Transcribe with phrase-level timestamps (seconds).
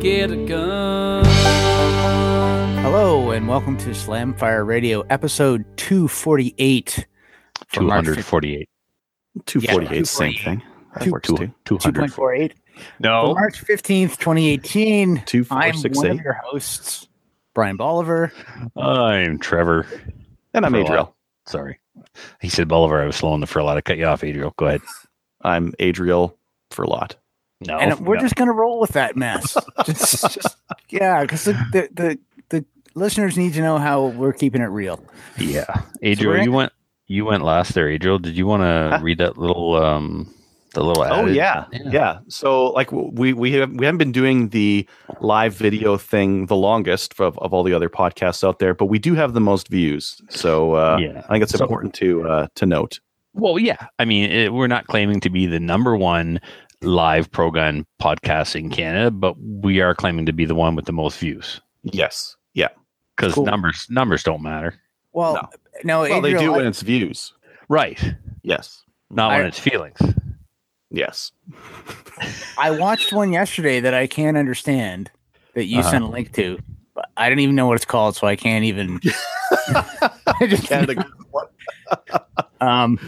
[0.00, 1.24] Get a gun.
[2.82, 7.06] Hello and welcome to Slamfire Radio, episode 248.
[7.72, 8.68] 248.
[9.46, 10.62] 248, Yeah, same thing.
[10.94, 11.78] That Two- works Two, too.
[11.78, 12.52] 2.48.
[12.98, 13.34] No.
[13.34, 15.22] For March 15th, 2018.
[15.26, 16.10] Two, four, I'm six, one eight.
[16.12, 17.08] of your hosts,
[17.54, 18.32] Brian Bolivar.
[18.76, 19.86] I'm Trevor.
[20.54, 21.14] And I'm For Adriel.
[21.46, 21.78] Sorry.
[22.40, 23.02] He said Bolivar.
[23.02, 24.54] I was slowing the for a lot to cut you off, Adriel.
[24.56, 24.80] Go ahead.
[25.42, 26.36] I'm Adriel
[26.70, 27.16] for lot.
[27.66, 27.78] No.
[27.78, 28.20] and we're no.
[28.22, 29.56] just going to roll with that mess.
[29.84, 30.56] just, just-
[30.88, 35.02] yeah, because the, the, the, the listeners need to know how we're keeping it real.
[35.38, 35.66] Yeah.
[36.02, 36.72] Adriel, we're- you went
[37.06, 38.18] you went last there, Adriel.
[38.20, 39.02] Did you want to Huh?
[39.02, 40.32] read that little um
[40.74, 41.64] the little Oh added- yeah.
[41.72, 44.88] yeah, So like we we have we haven't been doing the
[45.20, 48.98] live video thing the longest of, of all the other podcasts out there, but we
[49.00, 50.20] do have the most views.
[50.30, 51.22] So uh, Yeah.
[51.28, 53.00] I think it's So- important to uh, to note.
[53.34, 53.86] Well, yeah.
[54.00, 56.40] I mean, it, we're not claiming to be the number one
[56.82, 60.86] live pro gun podcast in Canada, but we are claiming to be the one with
[60.86, 62.36] the most views Yes.
[62.54, 62.68] Yeah.
[63.16, 63.44] because Cool.
[63.46, 64.74] numbers numbers don't matter.
[65.12, 65.50] Well,
[65.84, 67.32] no, Well, they do I- when it's views.
[67.68, 68.14] Right.
[68.42, 68.82] Yes.
[69.10, 69.98] Not when it's feelings.
[70.90, 71.32] Yes.
[72.58, 75.10] I watched one yesterday that I can't understand
[75.54, 75.90] that you Uh-huh.
[75.90, 76.58] sent a link to.
[76.94, 79.00] But I don't even know what it's called, so I can't even.
[79.52, 81.06] I just, Canada.
[82.60, 82.98] um,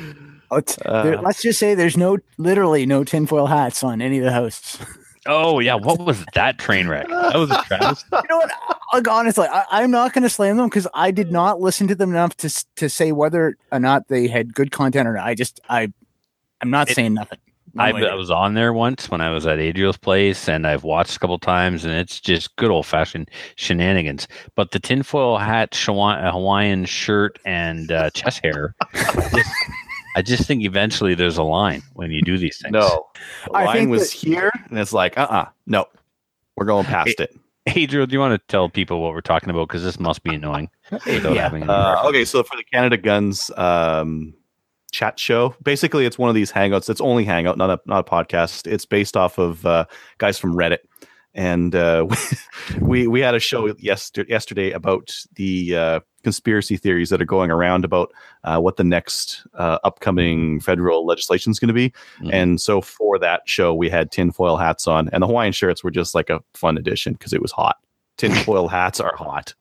[0.53, 4.25] let's, there- Uh, let's just say there's no, literally no tinfoil hats on any of
[4.25, 4.78] the hosts.
[5.25, 7.06] Oh yeah, what was that train wreck?
[7.08, 8.08] That was a travesty.
[8.13, 8.51] you know what?
[8.92, 11.95] Like honestly, I, I'm not going to slam them because I did not listen to
[11.95, 15.24] them enough to to say whether or not they had good content or not.
[15.24, 15.92] I just I,
[16.61, 17.39] I'm not It- saying nothing.
[17.74, 17.91] No I.
[17.91, 21.18] I was on there once when I was at Adriel's place, and I've watched a
[21.20, 24.29] couple times, and it's just good old fashioned shenanigans.
[24.57, 28.74] But the tinfoil hat, uh, Hawaiian shirt, and uh, chest hair,
[29.33, 29.51] just,
[30.14, 32.73] I just think eventually there's a line when you do these things.
[32.73, 33.06] no.
[33.46, 35.86] The I line was that- here, and it's like, uh, uh no,
[36.56, 37.34] we're going past it.
[37.68, 39.68] Adriel, do you want to tell people what we're talking about?
[39.68, 40.68] Because this must be annoying.
[41.06, 41.46] Yeah.
[41.68, 44.34] Uh, okay, so for the Canada Guns um,
[44.92, 46.90] chat show, basically it's one of these hangouts.
[46.90, 48.67] It's only hangout, not a not a podcast.
[48.70, 49.86] It's based off of uh,
[50.18, 50.79] guys from Reddit,
[51.34, 52.06] and uh,
[52.80, 57.51] we we had a show yesterday yesterday about the uh, conspiracy theories that are going
[57.51, 58.13] around about
[58.45, 61.93] uh, what the next uh, upcoming federal legislation is going to be.
[62.21, 62.31] Mhm.
[62.33, 65.91] And so for that show, we had tinfoil hats on, and the Hawaiian shirts were
[65.91, 67.77] just like a fun addition because it was hot.
[68.19, 69.55] Tinfoil hats are hot.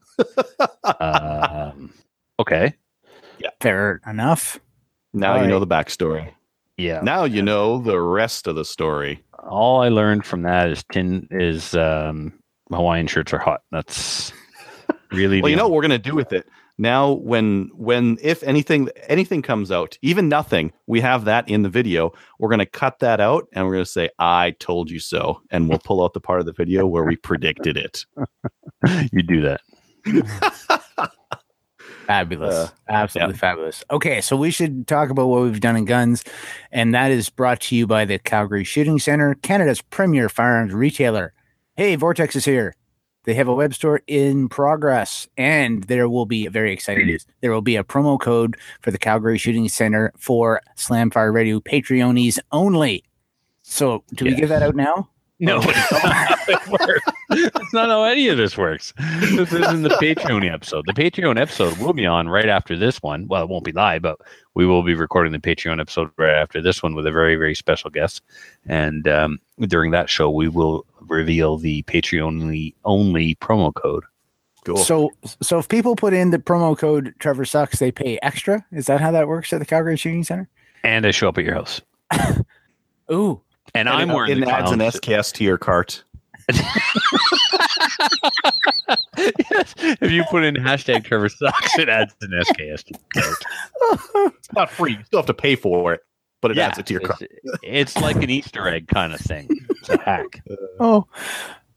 [0.99, 1.93] um,
[2.39, 2.73] okay.
[3.59, 4.59] fair enough.
[5.13, 5.67] Now All you know right.
[5.67, 6.31] the backstory.
[6.77, 7.01] Yeah.
[7.01, 9.21] Now you know the rest of the story.
[9.47, 12.33] all I learned from that is tin is um,
[12.71, 13.61] Hawaiian shirts are hot.
[13.71, 14.31] That's
[15.11, 17.11] really Well, you know what we're gonna do with it now.
[17.13, 22.13] When when if anything anything comes out, even nothing, we have that in the video.
[22.39, 25.79] We're gonna cut that out and we're gonna say, "I told you so," and we'll
[25.79, 28.05] pull out the part of the video where we predicted it.
[29.11, 29.61] you do that.
[32.07, 32.53] Fabulous.
[32.53, 33.83] Uh, Absolutely fabulous.
[33.89, 36.23] Okay, so we should talk about what we've done in guns,
[36.71, 41.33] and that is brought to you by the Calgary Shooting Center, Canada's premier firearms retailer.
[41.77, 42.75] Hey, Vortex is here.
[43.23, 47.25] They have a web store in progress, and there will be very exciting news.
[47.41, 52.39] There will be a promo code for the Calgary Shooting Center for Slamfire Radio Patreonies
[52.51, 53.03] only.
[53.61, 55.09] So, do we give that out now?
[55.41, 57.51] No, that's not how it works.
[57.53, 58.93] That's not how any of this works.
[59.21, 60.85] This isn't the Patreon episode.
[60.85, 63.27] The Patreon episode will be on right after this one.
[63.27, 64.19] Well, it won't be live, but
[64.53, 67.55] we will be recording the Patreon episode right after this one with a very, very
[67.55, 68.21] special guest.
[68.67, 74.03] And um, during that show, we will reveal the Patreon only, only promo code.
[74.63, 74.77] Cool.
[74.77, 75.09] So,
[75.41, 78.63] so if people put in the promo code Trevor sucks, they pay extra.
[78.71, 80.49] Is that how that works at the Calgary Shooting Center?
[80.83, 81.81] And I show up at your house.
[83.11, 83.41] Ooh,
[83.73, 86.03] And, And I'm it, wearing it the adds an clown- SKS to your cart.
[89.17, 89.73] yes.
[90.01, 92.83] If you put in hashtag Trevor sucks, it adds an SKS.
[92.85, 94.33] to your cart.
[94.37, 94.93] It's not free.
[94.93, 96.01] You still have to pay for it,
[96.41, 97.21] but it Yeah, adds it to your cart.
[97.21, 99.47] it's, it's like an Easter egg kind of thing.
[99.69, 100.41] It's a hack.
[100.79, 101.07] oh,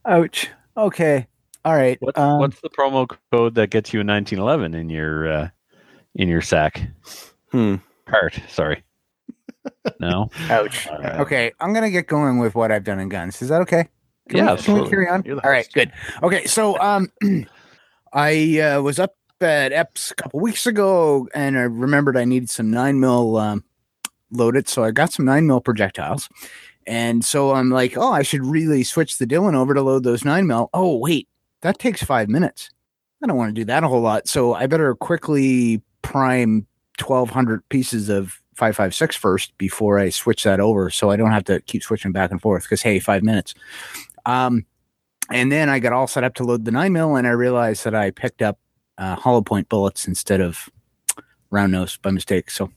[0.07, 0.49] ouch.
[0.77, 1.27] Okay,
[1.65, 1.97] all right.
[2.01, 5.49] What's, um, what's the promo code that gets you a 1911 in your uh,
[6.15, 6.83] in your sack
[7.53, 7.77] Hmm.
[8.07, 8.39] cart?
[8.49, 8.83] Sorry.
[10.01, 10.29] No.
[10.51, 10.87] Ouch.
[10.89, 11.21] All right.
[11.21, 13.41] Okay, I'm gonna get going with what I've done in guns.
[13.43, 13.89] Is that okay?
[14.29, 15.23] Can Yeah, we, can we carry on?
[15.25, 15.93] You're the All right, good.
[16.23, 17.13] Okay, so um,
[18.13, 22.51] I uh, was up at Epps a couple weeks ago, and I remembered I needed
[22.51, 23.65] some nine mil um,
[24.31, 26.29] loaded, so I got some nine mil projectiles,
[26.87, 30.25] and so I'm like, oh, I should really switch the Dillon over to load those
[30.25, 30.71] nine mil.
[30.73, 31.29] Oh, wait,
[31.61, 32.71] that takes five minutes.
[33.23, 36.67] I don't want to do that a whole lot, so I better quickly prime
[36.99, 41.61] 1,200 pieces of 556 first before I switch that over, so I don't have to
[41.61, 42.65] keep switching back and forth.
[42.65, 43.55] Because hey, five minutes.
[44.27, 44.67] Um,
[45.31, 47.85] and then I got all set up to load the nine mil, and I realized
[47.85, 48.59] that I picked up
[48.99, 50.69] uh, hollow point bullets instead of
[51.51, 52.51] round nose by mistake.
[52.51, 52.71] So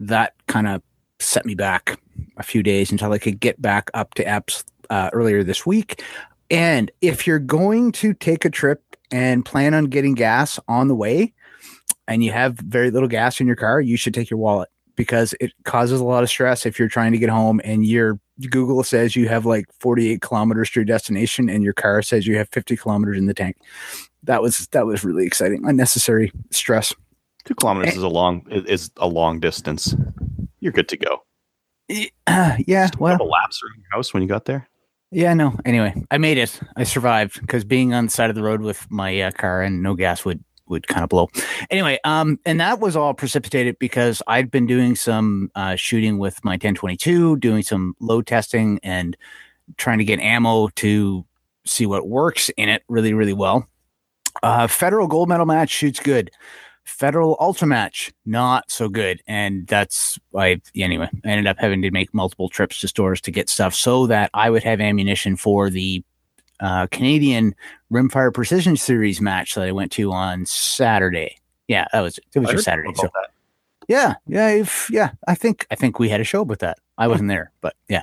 [0.00, 0.82] that kind of
[1.20, 2.00] set me back
[2.36, 6.02] a few days until I could get back up to Epps uh, earlier this week.
[6.50, 10.94] And if you're going to take a trip and plan on getting gas on the
[10.94, 11.32] way,
[12.06, 15.34] and you have very little gas in your car, you should take your wallet because
[15.40, 18.18] it causes a lot of stress if you're trying to get home and your
[18.50, 22.36] Google says you have like 48 kilometers to your destination and your car says you
[22.36, 23.56] have 50 kilometers in the tank.
[24.24, 25.64] That was that was really exciting.
[25.64, 26.94] Unnecessary stress.
[27.44, 29.94] Two kilometers is a long is a long distance.
[30.60, 31.22] You're good to go.
[32.26, 34.68] Uh, yeah, a well, couple laps around your house when you got there.
[35.10, 35.54] yeah, no.
[35.66, 36.58] Anyway, I made it.
[36.76, 39.82] I survived because being on the side of the road with my uh, car and
[39.82, 41.28] no gas would would kind of blow.
[41.70, 46.42] Anyway, um, and that was all precipitated because I'd been doing some uh, shooting with
[46.44, 49.16] my 1022, doing some load testing and
[49.76, 51.24] trying to get ammo to
[51.66, 53.66] see what works in it really, really well.
[54.42, 56.30] Uh, federal gold medal match shoots good.
[56.84, 60.60] Federal ultra match not so good, and that's why.
[60.76, 64.06] Anyway, I ended up having to make multiple trips to stores to get stuff so
[64.08, 66.04] that I would have ammunition for the
[66.60, 67.54] uh, Canadian
[67.92, 71.38] Rimfire Precision Series match that I went to on Saturday.
[71.68, 72.92] Yeah, that was it was I just Saturday.
[72.94, 73.30] So that.
[73.88, 75.10] yeah, yeah, if, yeah.
[75.26, 76.78] I think I think we had a show with that.
[76.98, 78.02] I wasn't there, but yeah.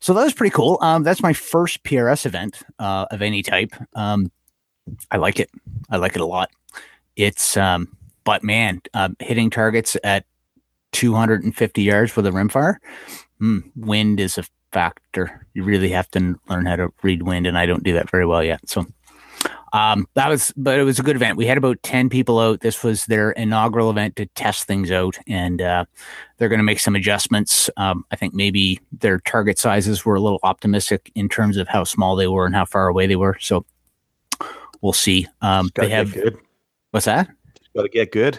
[0.00, 0.78] So that was pretty cool.
[0.82, 3.72] Um, that's my first PRS event uh, of any type.
[3.94, 4.30] Um,
[5.10, 5.50] I like it.
[5.90, 6.50] I like it a lot.
[7.16, 10.24] It's um, but man, um, hitting targets at
[10.92, 12.76] 250 yards with a rimfire,
[13.40, 15.46] mm, wind is a factor.
[15.54, 18.26] You really have to learn how to read wind, and I don't do that very
[18.26, 18.68] well yet.
[18.68, 18.86] So
[19.72, 21.36] um, that was, but it was a good event.
[21.36, 22.60] We had about 10 people out.
[22.60, 25.84] This was their inaugural event to test things out, and uh,
[26.38, 27.68] they're going to make some adjustments.
[27.76, 31.84] Um, I think maybe their target sizes were a little optimistic in terms of how
[31.84, 33.36] small they were and how far away they were.
[33.40, 33.64] So
[34.80, 35.26] we'll see.
[35.42, 36.38] Um, they have good.
[36.92, 37.28] what's that?
[37.74, 38.38] Got to get good.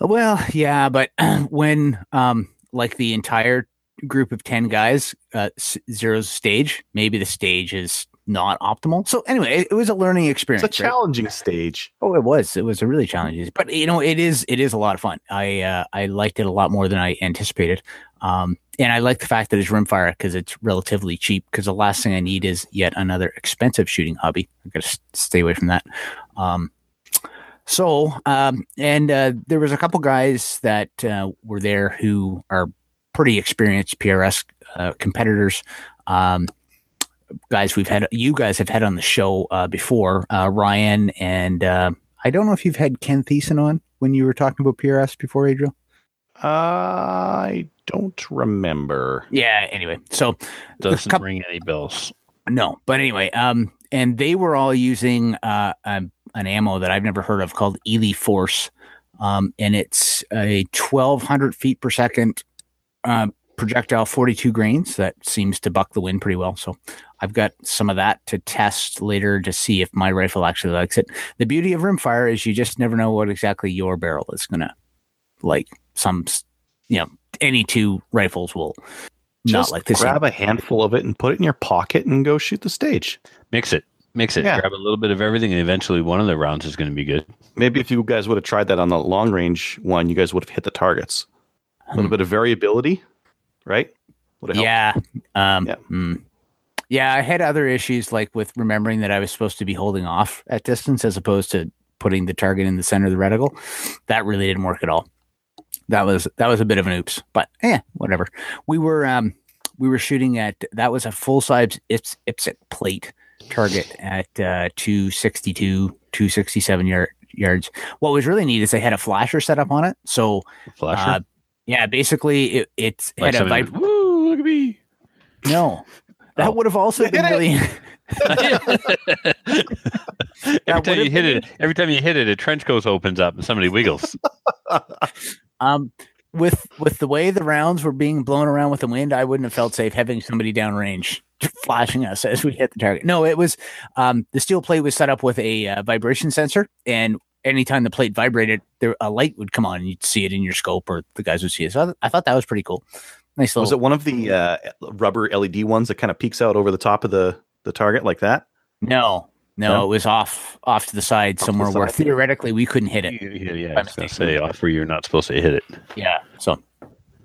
[0.00, 1.10] Well, yeah, but
[1.48, 3.66] when um like the entire
[4.04, 5.50] group of 10 guys uh
[5.90, 9.06] zeros stage, maybe the stage is not optimal.
[9.06, 10.64] So anyway, it, it was a learning experience.
[10.64, 10.88] It's a right?
[10.88, 11.92] challenging stage.
[12.00, 12.56] Oh, it was.
[12.56, 14.44] It was a really challenging, but you know, it is.
[14.48, 15.20] It is a lot of fun.
[15.30, 17.82] I uh, I liked it a lot more than I anticipated,
[18.20, 21.44] um, and I like the fact that it's rimfire because it's relatively cheap.
[21.50, 24.48] Because the last thing I need is yet another expensive shooting hobby.
[24.64, 25.84] I got to s- stay away from that.
[26.36, 26.70] Um,
[27.66, 32.68] so, um, and uh, there was a couple guys that uh, were there who are
[33.14, 34.44] pretty experienced PRS
[34.76, 35.62] uh, competitors.
[36.06, 36.46] Um,
[37.50, 41.64] guys we've had you guys have had on the show uh, before uh, ryan and
[41.64, 41.90] uh,
[42.22, 45.16] i don't know if you've had ken thiessen on when you were talking about prs
[45.18, 45.74] before adriel
[46.42, 49.24] I don't remember.
[49.30, 50.36] yeah anyway so
[50.80, 52.12] Doesn't Coup- ring any bells.
[52.48, 57.02] no but anyway um and they were all using uh um, an ammo that i've
[57.04, 58.70] never heard of called Eley Force
[59.18, 62.44] um and it's a 1200 feet per second
[63.04, 66.76] uh, projectile 42 grains that seems to buck the wind pretty well so
[67.20, 70.98] i've got some of that to test later to see if my rifle actually likes
[70.98, 71.06] it
[71.38, 74.74] the beauty of rimfire is you just never know what exactly your barrel is gonna
[75.42, 76.24] like some
[76.88, 77.08] you know
[77.40, 78.74] any two rifles will
[79.46, 82.06] Just not like this grab a handful of it and put it in your pocket
[82.06, 83.20] and go shoot the stage.
[83.52, 83.84] Mix it.
[84.14, 84.44] Mix it.
[84.44, 84.60] Yeah.
[84.60, 86.94] Grab a little bit of everything, and eventually one of the rounds is going to
[86.94, 87.26] be good.
[87.56, 90.32] Maybe if you guys would have tried that on the long range one, you guys
[90.32, 91.26] would have hit the targets.
[91.88, 92.10] A little Hmm.
[92.10, 93.02] bit of variability,
[93.64, 93.90] right?
[94.40, 94.64] Would have
[94.94, 95.08] helped.
[95.34, 95.56] Yeah.
[95.56, 95.74] Um, Yeah.
[95.90, 96.22] mm.
[96.88, 100.04] yeah, I had other issues like with remembering that I was supposed to be holding
[100.06, 103.50] off at distance as opposed to putting the target in the center of the reticle.
[104.06, 105.08] That really didn't work at all.
[105.88, 108.26] That was that was a bit of an oops, but eh, whatever.
[108.66, 109.34] We were um
[109.78, 113.12] we were shooting at that was a full size Ips, IPSC plate
[113.50, 117.70] target at uh 262 267 yard, yards.
[118.00, 119.96] What was really neat is they had a flasher set up on it.
[120.06, 120.42] So
[120.76, 121.10] Flasher.
[121.10, 121.20] uh,
[121.66, 124.28] yeah, basically it, it's like had a somebody vib- Woo!
[124.30, 124.78] Look at me.
[125.46, 125.84] no.
[126.36, 126.50] That Oh.
[126.50, 127.54] would have also been really
[130.66, 133.20] every time you hit been- it, every time you hit it, a trench coat opens
[133.20, 134.16] up and somebody wiggles.
[135.60, 135.92] um
[136.32, 139.44] with with the way the rounds were being blown around with the wind, I wouldn't
[139.44, 141.20] have felt safe having somebody downrange
[141.64, 143.04] flashing us as we hit the target.
[143.04, 143.56] No, it was
[143.96, 147.90] um, the steel plate was set up with a uh, vibration sensor, and anytime the
[147.90, 150.88] plate vibrated, there a light would come on, and you'd see it in your scope,
[150.88, 151.72] or the guys would see it.
[151.72, 152.82] So I, I thought that was pretty cool.
[153.36, 153.62] Nice little.
[153.62, 154.56] Was it one of the uh,
[154.92, 158.04] rubber LED ones that kind of peeks out over the top of the the target
[158.04, 158.46] like that?
[158.80, 159.84] No, no, No?
[159.84, 162.90] it was off off to the side Off to the somewhere where theoretically we couldn't
[162.90, 163.14] hit it.
[163.20, 165.64] Yeah, yeah, By I was gonna say off where you're not supposed to hit it.
[165.96, 166.18] Yeah.
[166.38, 166.62] So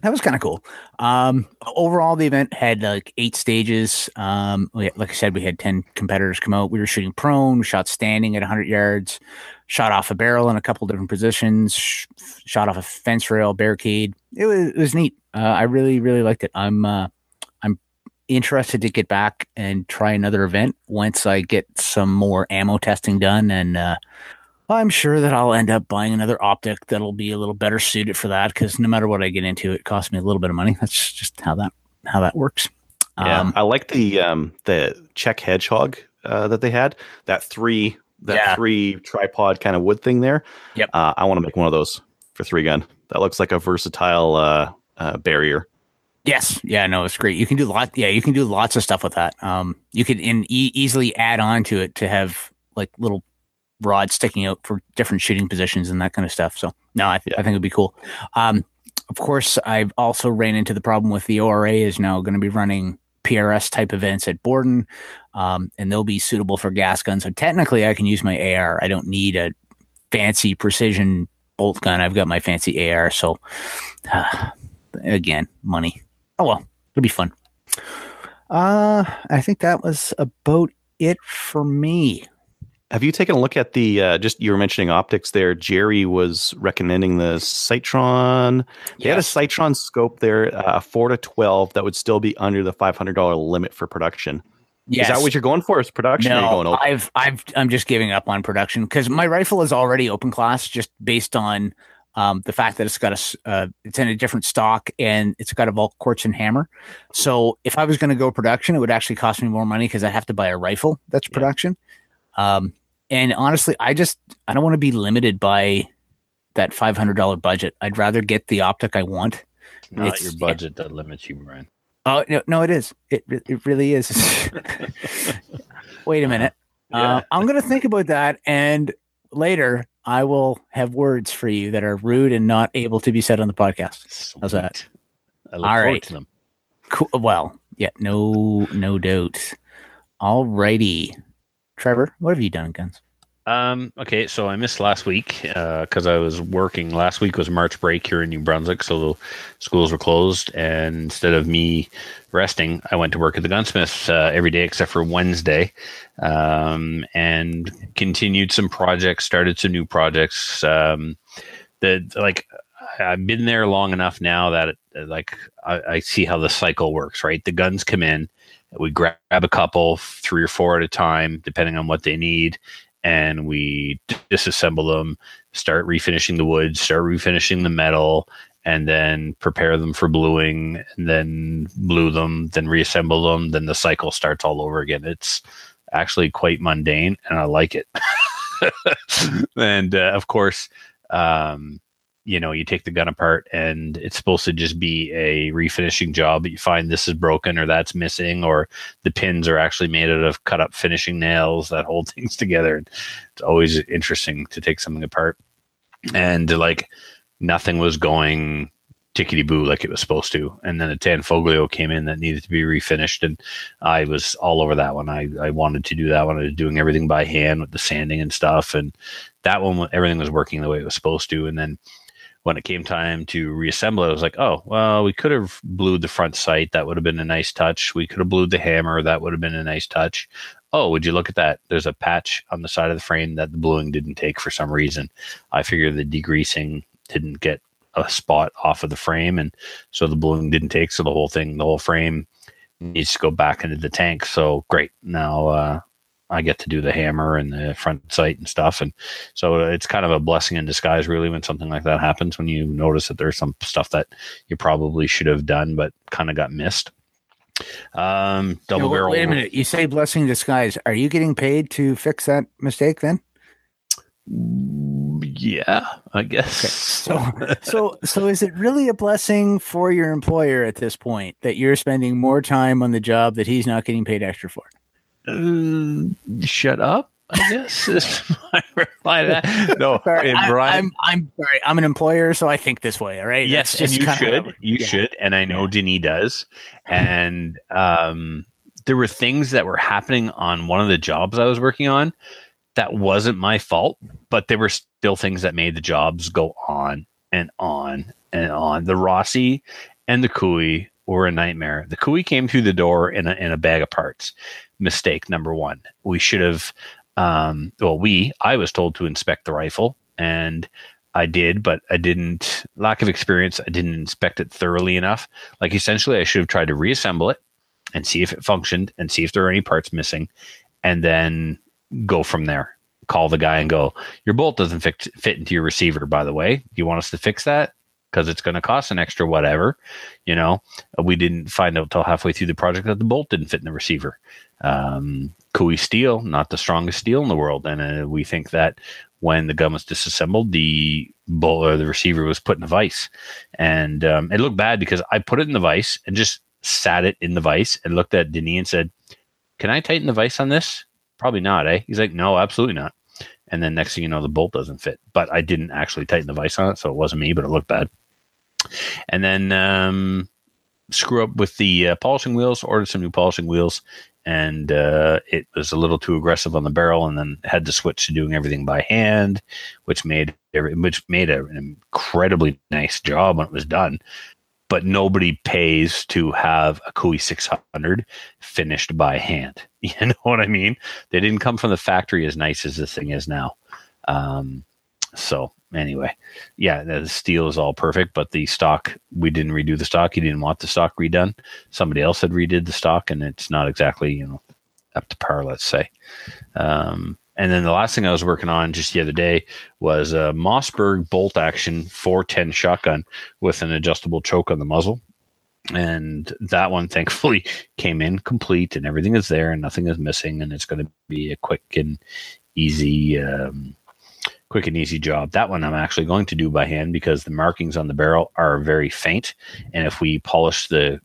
[0.01, 0.63] that was kind of cool.
[0.99, 1.45] Um,
[1.75, 4.09] overall, the event had like eight stages.
[4.15, 6.71] Um, we, like I said, we had 10 competitors come out.
[6.71, 9.19] We were shooting prone, we shot standing at 100 yards,
[9.69, 12.07] shot off a barrel in a couple different positions, sh-
[12.45, 14.13] shot off a fence rail, barricade.
[14.35, 15.15] It was, it was neat.
[15.33, 16.51] Uh, I really, really liked it.
[16.55, 17.07] I'm, uh,
[17.61, 17.79] I'm
[18.27, 23.19] interested to get back and try another event once I get some more ammo testing
[23.19, 23.95] done and, uh,
[24.71, 28.15] I'm sure that I'll end up buying another optic that'll be a little better suited
[28.15, 30.51] for that because no matter what I get into, it costs me a little bit
[30.51, 30.77] of money.
[30.79, 31.73] That's just how that
[32.05, 32.69] how that works.
[33.17, 36.95] Yeah, Um, I like the um, the Czech hedgehog uh, that they had.
[37.25, 38.55] That three that Yeah.
[38.55, 40.43] three tripod kind of wood thing there.
[40.75, 40.89] Yep.
[40.93, 42.01] Uh, I want to make one of those
[42.33, 42.85] for three gun.
[43.09, 45.67] That looks like a versatile uh, uh, barrier.
[46.25, 47.37] yes, yeah, no, it's great.
[47.37, 49.33] You can do lot, yeah, you can do lots of stuff with that.
[49.41, 53.23] Um, you could in e- easily add on to it to have like little
[53.81, 56.57] rods sticking out for different shooting positions and that kind of stuff.
[56.57, 57.95] So no, I, th- I think it'd be cool.
[58.35, 58.63] Um,
[59.09, 62.39] of course, I've also ran into the problem with the ORA is now going to
[62.39, 64.87] be running PRS type events at Borden,
[65.33, 67.23] um, and they'll be suitable for gas guns.
[67.23, 68.79] So technically, I can use my AR.
[68.83, 69.51] I don't need a
[70.11, 72.01] fancy precision bolt gun.
[72.01, 73.11] I've got my fancy AR.
[73.11, 73.37] So
[75.03, 76.01] again, money.
[76.37, 77.31] Oh well, it'll be fun.
[78.49, 82.25] Uh, I think that was about it for me.
[82.91, 85.53] Have you taken a look at the uh, just you were mentioning optics there?
[85.53, 88.65] Jerry was recommending the Sightron.
[88.99, 92.35] They had a Sightron scope there, uh, a four to twelve that would still be
[92.37, 94.41] under the five hundred dollar limit for production.
[94.87, 95.07] Yes.
[95.07, 95.79] Is that what you're going for?
[95.79, 96.31] Is production?
[96.31, 96.77] No?
[96.81, 100.67] I've I've I'm just giving up on production because my rifle is already open class,
[100.67, 101.75] just based on
[102.15, 105.53] um, the fact that it's got a uh, it's in a different stock and it's
[105.53, 106.67] got a Volquartsen and hammer.
[107.13, 109.85] So if I was going to go production, it would actually cost me more money
[109.85, 111.33] because I have to buy a rifle that's Yeah.
[111.35, 111.77] production.
[112.35, 112.73] Um,
[113.09, 115.87] and honestly, I just I don't want to be limited by
[116.55, 117.75] that five hundred dollar budget.
[117.81, 119.43] I'd rather get the optic I want.
[119.91, 121.67] Not It's- your budget that limits you, Brian.
[122.05, 122.93] Oh no, no, it is.
[123.09, 124.09] It it really is.
[126.05, 126.53] Wait a minute.
[126.91, 127.17] Yeah.
[127.17, 128.91] Uh, I'm going to think about that, and
[129.31, 133.21] later I will have words for you that are rude and not able to be
[133.21, 134.35] said on the podcast.
[134.41, 134.77] How's that?
[134.77, 134.89] Sweet.
[135.53, 136.03] I look All forward right.
[136.03, 136.27] to them.
[136.89, 137.09] Cool.
[137.13, 139.53] Well, yeah, no, no doubt.
[140.19, 141.15] All righty,
[141.79, 143.01] Trevor, what have you done, guns?
[143.45, 146.91] Um, okay, so I missed last week because I was working.
[146.91, 149.17] Last week was March break here in New Brunswick, so
[149.57, 150.53] schools were closed.
[150.53, 151.89] And instead of me
[152.31, 155.73] resting, I went to work at the gunsmith uh, every day except for Wednesday,
[156.21, 160.63] um, and continued some projects, started some new projects.
[160.63, 161.17] Um,
[161.79, 162.45] that like
[162.99, 166.93] I've been there long enough now that uh, like I, I see how the cycle
[166.93, 167.23] works.
[167.23, 168.29] Right, the guns come in,
[168.77, 172.59] we grab a couple, three or four at a time, depending on what they need
[173.03, 173.99] and we
[174.29, 175.17] disassemble them,
[175.53, 178.27] start refinishing the wood, start refinishing the metal,
[178.65, 183.51] and then prepare them for bluing, and then blue them, then reassemble them.
[183.51, 185.05] Then the cycle starts all over again.
[185.05, 185.41] It's
[185.93, 187.87] actually quite mundane, and I like it.
[189.55, 190.67] and uh, of course,
[191.09, 191.79] um,
[192.29, 196.13] you know, you take the gun apart, and it's supposed to just be a refinishing
[196.13, 196.43] job.
[196.43, 198.69] But you find this is broken, or that's missing, or
[199.03, 202.77] the pins are actually made out of cut up finishing nails that hold things together.
[202.77, 205.37] It's always interesting to take something apart.
[206.13, 206.87] And like
[207.39, 208.69] nothing was going
[209.15, 210.57] tickety boo like it was supposed to.
[210.63, 213.23] And then a Tanfoglio came in that needed to be refinished.
[213.23, 213.41] And
[213.81, 215.09] I was all over that one.
[215.09, 216.37] I, I wanted to do that one.
[216.37, 218.75] I was doing everything by hand with the sanding and stuff.
[218.75, 218.95] And
[219.41, 221.47] that one, everything was working the way it was supposed to.
[221.47, 221.79] And then
[222.49, 225.61] when it came time to reassemble it, I was like, oh, well, we could have
[225.63, 226.71] blued the front sight.
[226.71, 227.93] That would have been a nice touch.
[227.93, 229.03] We could have blued the hammer.
[229.03, 230.27] That would have been a nice touch.
[230.73, 231.59] Oh, would you look at that?
[231.67, 234.49] There's a patch on the side of the frame that the bluing didn't take for
[234.49, 235.11] some reason.
[235.51, 237.61] I figured the degreasing didn't get
[237.93, 239.37] a spot off of the frame.
[239.37, 239.53] And
[239.91, 240.91] so the bluing didn't take.
[240.91, 242.25] So the whole thing, the whole frame
[242.79, 244.25] needs to go back into the tank.
[244.25, 244.89] So great.
[245.03, 245.79] Now, uh,
[246.29, 248.81] I get to do the hammer and the front sight and stuff.
[248.81, 248.93] And
[249.33, 252.47] so it's kind of a blessing in disguise, really, when something like that happens, when
[252.47, 254.07] you notice that there's some stuff that
[254.47, 256.91] you probably should have done, but kind of got missed.
[257.93, 259.11] Um, double No, barrel.
[259.11, 259.53] Wait a minute.
[259.53, 260.77] You say blessing in disguise.
[260.85, 263.19] Are you getting paid to fix that mistake then?
[265.21, 266.71] Yeah, I guess.
[266.71, 267.19] So,
[267.61, 271.75] so, so is it really a blessing for your employer at this point that you're
[271.75, 274.63] spending more time on the job that he's not getting paid extra for?
[275.27, 277.11] Uh, shut up.
[277.31, 279.77] I guess is my reply to that.
[279.77, 281.61] No, Sorry, I, Brian, I'm, I'm sorry.
[281.65, 283.19] I'm an employer, so I think this way.
[283.19, 283.47] All right.
[283.47, 284.85] yes, That's and you should, you yeah.
[284.85, 286.45] should, and I know Denis does.
[286.91, 288.47] And um,
[288.87, 292.13] there were things that were happening on one of the jobs I was working on
[292.75, 293.99] that wasn't my fault,
[294.31, 298.85] but there were still things that made the jobs go on and on and on.
[298.85, 299.61] The Rossi
[300.07, 301.85] and the Cooey were a nightmare.
[301.89, 304.33] The Cooey came through the door in a, in a bag of parts.
[304.79, 305.81] Mistake number one.
[306.03, 306.73] We should have,
[307.17, 310.67] um, well, we, I was told to inspect the rifle and
[311.15, 315.27] I did, but I didn't, lack of experience, I didn't inspect it thoroughly enough.
[315.59, 317.41] Like essentially, I should have tried to reassemble it
[317.93, 320.29] and see if it functioned and see if there are any parts missing
[320.83, 321.59] and then
[322.05, 322.77] go from there.
[323.07, 323.93] Call the guy and go,
[324.25, 326.57] your bolt doesn't fit, fit into your receiver, by the way.
[326.57, 327.73] Do you want us to fix that?
[328.11, 329.77] Because it's going to cost an extra whatever.
[330.25, 330.61] You know,
[331.03, 333.65] we didn't find out till halfway through the project that the bolt didn't fit in
[333.65, 334.17] the receiver.
[334.61, 335.33] Um,
[335.75, 337.65] steel, not the strongest steel in the world.
[337.65, 338.79] And uh, we think that
[339.19, 343.09] when the gun was disassembled, the bolt or the receiver was put in a vise.
[343.57, 347.05] And um, it looked bad because I put it in the vise and just sat
[347.05, 348.91] it in the vise and looked at Denis and said,
[349.59, 350.85] Can I tighten the vise on this?
[351.17, 351.81] Probably not, eh?
[351.87, 352.93] He's like, No, absolutely not.
[353.51, 354.99] And then next thing you know, the bolt doesn't fit.
[355.13, 357.49] But I didn't actually tighten the vise on it, so it wasn't me, but it
[357.49, 357.89] looked bad.
[359.09, 360.29] And then um,
[360.91, 363.81] screw up with the uh, polishing wheels, ordered some new polishing wheels,
[364.25, 367.71] and uh, it was a little too aggressive on the barrel, and then had to
[367.71, 369.41] switch to doing everything by hand,
[369.85, 373.99] which made which made an incredibly nice job when it was done.
[374.69, 378.05] But nobody pays to have a Cooey 600
[378.39, 379.63] finished by hand.
[379.81, 380.75] You know what I mean?
[381.09, 383.55] They didn't come from the factory as nice as this thing is now.
[384.09, 384.65] Um,
[385.15, 386.15] so anyway,
[386.57, 390.15] yeah, the steel is all perfect, but the stock we didn't redo the stock.
[390.15, 391.33] He didn't want the stock redone.
[391.69, 394.41] Somebody else had redid the stock, and it's not exactly you know
[394.95, 395.43] up to par.
[395.43, 395.89] Let's say.
[396.55, 399.45] Um, and then the last thing I was working on just the other day
[399.79, 403.05] was a Mossberg bolt action 410 shotgun
[403.39, 404.99] with an adjustable choke on the muzzle.
[405.73, 407.45] And that one thankfully
[407.77, 410.41] came in complete and everything is there and nothing is missing.
[410.41, 411.97] And it's going to be a quick and
[412.55, 413.73] easy, um,
[414.49, 415.31] quick and easy job.
[415.31, 418.33] That one I'm actually going to do by hand because the markings on the barrel
[418.35, 419.33] are very faint.
[419.73, 420.99] And if we polish the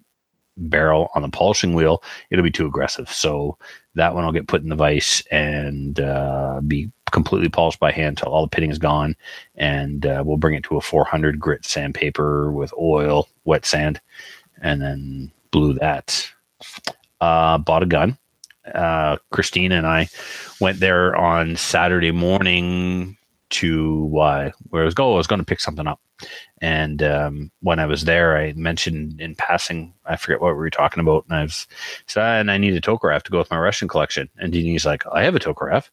[0.56, 3.08] barrel on the polishing wheel, it'll be too aggressive.
[3.08, 3.56] So
[3.94, 8.18] that one will get put in the vise and uh, be completely polished by hand
[8.18, 9.14] till all the pitting is gone.
[9.54, 14.00] And uh, we'll bring it to a 400 grit sandpaper with oil, wet sand,
[14.60, 16.28] and then glue that.
[17.20, 18.18] Uh, bought a gun.
[18.74, 20.08] Uh, Christina and I
[20.60, 23.16] went there on Saturday morning
[23.50, 25.14] to where I was going.
[25.14, 26.00] I was going to pick something up,
[26.60, 30.70] and um, when I was there, I mentioned in passing, I forget what we were
[30.70, 31.66] talking about, and I was
[32.06, 34.28] said, "Ah, and I need a Tokarev to go with my Russian collection.
[34.38, 35.88] And Denis like, I have a Tokarev.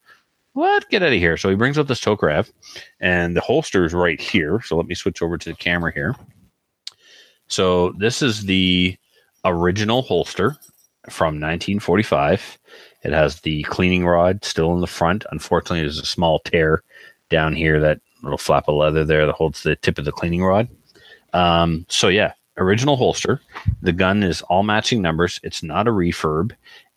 [0.54, 0.90] What?
[0.90, 1.38] Get out of here!
[1.38, 2.52] So he brings up this Tokarev,
[3.00, 4.62] and the holster is right here.
[4.62, 6.16] So let me switch over to the camera here.
[7.48, 8.98] So this is the
[9.44, 10.58] original holster
[11.10, 12.60] from 1945.
[13.04, 15.26] It has the cleaning rod still in the front.
[15.32, 16.84] Unfortunately, there's a small tear
[17.30, 20.44] down here, that little flap of leather there that holds the tip of the cleaning
[20.44, 20.68] rod.
[21.34, 23.42] Um, so yeah, original holster.
[23.82, 25.40] The gun is all matching numbers.
[25.44, 26.52] It's not a refurb,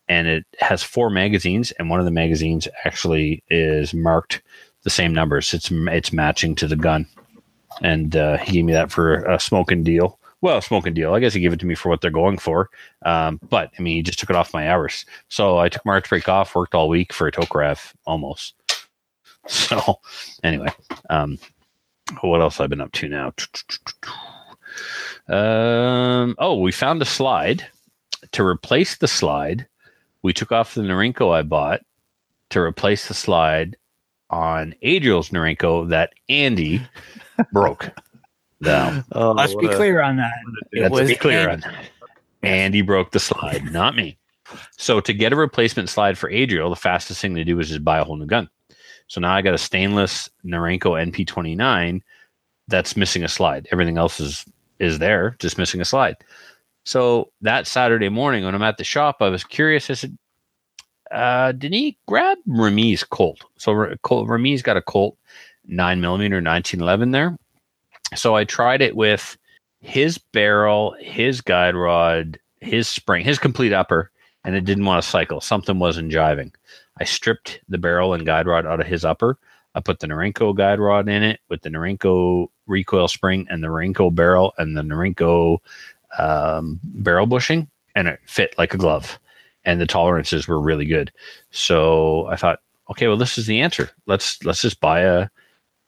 [0.09, 4.43] and it has four magazines, and one of the magazines actually is marked
[4.83, 5.55] the same numbers.
[5.55, 7.07] It's it's matching to the gun,
[7.83, 10.19] and uh, he gave me that for a smoking deal.
[10.41, 11.15] Well, smoking deal.
[11.15, 12.69] I guess he gave it to me for what they're going for.
[13.07, 15.07] Um, but I mean, he just took it off my hours.
[15.31, 18.55] So I took March break off, worked all week for a Tokarev almost.
[19.49, 20.01] So
[20.43, 20.69] anyway,
[21.11, 21.39] um,
[22.23, 23.33] what else I've been up to now?
[25.29, 27.67] Um, oh, we found a slide.
[28.33, 29.67] To replace the slide,
[30.23, 31.83] we took off the Norinco I bought
[32.51, 33.77] to replace the slide
[34.31, 36.81] on Adriel's Norinco that Andy
[37.53, 37.91] broke.
[38.61, 40.33] Now, Oh, Let's be a- clear on that.
[40.73, 41.67] It let's was be clear Andy.
[41.67, 41.85] on that.
[42.43, 44.17] Andy broke the slide, not me.
[44.77, 47.85] So to get a replacement slide for Adriel, the fastest thing to do is just
[47.85, 48.49] buy a whole new gun.
[49.09, 52.01] So now I got a stainless Norinco NP29
[52.69, 53.69] that's missing a slide.
[53.71, 54.45] Everything else is
[54.81, 56.17] is there, just missing a slide.
[56.85, 59.89] So that Saturday morning when I'm at the shop, I was curious.
[59.89, 60.19] I said,
[61.11, 63.45] uh, Denis, grab Remy's Colt.
[63.57, 65.17] So Remy's got a Colt
[65.67, 67.39] 9 millimeter 1911 there.
[68.15, 69.37] So I tried it with
[69.81, 74.11] his barrel, his guide rod, his spring, his complete upper,
[74.45, 75.41] and it didn't want to cycle.
[75.41, 76.53] Something wasn't jiving.
[76.99, 79.39] I stripped the barrel and guide rod out of his upper.
[79.75, 83.69] I put the Norinco guide rod in it with the Norinco recoil spring and the
[83.69, 85.59] Norinco barrel and the Norinco
[86.19, 89.19] um, barrel bushing, and it fit like a glove.
[89.65, 91.11] And the tolerances were really good.
[91.51, 93.91] So I thought, okay, well, this is the answer.
[94.07, 95.29] Let's let's just buy a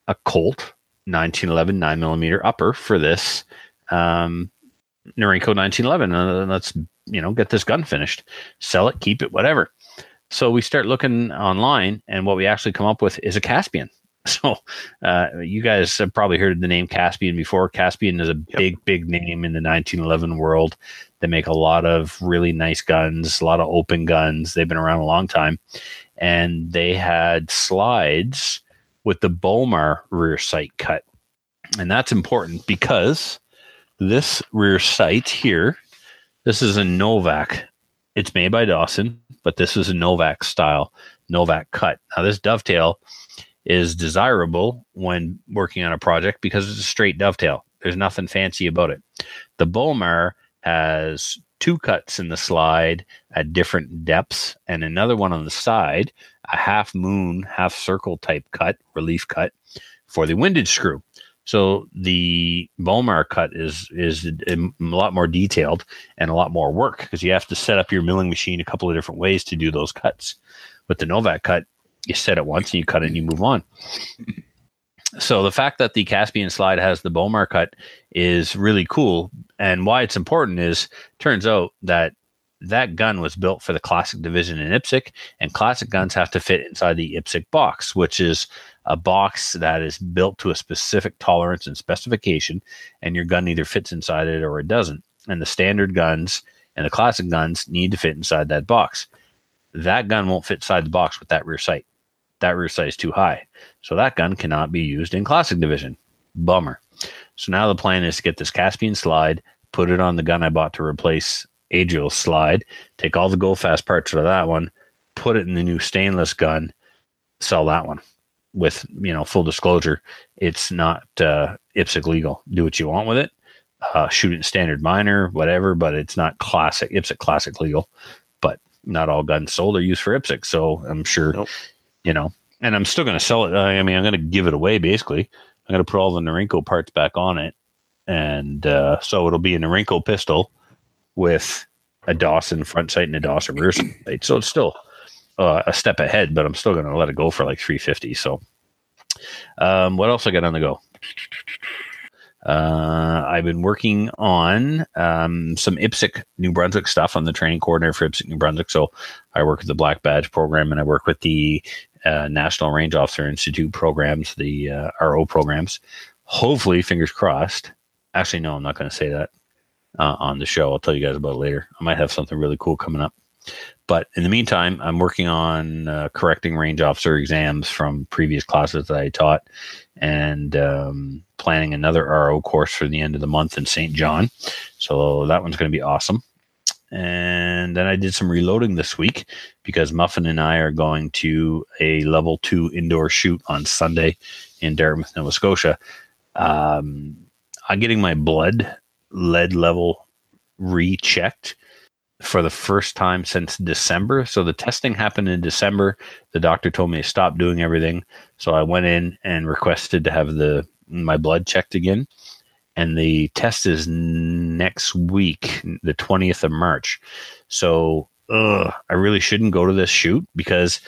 [0.09, 0.73] a Colt
[1.07, 3.45] 1911 nine millimeter upper for this
[3.91, 4.51] um,
[5.17, 6.73] Norinco 1911, and let's
[7.07, 8.25] you know get this gun finished,
[8.61, 9.71] sell it, keep it, whatever.
[10.31, 13.91] So we start looking online, and what we actually come up with is a Caspian.
[14.29, 14.57] So
[15.05, 17.69] uh, you guys have probably heard the name Caspian before.
[17.69, 18.59] Caspian is a Yep.
[18.59, 20.77] big, big name in the 1911 world.
[21.21, 24.55] They make a lot of really nice guns, a lot of open guns.
[24.55, 25.61] They've been around a long time,
[26.19, 28.63] and they had slides
[29.05, 31.05] with the Bomar rear sight cut,
[31.79, 33.39] and that's important because
[34.01, 35.79] this rear sight here,
[36.45, 37.63] this is a Novak.
[38.17, 40.93] It's made by Dawson, but this is a Novak style,
[41.29, 42.01] Novak cut.
[42.17, 42.99] Now, this dovetail
[43.67, 47.67] is desirable when working on a project because it's a straight dovetail.
[47.83, 49.03] There's nothing fancy about it.
[49.59, 55.45] The Bomar has two cuts in the slide at different depths and another one on
[55.45, 56.11] the side,
[56.51, 59.53] a half moon, half circle type cut, relief cut
[60.07, 61.03] for the windage screw.
[61.47, 65.85] So the Bomar cut is is a lot more detailed
[66.19, 68.65] and a lot more work because you have to set up your milling machine a
[68.65, 70.35] couple of different ways to do those cuts.
[70.89, 71.65] With the Novak cut,
[72.07, 73.63] you set it once and you cut it and you move on.
[75.19, 77.75] So the fact that the Caspian slide has the Bomar cut
[78.11, 80.89] is really cool, and why it's important is
[81.21, 82.13] turns out that
[82.61, 86.41] that gun was built for the classic division in IPSC, and classic guns have to
[86.41, 88.47] fit inside the IPSC box, which is
[88.87, 92.63] a box that is built to a specific tolerance and specification,
[93.03, 95.03] and your gun either fits inside it or it doesn't.
[95.29, 96.43] And the standard guns
[96.77, 99.09] and the classic guns need to fit inside that box.
[99.75, 101.85] That gun won't fit inside the box with that rear sight.
[102.41, 103.47] That rear sight is too high.
[103.83, 105.97] So that gun cannot be used in classic division.
[106.35, 106.81] Bummer.
[107.37, 110.43] So now the plan is to get this Caspian slide, put it on the gun
[110.43, 112.65] I bought to replace Adriel's slide,
[112.99, 114.71] take all the go fast parts out of that one,
[115.15, 116.73] put it in the new stainless gun,
[117.41, 118.01] sell that one.
[118.57, 120.01] With you know full disclosure,
[120.39, 122.43] it's not uh, IPSC legal.
[122.49, 123.31] Do what you want with it.
[123.95, 127.89] Uh, shoot it in standard minor, whatever, but it's not classic IPSC classic legal.
[128.41, 131.49] But not all guns sold are used for IPSC, so I'm sure Nope.
[132.03, 132.33] you know.
[132.63, 133.55] And I'm still going to sell it.
[133.55, 135.29] I mean, I'm going to give it away basically.
[135.69, 137.55] I'm going to put all the Norinco parts back on it,
[138.07, 140.51] and uh, so it'll be a Norinco pistol
[141.15, 141.67] with
[142.07, 144.25] a Dawson front sight and a Dawson rear sight.
[144.25, 144.75] So it's still
[145.39, 148.15] uh, a step ahead, but I'm still going to let it go for like 350.
[148.15, 148.41] So,
[149.59, 150.81] um, what else I got on the go?
[152.45, 157.17] Uh, I've been working on um, some IPSC New Brunswick stuff.
[157.17, 158.71] I'm the training coordinator for IPSC New Brunswick.
[158.71, 158.93] So
[159.35, 161.63] I work with the Black Badge program and I work with the
[162.05, 165.81] uh, National Range Officer Institute programs, the uh, RO programs.
[166.23, 167.73] Hopefully, fingers crossed.
[168.15, 169.31] Actually, no, I'm not going to say that
[169.99, 170.73] uh, on the show.
[170.73, 171.69] I'll tell you guys about it later.
[171.81, 173.13] I might have something really cool coming up.
[173.87, 178.89] But in the meantime, I'm working on uh, correcting range officer exams from previous classes
[178.89, 179.49] that I taught
[179.97, 183.93] and um, planning another RO course for the end of the month in St.
[183.93, 184.31] John.
[184.79, 186.23] So that one's going to be awesome.
[186.91, 189.29] And then I did some reloading this week
[189.63, 194.17] because Muffin and I are going to a level two indoor shoot on Sunday
[194.61, 195.79] in Dartmouth, Nova Scotia.
[196.37, 197.17] Um,
[197.69, 198.77] I'm getting my blood
[199.11, 200.07] lead level
[200.59, 201.57] rechecked
[202.23, 204.25] for the first time since December.
[204.25, 205.99] So the testing happened in December.
[206.33, 208.05] The doctor told me to stop doing everything.
[208.39, 212.07] So I went in and requested to have the my blood checked again.
[212.77, 217.01] And the test is next week, the 20th of March.
[217.49, 220.81] So ugh, I really shouldn't go to this shoot because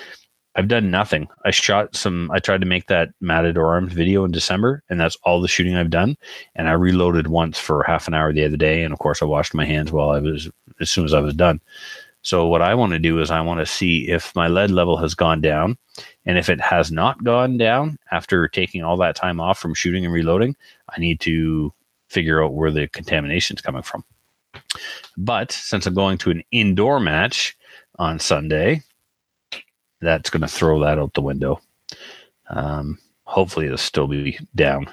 [0.55, 1.29] I've done nothing.
[1.45, 5.17] I shot some, I tried to make that Matador Arms video in December, and that's
[5.23, 6.17] all the shooting I've done.
[6.57, 8.83] And I reloaded once for half an hour the other day.
[8.83, 11.35] And of course, I washed my hands while I was, as soon as I was
[11.35, 11.61] done.
[12.23, 14.97] So, what I want to do is I want to see if my lead level
[14.97, 15.79] has gone down.
[16.27, 20.05] And if it has not gone down after taking all that time off from shooting
[20.05, 20.57] and reloading,
[20.95, 21.73] I need to
[22.09, 24.05] figure out where the contamination is coming from.
[25.17, 27.57] But since I'm going to an indoor match
[27.99, 28.83] on Sunday,
[30.01, 31.61] that's going to throw that out the window.
[32.51, 34.89] Um, hopefully, it'll still be down.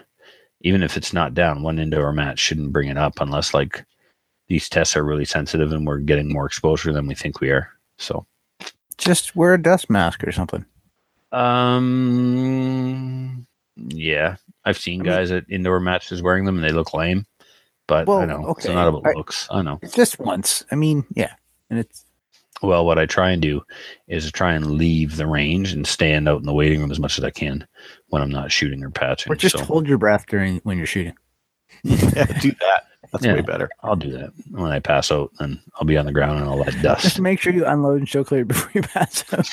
[0.61, 3.83] Even if it's not down, one indoor match shouldn't bring it up unless like
[4.47, 7.69] these tests are really sensitive and we're getting more exposure than we think we are.
[7.97, 8.25] So,
[8.97, 10.65] Just wear a dust mask or something.
[12.15, 16.93] um, yeah, I've seen I mean- guys at indoor matches wearing them and they look
[16.93, 17.25] lame.
[17.87, 18.73] But I Well, know it's okay.
[18.73, 19.47] not about I- looks.
[19.51, 19.77] I know.
[19.83, 20.65] It's just once.
[20.71, 21.33] I mean, yeah,
[21.69, 22.03] and it's
[22.63, 23.61] Well, what I try and do
[24.07, 27.19] is try and leave the range and stand out in the waiting room as much
[27.19, 27.67] as I can
[28.07, 29.31] when I'm not shooting or patching.
[29.31, 31.13] Or just So hold your breath during when you're shooting.
[31.83, 32.85] Yeah, do that.
[33.15, 33.33] That's Yeah.
[33.35, 33.69] way better.
[33.83, 36.57] I'll do that when I pass out, and I'll be on the ground and I'll
[36.57, 37.15] let Just dust.
[37.15, 39.47] to make sure you unload and show clear before you pass out.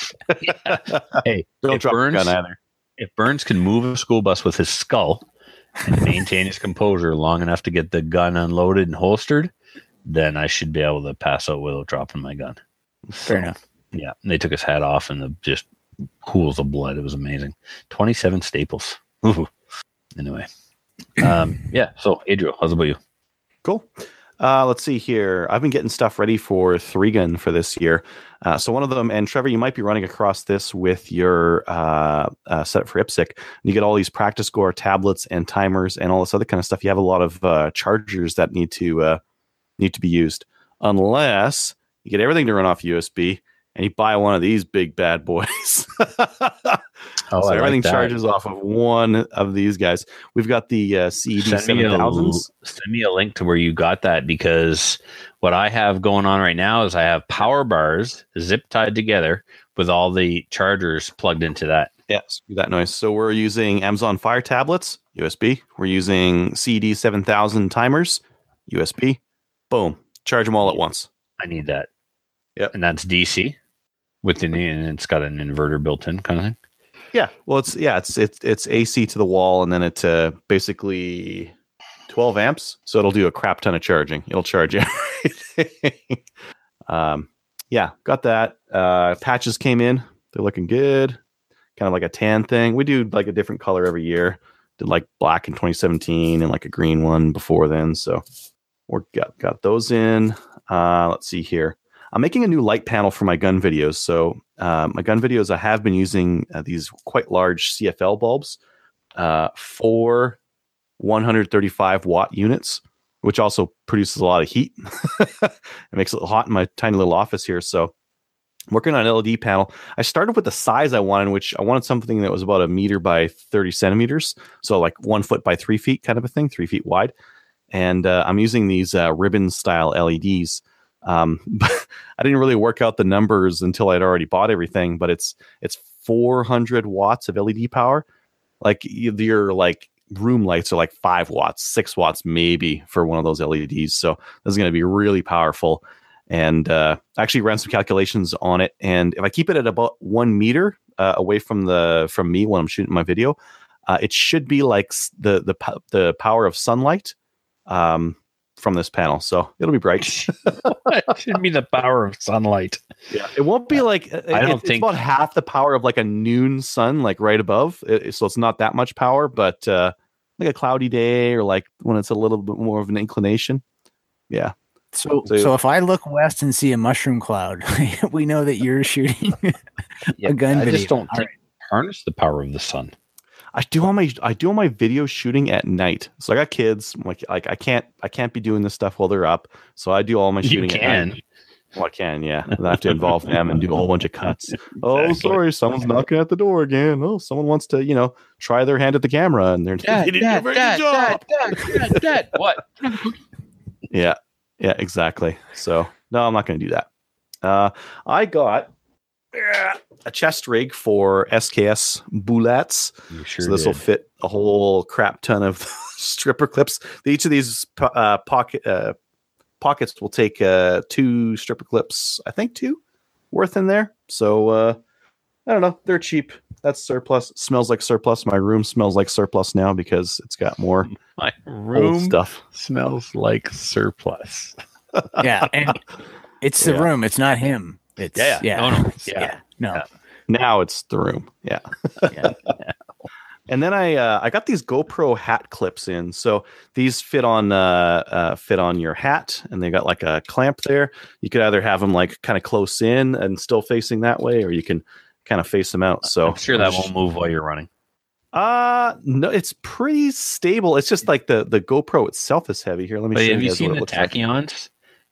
[1.25, 2.59] hey, Don't if drop Burns, gun either.
[2.97, 5.21] if Burns can move a school bus with his skull
[5.85, 9.51] and maintain his composure long enough to get the gun unloaded and holstered,
[10.05, 12.55] then I should be able to pass out without dropping my gun.
[13.11, 13.65] Fair enough.
[13.91, 15.65] Yeah, and they took his hat off and the just
[16.27, 16.97] pools of blood.
[16.97, 17.53] It was amazing.
[17.89, 18.97] Twenty-seven staples.
[19.25, 19.47] Ooh.
[20.17, 20.45] Anyway,
[21.23, 21.91] um, yeah.
[21.97, 22.95] So, Adriel, how's about you?
[23.63, 23.83] Cool.
[24.39, 25.47] Uh, let's see here.
[25.49, 28.03] I've been getting stuff ready for three gun for this year.
[28.41, 31.63] Uh, so one of them, and Trevor, you might be running across this with your
[31.67, 33.27] uh, uh, setup for IPSC.
[33.63, 36.65] You get all these practice score tablets and timers and all this other kind of
[36.65, 36.83] stuff.
[36.83, 39.19] You have a lot of uh, chargers that need to uh,
[39.79, 40.45] need to be used,
[40.81, 41.73] unless
[42.03, 43.39] you get everything to run off USB
[43.75, 45.87] and you buy one of these big bad boys.
[47.31, 47.91] Oh, so I everything that.
[47.91, 50.05] charges off of one of these guys.
[50.35, 51.97] We've got the uh, CED Send me, a,
[52.63, 54.99] send me a link to where you got that because
[55.39, 59.43] what I have going on right now is I have power bars zip tied together
[59.77, 61.91] with all the chargers plugged into that.
[62.07, 62.93] Yeah, screw that noise.
[62.93, 65.61] So we're using Amazon Fire tablets, USB.
[65.79, 68.21] We're using CD seven thousand timers,
[68.71, 69.21] USB.
[69.71, 71.09] Boom, charge them all at once.
[71.41, 71.89] I need that.
[72.57, 72.75] Yep.
[72.75, 73.55] And that's DC
[74.23, 76.57] with the and it's got an inverter built in kind of thing.
[77.13, 80.31] Yeah, well, it's yeah, it's it's it's AC to the wall, and then it's uh,
[80.47, 81.53] basically
[82.07, 82.77] twelve amps.
[82.85, 84.23] So it'll do a crap ton of charging.
[84.27, 84.75] It'll charge
[85.55, 86.23] everything.
[86.87, 87.29] um,
[87.69, 88.57] yeah, got that.
[88.71, 90.01] Uh, patches came in.
[90.31, 91.17] They're looking good.
[91.77, 92.75] Kind of like a tan thing.
[92.75, 94.39] We do like a different color every year.
[94.79, 97.93] Did like black in 2017 and like a green one before then.
[97.93, 98.23] So
[98.87, 100.35] we're got got those in.
[100.69, 101.77] Uh, let's see here.
[102.13, 103.95] I'm making a new light panel for my gun videos.
[103.95, 108.59] So uh, my gun videos, I have been using uh, these quite large CFL bulbs,
[109.15, 110.39] uh, four
[110.99, 112.81] 135 watt units,
[113.21, 114.73] which also produces a lot of heat.
[115.19, 115.59] it
[115.91, 117.61] makes it hot in my tiny little office here.
[117.61, 117.85] So
[118.67, 119.73] I'm working on an LED panel.
[119.97, 122.67] I started with the size I wanted, which I wanted something that was about a
[122.67, 124.35] meter by 30 centimeters.
[124.61, 127.11] So like one foot by three feet kind of a thing, three feet wide.
[127.71, 130.61] And uh, I'm using these uh, ribbon style LEDs.
[131.05, 131.87] Um, but
[132.17, 135.77] I didn't really work out the numbers until I'd already bought everything, but it's it's
[136.01, 138.05] 400 watts of LED power.
[138.61, 143.25] Like your like room lights are like five watts, six watts maybe for one of
[143.25, 143.93] those LEDs.
[143.93, 145.83] So this is going to be really powerful.
[146.27, 149.67] And uh, I actually ran some calculations on it, and if I keep it at
[149.67, 153.35] about one meter uh, away from the from me when I'm shooting my video,
[153.87, 155.55] uh, it should be like the the
[155.91, 157.13] the power of sunlight
[157.65, 158.15] um,
[158.63, 159.19] from this panel.
[159.19, 160.07] So it'll be bright.
[160.45, 162.79] it should be the power of sunlight.
[163.11, 165.97] Yeah, it won't be like I don't it's think- about half the power of like
[165.97, 167.83] a noon sun, like right above.
[167.85, 169.91] It- so it's not that much power, but uh,
[170.39, 173.61] like a cloudy day or like when it's a little bit more of an inclination.
[174.29, 174.53] Yeah,
[174.93, 177.63] So, So- so if I look west and see a mushroom cloud,
[178.11, 179.33] we know that you're shooting
[180.23, 180.77] a gun I video.
[180.77, 181.29] just don't All think
[181.69, 182.91] harness the power of the sun.
[183.55, 186.09] I do all my I do all my video shooting at night.
[186.19, 186.95] So I got kids.
[186.95, 189.47] I'm like like I can't I can't be doing this stuff while they're up.
[189.75, 190.71] So I do all my You shooting.
[190.73, 191.09] At can.
[191.09, 191.25] night.
[191.75, 192.21] Well, I can.
[192.21, 194.53] Yeah, I have to involve them and do a whole bunch of cuts.
[194.83, 197.01] Oh, sorry, someone's knocking at the door again.
[197.03, 200.11] Oh, someone wants to you know try their hand at the camera and they're they
[200.11, 201.25] didn't do a job.
[201.27, 202.67] dad, dad, what?
[203.91, 204.15] Yeah,
[204.59, 205.37] yeah, exactly.
[205.53, 206.87] So no, I'm not going to do that.
[207.41, 207.71] Uh,
[208.05, 208.67] I got uh,
[210.05, 212.91] a chest rig for SKS bullets.
[213.25, 215.57] Sure so this will fit a whole crap ton of
[215.97, 216.79] stripper clips.
[217.05, 218.93] Each of these uh, pocket uh,
[219.61, 222.19] pockets will take uh, two stripper clips.
[222.25, 222.81] I think two
[223.31, 223.93] worth in there.
[224.09, 224.73] So uh,
[225.47, 225.79] I don't know.
[225.85, 226.31] They're cheap.
[226.61, 227.33] That's surplus.
[227.35, 228.25] Smells like surplus.
[228.25, 232.41] My room smells like surplus now because it's got more My old room stuff.
[232.51, 234.55] smells like surplus.
[235.23, 235.77] yeah, and
[236.41, 236.79] it's the Yeah.
[236.83, 237.03] room.
[237.03, 237.79] It's not him.
[237.97, 238.69] It's Yeah, yeah, yeah.
[238.69, 238.91] No, no.
[239.05, 239.39] yeah, Yeah.
[239.59, 239.73] no.
[239.75, 239.83] Yeah.
[240.27, 241.29] Now it's the room.
[241.43, 241.59] Yeah.
[242.01, 242.33] Yeah.
[243.49, 246.13] And then I uh, I got these GoPro hat clips in.
[246.13, 250.21] So these fit on uh, uh, fit on your hat, and they got like a
[250.27, 250.91] clamp there.
[251.19, 254.43] You could either have them like kind of close in and still facing that way,
[254.45, 254.81] or you can
[255.25, 256.05] kind of face them out.
[256.05, 257.67] So I'm sure that won't move while you're running.
[258.31, 260.77] Uh no, it's pretty stable.
[260.77, 262.87] It's just like the the GoPro itself is heavy.
[262.87, 264.15] Here, let me But show have you you seen the it looks like.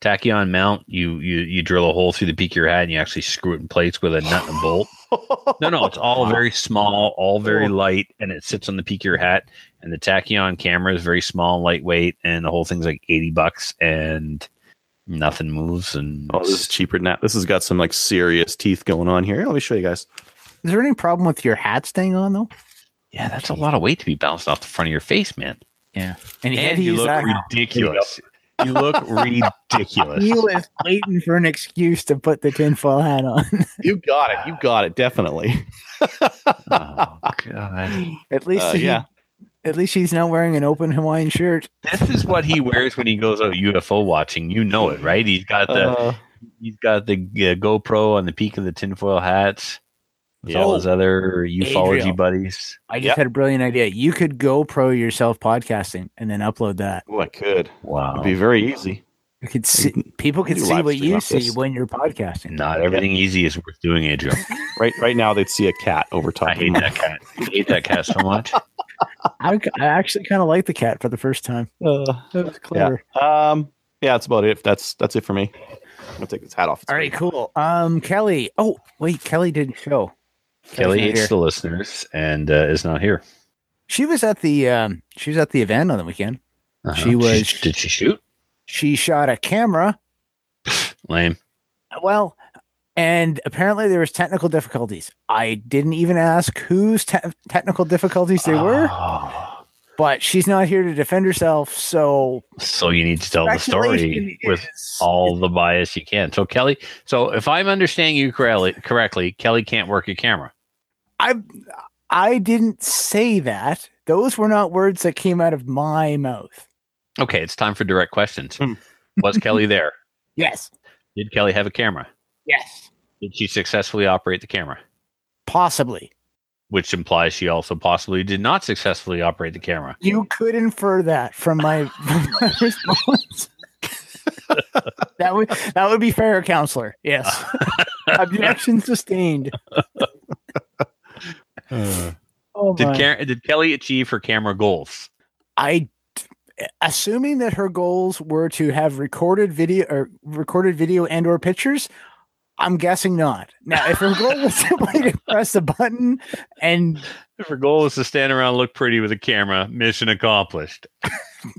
[0.01, 0.19] Tachyons?
[0.21, 2.91] Tachyon mount, you you you drill a hole through the peak of your hat and
[2.91, 4.87] you actually screw it in place with a nut and a bolt.
[5.61, 7.69] No, no, it's all very small, all very Oh.
[7.73, 9.43] light, and it sits on the peak of your hat.
[9.81, 13.73] And the Tachyon camera is very small, lightweight, and the whole thing's like eighty bucks.
[13.81, 14.47] And
[15.07, 17.21] Nothing moves, and Oh, this is cheaper than that.
[17.21, 19.43] This has got some like serious teeth going on here.
[19.45, 20.05] Let me show you guys.
[20.63, 22.47] Is there any problem with your hat staying on though?
[23.11, 25.35] yeah, that's a lot of weight to be bounced off the front of your face,
[25.35, 25.57] man.
[25.93, 26.15] Yeah.
[26.43, 27.25] And, he had And you look that.
[27.49, 28.21] ridiculous.
[28.65, 30.23] You look ridiculous.
[30.23, 33.45] He was waiting for an excuse to put the tinfoil hat on.
[33.83, 34.37] You got it.
[34.47, 34.95] You got it.
[34.95, 35.65] Definitely.
[36.71, 38.07] oh god.
[38.29, 39.03] At least Uh, he- yeah.
[39.63, 41.69] At least he's not wearing an open Hawaiian shirt.
[41.91, 44.49] This is what he wears when he goes out UFO watching.
[44.49, 45.23] You know it, right?
[45.25, 46.13] He's got the Uh,
[46.59, 49.79] he's got the uh, GoPro on the peak of the tinfoil hats.
[50.43, 52.15] With all his other ufology Adriel.
[52.15, 52.79] buddies.
[52.89, 53.17] I just Yep.
[53.17, 53.85] had a brilliant idea.
[53.85, 57.03] You could GoPro yourself podcasting and then upload that.
[57.09, 57.69] oh, I could.
[57.83, 58.13] Wow.
[58.13, 59.03] It'd be very easy.
[59.41, 61.55] You could see people could see what you see this.
[61.55, 62.51] when you're podcasting.
[62.51, 64.35] Not everything easy is worth doing, Adriel.
[64.79, 64.93] Right.
[64.99, 66.49] Right now, they'd see a cat over top.
[66.49, 67.19] I hate that cat.
[67.37, 68.51] I hate that cat so much.
[69.39, 71.69] I, I actually kind of like the cat for the first time.
[71.85, 73.03] Uh, That was clever.
[73.21, 73.69] um.
[74.01, 74.63] Yeah, that's about it.
[74.63, 75.51] That's that's it for me.
[76.09, 76.81] I'm gonna take this hat off.
[76.81, 77.51] It's All right, cool.
[77.55, 78.49] Um, Kelly.
[78.57, 80.11] Oh, wait, Kelly didn't show.
[80.71, 81.27] Kelly hates here.
[81.27, 83.21] the listeners and uh, is not here.
[83.87, 86.39] She was at the um, she was at the event on the weekend.
[86.85, 86.95] Uh-huh.
[86.95, 88.21] She was- Did she shoot?
[88.65, 89.99] She shot a camera.
[91.09, 91.37] Lame.
[92.01, 92.37] Well,
[92.95, 95.11] and apparently there was technical difficulties.
[95.27, 97.17] I didn't even ask whose te-
[97.49, 99.50] technical difficulties they were, Oh,
[100.01, 101.77] but she's not here to defend herself.
[101.77, 104.67] So so you need to tell the story speculation with
[104.99, 106.31] all the bias you can.
[106.31, 110.51] So Kelly, so if I'm understanding you correctly, correctly, Kelly can't work a camera.
[111.19, 111.35] I
[112.09, 113.91] I didn't say that.
[114.07, 116.67] Those were not words that came out of my mouth.
[117.19, 118.57] Okay, it's time for direct questions.
[118.57, 118.73] Hmm.
[119.21, 119.93] Was Kelly there?
[120.37, 120.71] Yes.
[121.17, 122.07] Did Kelly have a camera?
[122.45, 122.89] Yes.
[123.21, 124.79] Did she successfully operate the camera?
[125.45, 126.13] Possibly.
[126.71, 129.97] Which implies she also possibly did not successfully operate the camera.
[129.99, 133.49] You could infer that from my, from my response.
[135.19, 136.95] that would that would be fair, counselor.
[137.03, 137.43] Yes.
[138.07, 139.51] Objection sustained.
[141.69, 142.11] Uh,
[142.55, 142.97] oh Did my.
[142.97, 145.09] Karen, did Kelly achieve her camera goals?
[145.57, 145.89] I
[146.81, 151.89] assuming that her goals were to have recorded video or recorded video and or pictures,
[152.57, 153.51] I'm guessing not.
[153.65, 156.19] Now, if her goal was simply to press a button
[156.61, 156.99] and
[157.39, 160.85] If her goal was to stand around, and look pretty with a camera, mission accomplished.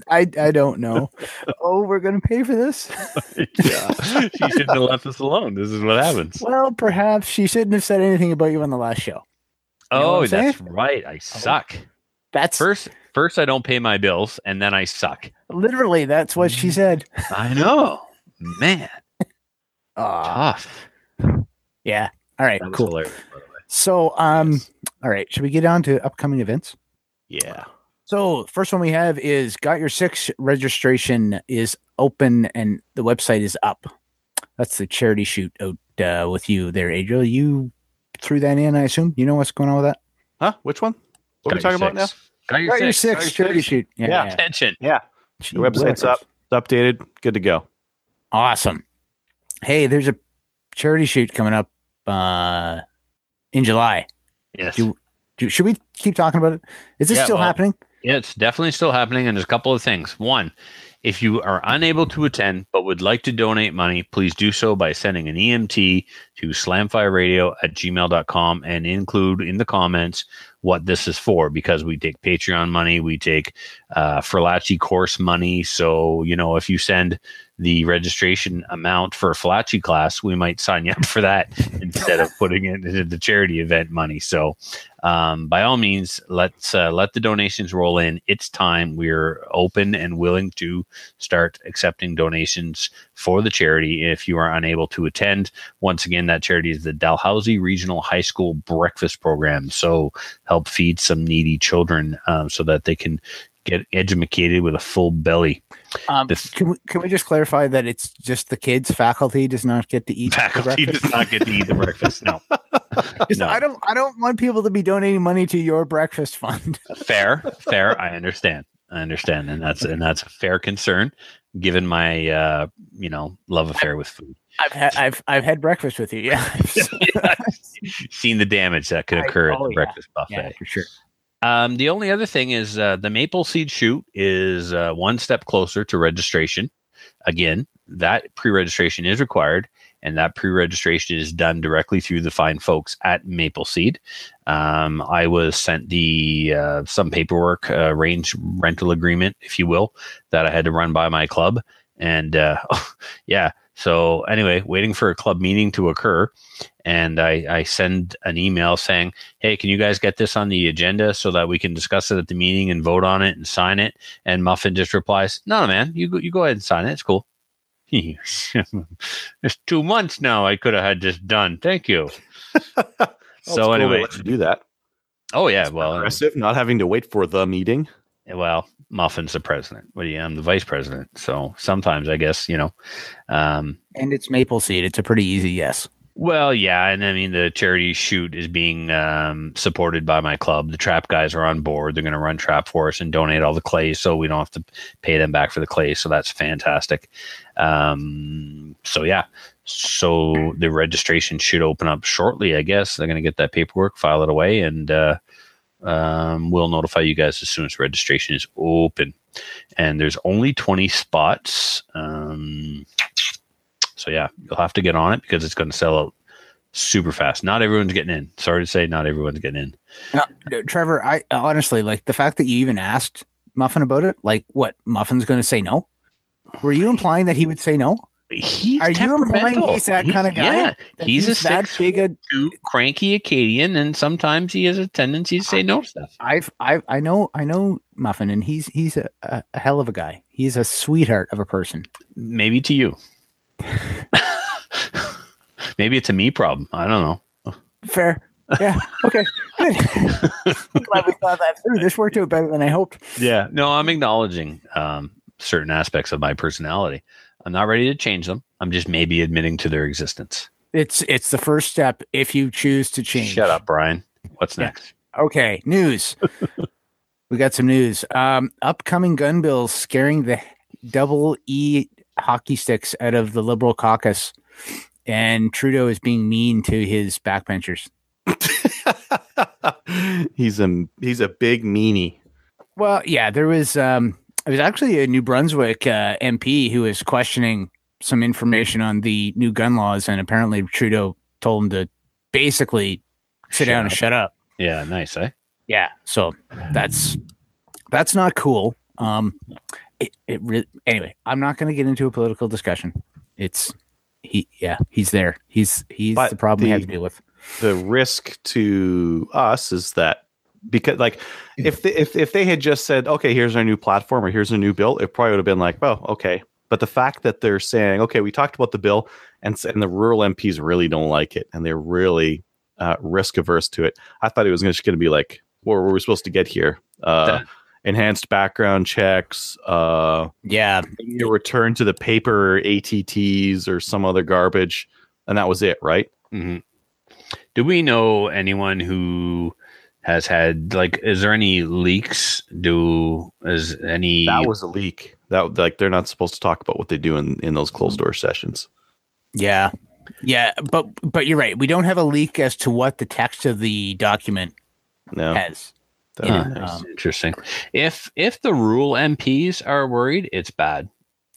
[0.08, 1.10] I I don't know.
[1.60, 2.88] oh, we're gonna pay for this?
[3.36, 5.54] yeah, she shouldn't have left us alone.
[5.54, 6.40] This is what happens.
[6.40, 9.24] Well, perhaps she shouldn't have said anything about you on the last show.
[9.90, 10.72] what oh, that's saying?
[10.72, 11.04] right.
[11.04, 11.76] I oh, suck.
[12.32, 15.30] That's First, first I don't pay my bills, and then I suck.
[15.50, 16.72] literally that's what she mm.
[16.72, 17.04] said.
[17.30, 18.00] I know,
[18.38, 18.88] man.
[19.96, 20.52] Ah,
[21.18, 21.46] Tough.
[21.84, 22.08] yeah.
[22.38, 22.86] All right, That cool.
[22.88, 23.60] hilarious, by the way.
[23.68, 24.60] So, um,
[25.02, 26.76] all right, should we get on to upcoming events?
[27.28, 27.64] Yeah.
[28.04, 33.40] So, first one we have is Got Your Six registration is open and the website
[33.40, 33.86] is up.
[34.58, 37.24] That's the charity shoot out uh, with you there, Adriel.
[37.24, 37.72] You
[38.20, 39.14] threw that in, I assume.
[39.16, 39.98] You know what's going on with that?
[40.40, 40.54] Huh?
[40.62, 40.94] Which one?
[41.42, 42.06] What are we talking your about now?
[42.48, 43.00] Got your Got Your six.
[43.00, 43.68] Six Got Your charity Six.
[43.68, 43.88] shoot.
[43.96, 44.08] Yeah.
[44.08, 44.24] Yeah.
[44.24, 44.32] yeah.
[44.34, 44.76] Attention.
[44.80, 44.98] Yeah.
[45.40, 46.04] Gee The website's whiz.
[46.04, 46.18] up.
[46.20, 47.06] It's updated.
[47.22, 47.66] Good to go.
[48.30, 48.84] Awesome.
[49.62, 50.16] Hey, there's a
[50.74, 51.70] charity shoot coming up
[52.06, 52.80] uh,
[53.52, 54.06] in July.
[54.58, 54.76] Yes.
[54.76, 54.96] Do,
[55.38, 56.62] do, should we keep talking about it?
[56.98, 57.74] Is this Yeah, still well, happening?
[58.02, 59.28] Yeah, it's definitely still happening.
[59.28, 60.18] And there's a couple of things.
[60.18, 60.52] One,
[61.02, 64.76] if you are unable to attend but would like to donate money, please do so
[64.76, 66.04] by sending an EMT
[66.36, 70.24] to slamfireradio at gmail.com and include in the comments
[70.60, 73.54] what this is for because we take Patreon money, we take
[73.96, 75.62] uh, Ferlacci course money.
[75.62, 77.18] So, you know, if you send
[77.58, 81.48] the registration amount for a Falachi class, we might sign you up for that
[81.80, 84.18] instead of putting it into the charity event money.
[84.18, 84.56] So,
[85.04, 88.20] um, by all means, let's uh, let the donations roll in.
[88.26, 88.96] It's time.
[88.96, 90.86] We're open and willing to
[91.18, 94.04] start accepting donations for the charity.
[94.04, 98.20] If you are unable to attend, once again, that charity is the Dalhousie Regional High
[98.20, 99.70] School Breakfast Program.
[99.70, 100.12] So,
[100.44, 103.20] help feed some needy children um, so that they can
[103.64, 105.62] get educated with a full belly.
[106.08, 108.90] Um, this- can, we, can we just clarify that it's just the kids?
[108.90, 111.02] Faculty does not get to eat the Faculty breakfast?
[111.02, 112.22] does not get to eat the breakfast.
[112.24, 112.40] No,
[112.92, 113.48] 'Cause no.
[113.48, 113.78] I don't.
[113.86, 116.78] I don't want people to be donating money to your breakfast fund.
[116.96, 118.00] fair, fair.
[118.00, 118.64] I understand.
[118.90, 121.12] I understand, and that's and that's a fair concern,
[121.58, 124.34] given my uh, you know love affair with food.
[124.58, 124.96] I've had.
[124.96, 125.22] I've.
[125.26, 126.20] I've had breakfast with you.
[126.20, 126.44] Yeah.
[128.10, 129.74] Seen the damage that could I- occur at oh, the yeah.
[129.74, 130.34] breakfast buffet.
[130.34, 130.84] yeah, for sure.
[131.42, 135.44] Um, the only other thing is uh, the Maple Seed Shoot is uh, one step
[135.44, 136.70] closer to registration.
[137.26, 139.68] Again, that pre-registration is required,
[140.02, 144.00] and that pre-registration is done directly through the fine folks at Maple Seed.
[144.46, 149.94] Um, I was sent the uh, some paperwork, uh, range rental agreement, if you will,
[150.30, 151.60] that I had to run by my club.
[151.98, 152.56] And uh,
[153.26, 153.50] yeah.
[153.74, 156.30] So anyway, waiting for a club meeting to occur,
[156.84, 160.68] and I, I send an email saying, "Hey, can you guys get this on the
[160.68, 163.46] agenda so that we can discuss it at the meeting and vote on it and
[163.46, 163.94] sign it?"
[164.24, 166.92] And Muffin just replies, "No, man, you go, you go ahead and sign it.
[166.92, 167.26] It's cool."
[167.92, 170.46] it's two months now.
[170.46, 171.58] I could have had this done.
[171.58, 172.10] Thank you.
[173.44, 174.62] Well, so cool anyway, you do that.
[175.34, 177.88] oh yeah, well, Aggressive, not having to wait for the meeting.
[178.26, 179.86] Well, Muffin's the president.
[179.94, 180.20] What do you?
[180.20, 181.16] I'm the vice president.
[181.18, 182.72] So sometimes I guess you know.
[183.28, 184.84] Um, And it's maple seed.
[184.84, 185.88] It's a pretty easy yes.
[186.14, 190.70] Well, yeah, and I mean the charity shoot is being um, supported by my club.
[190.70, 191.94] The trap guys are on board.
[191.94, 194.38] They're going to run trap for us and donate all the clay, so we don't
[194.38, 194.64] have to
[195.00, 195.94] pay them back for the clay.
[195.94, 197.08] So that's fantastic.
[197.56, 199.24] Um, so yeah,
[199.64, 202.56] so the registration should open up shortly.
[202.56, 205.16] I guess they're going to get that paperwork, file it away, and uh,
[205.82, 209.14] um, we'll notify you guys as soon as registration is open.
[209.76, 211.82] And there's only 20 spots.
[211.94, 212.86] Um,
[213.96, 216.14] so yeah, you'll have to get on it because it's going to sell out
[216.72, 217.44] super fast.
[217.44, 218.30] Not everyone's getting in.
[218.36, 219.74] Sorry to say, not everyone's getting in.
[220.66, 223.24] Trevor, I honestly like the fact that you even asked
[223.54, 224.16] Muffin about it.
[224.22, 224.74] Like, what?
[224.84, 225.86] Muffin's going to say no?
[226.62, 227.98] Were you implying that he would say no?
[228.40, 230.42] He's Are you implying he's that kinda guy?
[230.42, 231.98] Yeah, That he's, a that big.
[231.98, 232.10] A,
[232.64, 236.14] cranky Acadian, and sometimes he has a tendency to say no stuff.
[236.20, 239.88] I've, I, I know, I know Muffin, and he's he's a, a, a hell of
[239.88, 240.22] a guy.
[240.28, 241.84] He's a sweetheart of a person.
[242.16, 242.96] Maybe to you.
[245.78, 246.68] Maybe it's a me problem.
[246.72, 247.54] I don't know.
[247.84, 248.20] Fair.
[248.60, 248.78] Yeah.
[249.04, 249.24] Okay.
[249.58, 249.76] Good.
[250.46, 251.78] I'm glad we thought that through.
[251.78, 252.98] This worked out better than I hoped.
[253.18, 253.48] Yeah.
[253.50, 257.02] No, I'm acknowledging um, certain aspects of my personality.
[257.44, 258.42] I'm not ready to change them.
[258.60, 260.48] I'm just maybe admitting to their existence.
[260.72, 263.30] It's it's the first step if you choose to change.
[263.34, 264.04] Shut up, Brian.
[264.36, 264.66] What's Yeah.
[264.66, 264.94] next?
[265.18, 266.16] Okay, news.
[267.30, 268.04] we got some news.
[268.14, 270.40] Um, upcoming gun bills scaring the
[270.88, 271.88] double E
[272.18, 274.32] hockey sticks out of the Liberal caucus,
[275.04, 277.90] and Trudeau is being mean to his backbenchers.
[280.34, 282.18] he's a he's a big meanie.
[282.76, 284.16] Well, yeah, there was um,
[284.46, 287.70] it was actually a New Brunswick uh, MP who was questioning
[288.00, 291.88] some information on the new gun laws, and apparently Trudeau told him to
[292.32, 293.02] basically
[293.50, 294.34] sit Shut down and shut up.
[294.58, 295.30] Yeah, nice, eh?
[295.66, 296.34] Yeah, so
[296.72, 297.16] that's
[297.90, 298.74] that's not cool.
[298.98, 299.38] Um,
[300.00, 301.14] it it re- anyway.
[301.24, 303.02] I'm not going to get into a political discussion.
[303.36, 303.72] It's
[304.22, 305.36] he, yeah, he's there.
[305.48, 307.20] He's he's But the problem we have to deal with.
[307.60, 310.21] The risk to us is that
[310.70, 311.20] because like
[311.58, 314.52] if they, if if they had just said okay here's our new platform or here's
[314.52, 316.42] a new bill it probably would have been like well okay.
[316.68, 319.08] But the fact that they're saying okay we talked about the bill
[319.42, 322.44] and and the rural MPs really don't like it and they're really
[322.78, 325.74] uh, risk averse to it I thought it was just going to be like what
[325.74, 326.80] were we supposed to get here?
[327.02, 327.40] Uh,
[327.84, 330.82] enhanced background checks uh Yeah,
[331.20, 334.88] a return to the paper ATTs or some other garbage
[335.26, 336.08] and that was it right?
[336.30, 336.58] Hmm
[337.54, 339.54] Do we know anyone who
[340.02, 341.00] has had like?
[341.02, 342.42] Is there any leaks?
[342.60, 344.26] Do is any?
[344.26, 347.16] that was a leak that like they're not supposed to talk about what they do
[347.16, 348.68] in in those closed door sessions
[349.34, 349.70] yeah,
[350.22, 350.52] yeah.
[350.70, 351.58] But but you're right.
[351.58, 354.54] We don't have a leak as to what the text of the document
[355.12, 355.72] no has.
[356.16, 356.64] that- Yeah.
[356.64, 357.34] Um, interesting.
[357.72, 360.88] If if the rule MPs are worried, it's bad.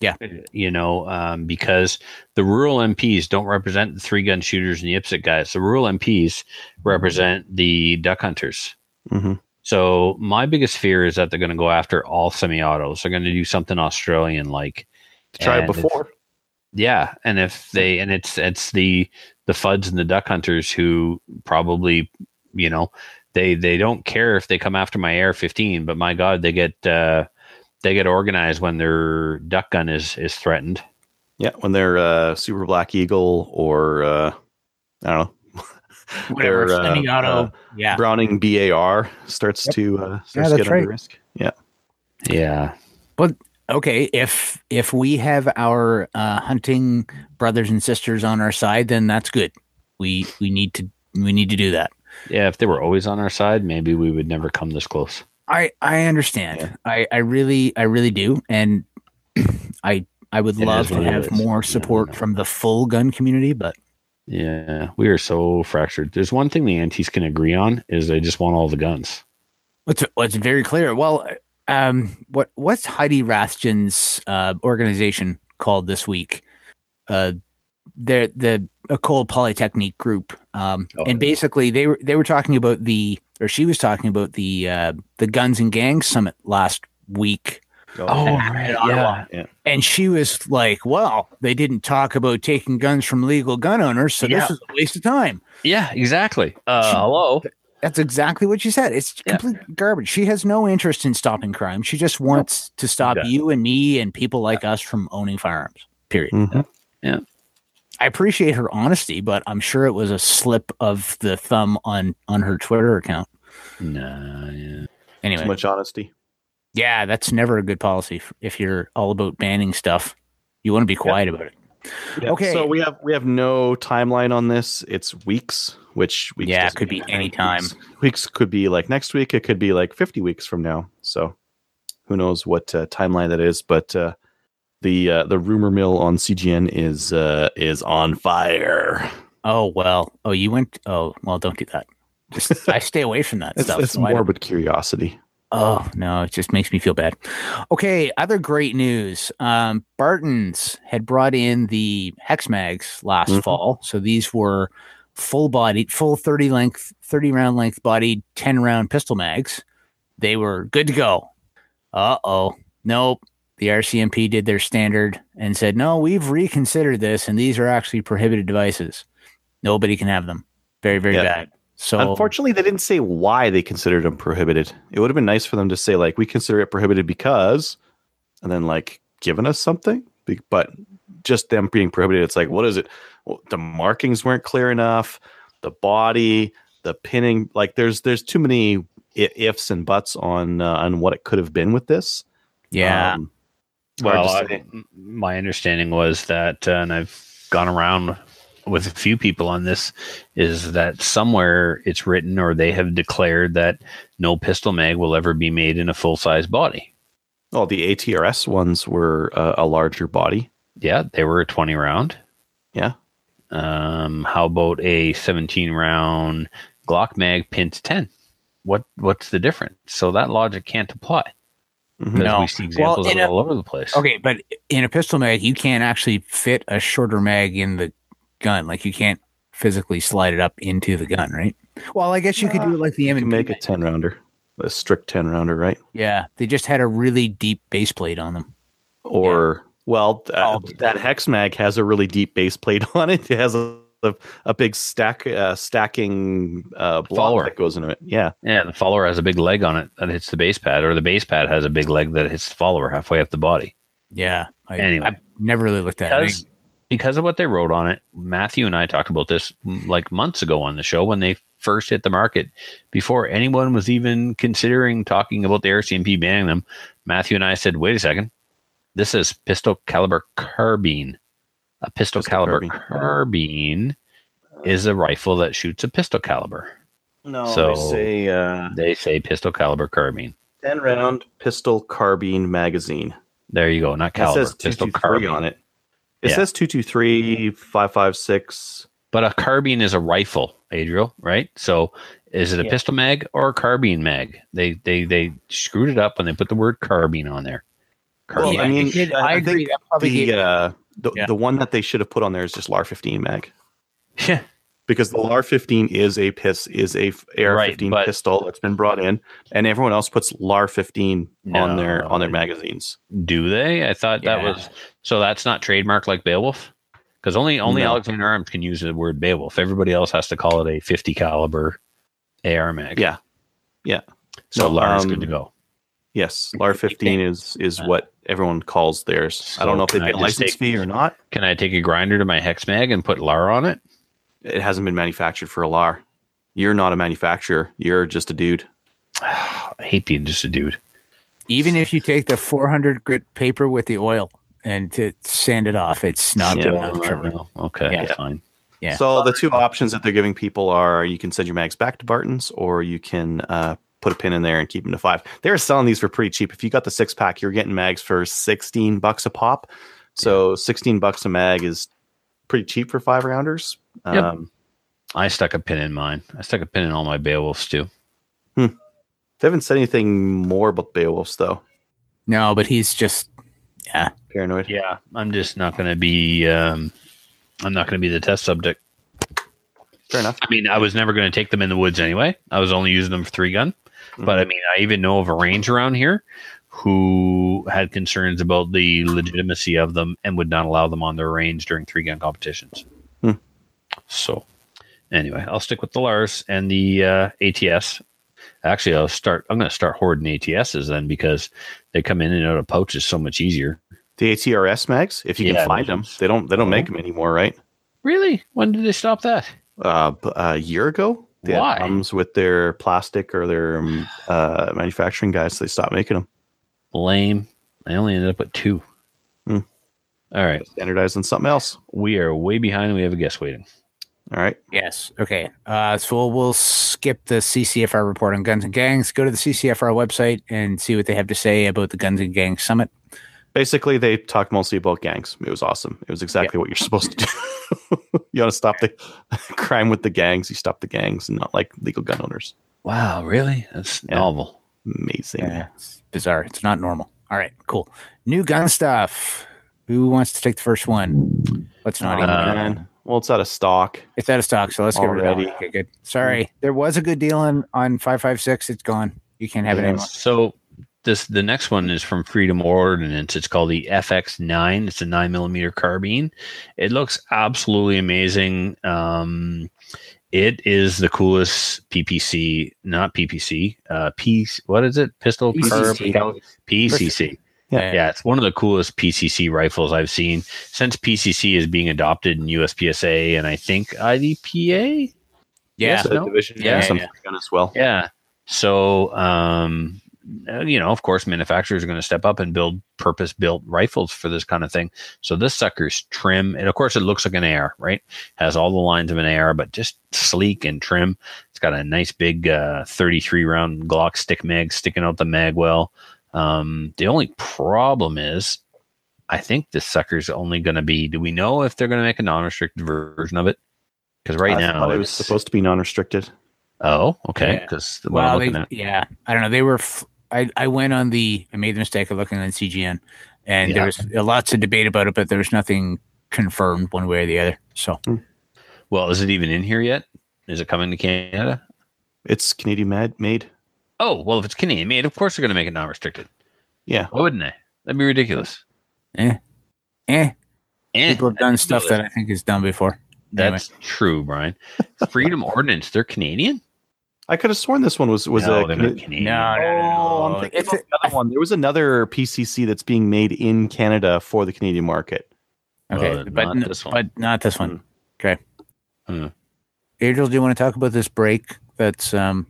[0.02, 0.16] Yeah.
[0.52, 2.00] you know, um, because
[2.36, 5.54] the rural MPs don't represent the three gun shooters and the IPSC guys.
[5.54, 6.44] The rural MPs
[6.84, 8.76] represent the duck hunters.
[9.10, 9.40] Mhm.
[9.62, 13.02] So my biggest fear is that they're going to go after all semi-autos.
[13.02, 14.86] They're going to do something Australian like.
[15.40, 16.10] Try it before.
[16.74, 19.10] Yeah, and if they and it's it's the
[19.48, 22.12] the fuds and the duck hunters who probably
[22.54, 22.92] you know
[23.34, 26.52] they they don't care if they come after my AR 15, but my God, they
[26.52, 27.26] get uh,
[27.86, 30.82] they get organized when their duck gun is is threatened.
[31.38, 34.34] Yeah, when they're uh, Super Black Eagle or uh,
[35.06, 35.64] I don't know,
[36.30, 36.68] Whatever.
[36.68, 37.28] Their, uh, semi-auto.
[37.28, 37.96] uh, yeah.
[37.96, 39.76] Browning BAR starts Yep.
[39.76, 41.20] to uh, starts that's to get under risk.
[41.36, 41.52] Yeah,
[42.28, 42.74] Yeah,
[43.18, 43.36] But
[43.70, 47.08] okay if if we have our uh, hunting
[47.38, 49.52] brothers and sisters on our side then that's good
[49.98, 51.92] we we need to we need to do that
[52.30, 52.48] yeah.
[52.48, 55.24] If they were always on our side, maybe we would never come this close.
[55.48, 56.76] I i understand Yeah.
[56.86, 58.84] i i really i really do and
[59.84, 62.14] i i would It love to have more support no.
[62.14, 63.76] from the full gun community but
[64.28, 66.14] Yeah, we are so fractured.
[66.14, 69.24] There's one thing the antis can agree on is they just want all the guns.
[69.86, 71.28] what's what's very clear well
[71.68, 76.42] um what what's heidi rathjen's uh organization called this week
[77.08, 77.34] uh
[77.96, 81.06] the the Ecole Polytechnique group, um, Oh.
[81.06, 84.70] and basically they were they were talking about the or she was talking about the
[84.70, 87.62] uh, the Guns and Gangs summit last week,
[87.98, 89.46] Oh, right, yeah.
[89.66, 94.14] And she was like, Well, they didn't talk about taking guns from legal gun owners,
[94.16, 94.42] so Yeah.
[94.42, 95.42] this is a waste of time.
[95.64, 96.56] Yeah, exactly.
[96.68, 97.42] Uh, hello.
[97.82, 98.92] That's exactly what she said.
[98.94, 99.38] It's Yeah.
[99.38, 100.10] complete garbage.
[100.10, 101.84] She has no interest in stopping crime.
[101.84, 103.26] She just wants to stop Yeah.
[103.26, 105.86] you and me and people like us from owning firearms.
[106.10, 106.34] Period.
[106.34, 106.66] Mhm.
[108.00, 112.16] I appreciate her honesty, but I'm sure it was a slip of the thumb on
[112.28, 113.28] on her Twitter account.
[113.80, 114.86] Nah, yeah.
[115.24, 116.12] Anyway, Too much honesty.
[116.74, 120.16] yeah, that's never a good policy if you're all about banning stuff.
[120.64, 121.54] You want to be quiet about it.
[122.22, 122.52] Yeah, Okay.
[122.52, 124.84] So we have we have no timeline on this.
[124.88, 127.62] It's weeks, which weeks Yeah, it could be any time.
[127.62, 129.34] Weeks, weeks could be like next week.
[129.34, 130.90] It could be like fifty weeks from now.
[131.02, 131.36] So
[132.08, 133.62] who knows what uh, timeline that is?
[133.62, 134.14] But uh,
[134.86, 139.10] the uh, the rumor mill on CGN is uh, is on fire.
[139.44, 140.14] Oh well.
[140.24, 140.78] Oh, you went.
[140.86, 141.88] Oh well, don't do that.
[142.32, 143.82] Just I stay away from that It's, stuff.
[143.82, 145.20] it's so morbid curiosity.
[145.52, 147.16] Oh no, it just makes me feel bad.
[147.72, 149.32] Okay, other great news.
[149.40, 153.44] Um, Barton's had brought in the hex mags last Mhm.
[153.44, 154.70] fall, so these were
[155.14, 159.64] full bodied, full thirty length, thirty round length bodied, ten round pistol mags.
[160.18, 161.30] They were good to go.
[161.94, 163.22] Uh oh, nope.
[163.58, 168.02] The RCMP did their standard and said, no, we've reconsidered this, and these are actually
[168.02, 169.06] prohibited devices.
[169.64, 170.46] Nobody can have them.
[170.84, 171.24] Very, very Yeah.
[171.24, 171.52] bad.
[171.78, 174.72] So Unfortunately, they didn't say why they considered them prohibited.
[174.92, 177.76] It would have been nice for them to say like we consider it prohibited because,
[178.42, 180.04] and then like giving us something.
[180.50, 180.70] But
[181.24, 182.88] just them being prohibited, it's like what is it?
[183.26, 185.20] Well, the markings weren't clear enough.
[185.62, 186.54] The body,
[186.84, 188.86] the pinning, like there's there's too many
[189.16, 192.24] ifs and buts on uh, on what it could have been with this.
[192.72, 193.32] yeah, Um,
[194.02, 194.30] Well.
[194.30, 194.64] I,
[194.96, 198.18] my understanding was that, uh, and I've gone around
[198.68, 199.94] with a few people on this,
[200.36, 203.82] is that somewhere it's written or they have declared that
[204.20, 206.94] no pistol mag will ever be made in a full size body.
[207.54, 210.50] oh, the ATRS ones were uh, a larger body.
[210.78, 212.18] Yeah, they were a 20 round.
[212.74, 212.94] Yeah.
[213.52, 216.50] Um, how about a 17 round
[216.88, 218.10] Glock mag pinned to 10?
[218.64, 219.78] What what's the difference?
[219.86, 221.24] So that logic can't apply
[222.02, 222.14] Mhm.
[222.24, 222.42] No.
[222.42, 223.96] we see examples Well, of it a- all over the place.
[223.96, 224.38] Okay, but
[224.70, 227.94] in a pistol mag, you can't actually fit a shorter mag in the
[228.40, 228.68] gun.
[228.68, 229.20] Like you can't
[229.54, 231.56] physically slide it up into the gun, right?
[231.94, 233.50] Well, I guess you could do it like the M You and can P.
[233.50, 234.18] make a ten rounder,
[234.60, 235.78] a strict ten rounder, right?
[235.94, 238.54] Yeah, they just had a really deep base plate on them.
[239.04, 240.60] or well th- Oh.
[240.80, 244.14] that hex mag has a really deep base plate on it it has a, a,
[244.46, 247.44] a big stack uh, stacking uh block Follower.
[247.46, 250.10] that goes into it yeah Yeah, the follower has a big leg on it that
[250.10, 252.56] hits the base pad, or the base pad has a big leg that hits the
[252.56, 253.76] follower halfway up the body.
[254.12, 255.08] Yeah, I, Anyway.
[255.08, 256.26] I've never really looked at it.
[256.26, 256.46] Because,
[256.90, 260.12] because of what they wrote on it, Matthew and I talked about this mm, like
[260.12, 262.50] months ago on the show when they first hit the market.
[262.92, 266.66] Before anyone was even considering talking about the RCMP banning them,
[267.06, 268.32] Matthew and I said, wait a second.
[268.94, 271.18] This is pistol caliber carbine.
[271.86, 272.80] A pistol, Pistol caliber carbine.
[273.00, 273.96] carbine
[274.66, 276.70] is a rifle that shoots a pistol caliber.
[277.24, 280.34] no So- they say uh They say pistol caliber carbine.
[280.64, 283.14] 10 round pistol carbine magazine
[283.50, 283.96] There you go.
[283.96, 284.42] Not caliber.
[284.42, 285.30] it says pistol 223 carbine.
[285.30, 285.60] on it
[286.24, 286.36] it Yeah.
[286.38, 291.50] says 223 556 But a carbine is a rifle, Adriel, right?
[291.56, 291.94] So
[292.32, 292.70] is it a Yeah.
[292.72, 294.40] pistol mag or a carbine mag?
[294.54, 297.64] They they they screwed it up when they put the word carbine on there.
[298.36, 298.60] well Carbine.
[298.60, 301.26] i mean i, I I agree, think that probably the gave- uh the, Yeah.
[301.26, 303.52] the one that they should have put on there is just lar 15 mag
[304.28, 304.42] yeah,
[304.88, 308.76] because the LAR 15 is a piss is a AR 15 but- pistol that's been
[308.76, 309.20] brought in,
[309.52, 312.98] and everyone else puts LAR 15 on their on their magazines.
[313.26, 313.88] do they?
[313.90, 314.70] I thought that was
[315.02, 315.20] so.
[315.20, 316.72] That's not trademark like Beowulf,
[317.22, 317.90] because only only No.
[317.90, 319.60] Alexander Arms can use the word Beowulf.
[319.60, 321.78] Everybody else has to call it a 50 caliber
[322.46, 323.00] AR mag.
[323.00, 323.18] Yeah,
[323.84, 324.02] yeah.
[324.52, 325.52] so No, Lars um, good to go.
[326.14, 329.58] Yes, LAR 15 is is Uh, what everyone calls theirs.
[329.60, 331.16] I don't know if they can pay I a just license take- fee or not.
[331.32, 333.80] Can I take a grinder to my hex mag and put Lar on it?
[334.44, 336.02] It hasn't been manufactured for a LAR.
[336.54, 337.72] You're not a manufacturer.
[337.78, 338.66] You're just a dude.
[339.22, 340.78] I hate being just a dude.
[341.48, 344.32] Even if you take the 400 grit paper with the oil
[344.64, 347.04] and to sand it off, it's not Yeah, good well, enough.
[347.06, 347.30] Trevor.
[347.30, 347.50] No.
[347.58, 348.14] Okay, Yeah.
[348.16, 348.42] fine.
[348.82, 348.96] Yeah.
[348.98, 351.98] So the two options that they're giving people are you can send your mags back
[352.00, 353.76] to Barton's or you can uh,
[354.06, 355.24] put a pin in there and keep them to five.
[355.42, 356.54] They're selling these for pretty cheap.
[356.54, 359.72] If you got the six pack, you're getting mags for 16 bucks a pop.
[360.14, 361.88] So 16 bucks a mag is
[362.48, 363.78] pretty cheap for five rounders.
[364.06, 364.24] Yep.
[364.24, 364.52] Um,
[365.16, 366.22] I stuck a pin in mine.
[366.38, 367.90] I stuck a pin in all my Beowulfs too.
[368.56, 368.76] Hmm.
[369.40, 371.62] they haven't said anything more about Beowulfs though.
[372.28, 373.32] No, but he's just,
[373.88, 374.10] yeah.
[374.32, 374.70] Paranoid.
[374.70, 376.48] Yeah, I'm just not going to be.
[376.48, 376.92] Um,
[377.64, 378.82] I'm not going to be the test subject.
[380.12, 380.38] Fair enough.
[380.44, 382.38] I mean, I was never going to take them in the woods anyway.
[382.52, 383.74] I was only using them for three gun.
[384.18, 386.24] But I mean, I even know of a range around here
[386.68, 391.32] who had concerns about the legitimacy of them and would not allow them on their
[391.32, 392.86] range during three gun competitions.
[393.22, 393.32] Hmm.
[394.08, 394.46] So,
[395.12, 398.02] anyway, I'll stick with the Lars and the uh, ATS.
[398.64, 399.46] Actually, I'll start.
[399.50, 401.50] I'm going to start hoarding ATSs then because
[401.94, 403.80] they come in and out of pouches so much easier.
[404.18, 406.72] The ATRS mags, if you Yeah, can find them, they don't they don't Oh.
[406.72, 407.58] make them anymore, right?
[408.04, 408.44] Really?
[408.54, 409.48] When did they stop that?
[409.82, 411.78] Uh, a year ago, they had Why?
[411.78, 415.58] problems with their plastic or their um, uh, manufacturing guys.
[415.58, 416.28] So they stopped making them.
[416.94, 417.48] Lame.
[417.88, 418.82] I only ended up with two.
[419.48, 419.60] Hmm.
[420.34, 420.66] All right.
[420.68, 421.78] Standardized on something else.
[421.94, 423.66] We are way behind and we have a guest waiting.
[424.34, 424.58] All right.
[424.72, 425.12] Yes.
[425.20, 425.52] Okay.
[425.68, 429.12] Uh, so we'll, we'll skip the CCFR report on guns and gangs.
[429.12, 432.20] Go to the CCFR website and see what they have to say about the Guns
[432.20, 432.90] and Gangs Summit.
[433.56, 435.38] Basically, they talked mostly about gangs.
[435.40, 435.98] It was awesome.
[436.02, 437.98] It was exactly what you're supposed to do.
[438.34, 438.90] you want to stop the
[439.56, 442.54] crime with the gangs, you stop the gangs, and not like legal gun owners.
[442.84, 443.66] Wow, really?
[443.74, 444.16] That's Yeah.
[444.16, 444.62] novel.
[444.86, 445.46] Amazing.
[445.46, 446.44] Yeah, it's bizarre.
[446.44, 447.10] It's not normal.
[447.32, 447.54] All right.
[447.66, 447.88] Cool.
[448.26, 449.48] New gun stuff.
[449.88, 451.70] Who wants to take the first one?
[451.86, 452.30] Let's not even.
[452.30, 452.88] Uh, man.
[453.06, 454.02] Well, it's out of stock.
[454.18, 455.48] It's out of stock, so let's get rid of it.
[455.56, 455.88] Okay, good.
[456.04, 458.70] Sorry, there was a good deal on on five five six.
[458.70, 459.22] It's gone.
[459.40, 460.06] You can't have it anymore.
[460.06, 460.56] So
[461.06, 463.36] this the next one is from Freedom Ordnance.
[463.36, 464.88] It's called the FX9.
[464.88, 466.32] It's a nine millimeter carbine.
[466.78, 468.76] It looks absolutely amazing.
[468.84, 469.70] Um,
[470.32, 473.78] it is the coolest PPC, not PPC.
[473.90, 474.46] Uh, P.
[474.66, 475.18] What is it?
[475.20, 476.14] Pistol PCC.
[476.14, 477.38] Carb- PCC.
[477.72, 477.94] Yeah.
[477.94, 482.38] Yeah, it's one of the coolest PCC rifles I've seen since PCC is being adopted
[482.38, 485.14] in USPSA and I think IDPA.
[485.78, 486.00] Yeah.
[486.00, 486.26] It's a no?
[486.26, 487.08] division Yeah, and some yeah.
[487.24, 487.72] gun as well.
[487.76, 488.10] Yeah.
[488.46, 490.02] So, um,
[490.66, 494.12] you know, of course, manufacturers are going to step up and build purpose built rifles
[494.12, 494.90] for this kind of thing.
[495.22, 496.56] So this sucker's trim.
[496.56, 498.02] And of course, it looks like an AR, right?
[498.36, 501.18] Has all the lines of an AR, but just sleek and trim.
[501.52, 505.56] It's got a nice big uh, 33 round Glock stick mag sticking out the mag
[505.56, 505.92] well.
[506.34, 508.58] Um, the only problem is,
[509.30, 511.08] I think this sucker's only going to be.
[511.08, 513.58] Do we know if they're going to make a non-restricted version of it?
[514.24, 516.30] Because right I now it was supposed to be non-restricted.
[516.82, 517.54] Oh, okay.
[517.54, 517.60] Yeah.
[517.62, 519.50] Because what Well, I'm they, yeah, I don't know.
[519.50, 519.76] They were.
[519.76, 521.46] F- I I went on the.
[521.54, 523.00] I made the mistake of looking on CGN,
[523.46, 523.76] and Yeah.
[523.76, 526.00] there was lots of debate about it, but there was nothing
[526.32, 527.60] confirmed one way or the other.
[527.74, 528.00] So
[528.90, 530.04] Well, is it even in here yet?
[530.48, 531.62] Is it coming to Canada?
[532.26, 533.50] It's Canadian mad made.
[534.00, 536.28] Oh, well, if it's Canadian made, of course they're going to make it non-restricted.
[536.86, 537.08] Yeah.
[537.12, 537.54] Why wouldn't they?
[537.86, 538.64] That'd be ridiculous.
[539.18, 539.38] eh,
[540.08, 540.32] eh.
[540.94, 543.00] Eh, People have done stuff that I think is done before.
[543.38, 543.52] Anyway.
[543.52, 544.56] That's true, Brian.
[545.10, 545.90] Freedom Ordnance.
[545.90, 546.62] They're Canadian?
[547.28, 549.24] I could have sworn this one was was no, a they're Cana- not Canadian.
[549.24, 550.36] No, no, no, Oh, no.
[550.36, 551.30] I'm thinking It's about the one.
[551.30, 555.32] There was another PCC that's being made in Canada for the Canadian market.
[555.92, 556.94] okay, Uh, but not n- this one.
[556.94, 557.82] but not this one.
[558.20, 558.38] Okay.
[559.08, 559.28] Hmm.
[560.02, 561.56] Adriel, do you want to talk about this break?
[561.78, 562.46] That's um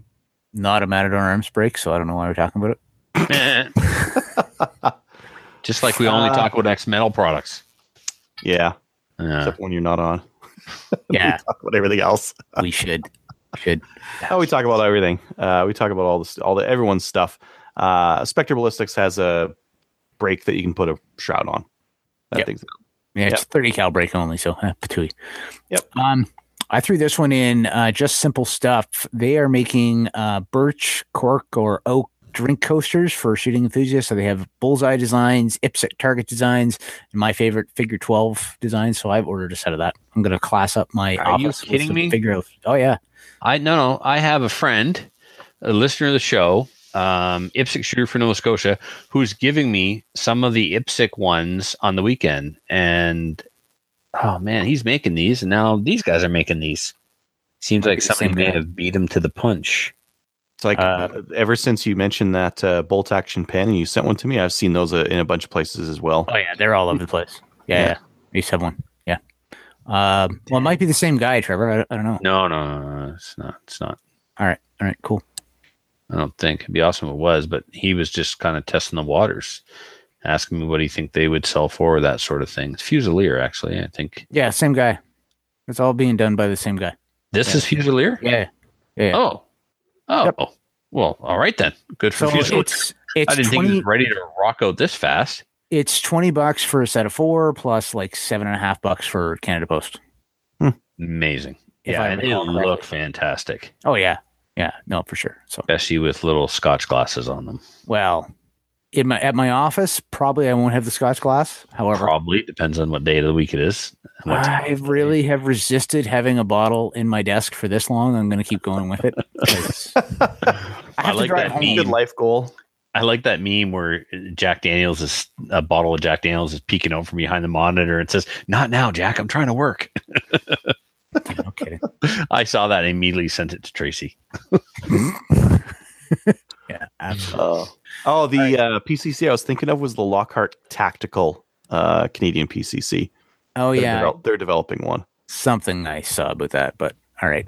[0.53, 2.80] not a Matador Arms break, so I don't know why we're talking about it.
[5.63, 7.63] Just like we only Uh, talk about X metal products.
[8.43, 8.73] Yeah,
[9.19, 10.21] Uh, except when you're not on.
[11.11, 12.34] Yeah, we talk about everything else.
[12.61, 13.03] we should.
[13.56, 13.82] Should.
[14.30, 15.20] Oh, we talk about everything.
[15.38, 17.39] Uh, we talk about all this, all the everyone's stuff.
[17.78, 19.53] Uh, Spectre Ballistics has a
[20.18, 21.66] brake that you can put a shroud on.
[22.32, 22.47] That Yep.
[22.47, 22.66] thing's
[23.16, 25.12] Yeah, it's 30 cal break only, so patooey.
[25.70, 25.95] Yep.
[25.97, 26.28] Um,
[26.70, 27.66] I threw this one in.
[27.68, 29.08] Uh, just simple stuff.
[29.14, 34.09] They are making uh, birch, cork, or oak drink coasters for shooting enthusiasts.
[34.09, 36.77] So they have bullseye designs, IPSC target designs,
[37.11, 38.99] and my favorite figure 12 designs.
[38.99, 39.95] So I've ordered a set of that.
[40.15, 41.17] I'm going to class up my.
[41.17, 42.11] Are you office with kidding some me?
[42.11, 42.41] Figure.
[42.65, 42.97] Oh yeah.
[43.41, 43.99] I no no.
[44.01, 45.09] I have a friend,
[45.61, 48.77] a listener of the show, um, IPSC shooter for Nova Scotia,
[49.09, 53.41] who's giving me some of the IPSC ones on the weekend, and
[54.21, 56.93] oh man, he's making these, and now these guys are making these.
[57.61, 59.94] Seems like somebody may have beat him to the punch.
[60.66, 64.05] It's like Uh, ever since you mentioned that uh, bolt action pen and you sent
[64.07, 66.26] one to me, I've seen those uh, in a bunch of places as well.
[66.28, 67.39] Oh yeah, they're all over the place.
[67.68, 67.88] Yeah, Yeah.
[67.88, 67.97] yeah.
[67.99, 68.84] I used to have one.
[69.05, 69.18] Yeah.
[69.86, 71.70] Um, well, it might be the same guy, Trevor.
[71.72, 72.20] I, I don't know.
[72.24, 73.55] No, no, no, no, it's not.
[73.63, 73.99] It's not.
[74.39, 74.57] All right.
[74.82, 74.97] All right.
[75.03, 75.22] Cool.
[76.09, 78.66] I don't think it'd be awesome if it was, but he was just kind of
[78.66, 79.61] testing the waters,
[80.24, 82.74] asking me what he think they would sell for, that sort of thing.
[82.74, 83.80] It's Fusilier, actually.
[83.80, 84.99] I think Yeah, same guy.
[85.68, 86.95] It's all being done by the same guy.
[87.32, 87.57] this Yeah.
[87.57, 88.18] is Fusilier.
[88.22, 88.49] Yeah.
[88.95, 89.16] Yeah.
[89.16, 89.44] Oh,
[90.08, 90.36] oh, Yep.
[90.91, 91.74] well, all right then.
[91.97, 92.60] Good for so Fusilier.
[92.62, 95.43] it's it's I didn't think he was ready to rock out this fast.
[95.72, 99.06] it's twenty bucks for a set of four plus like seven and a half bucks
[99.08, 99.99] for Canada Post.
[100.60, 100.70] Hmm.
[100.99, 101.58] Amazing.
[101.86, 102.66] Yeah, and they recall correctly.
[102.72, 104.18] look fantastic, Oh yeah.
[104.58, 105.38] Yeah, no, for sure.
[105.47, 107.60] So especially with little Scotch glasses on them.
[107.88, 108.30] well,
[108.95, 111.65] in my at my office, probably I won't have the Scotch glass.
[111.71, 113.95] However, Probably depends on what day of the week it is.
[114.23, 117.89] and what time I really have resisted having a bottle in my desk for this
[117.89, 118.15] long.
[118.15, 119.13] I'm going to keep going with it.
[119.95, 120.63] I
[120.97, 121.61] I like that home.
[121.63, 121.75] meme.
[121.75, 122.53] Good life goal.
[122.93, 126.93] I like that meme where Jack Daniels is a bottle of Jack Daniels is peeking
[126.93, 129.19] out from behind the monitor and says, "Not now, Jack.
[129.19, 129.91] I'm trying to work."
[131.37, 131.79] no kidding.
[132.31, 134.17] I saw that and immediately sent it to Tracy.
[136.70, 137.61] Yeah, absolutely.
[137.61, 137.66] Uh,
[138.05, 143.11] oh, the uh, PCC I was thinking of was the Lockhart Tactical uh, Canadian PCC.
[143.55, 145.05] oh They're, yeah, devel- they're developing one.
[145.28, 147.47] something I saw about that, but all right.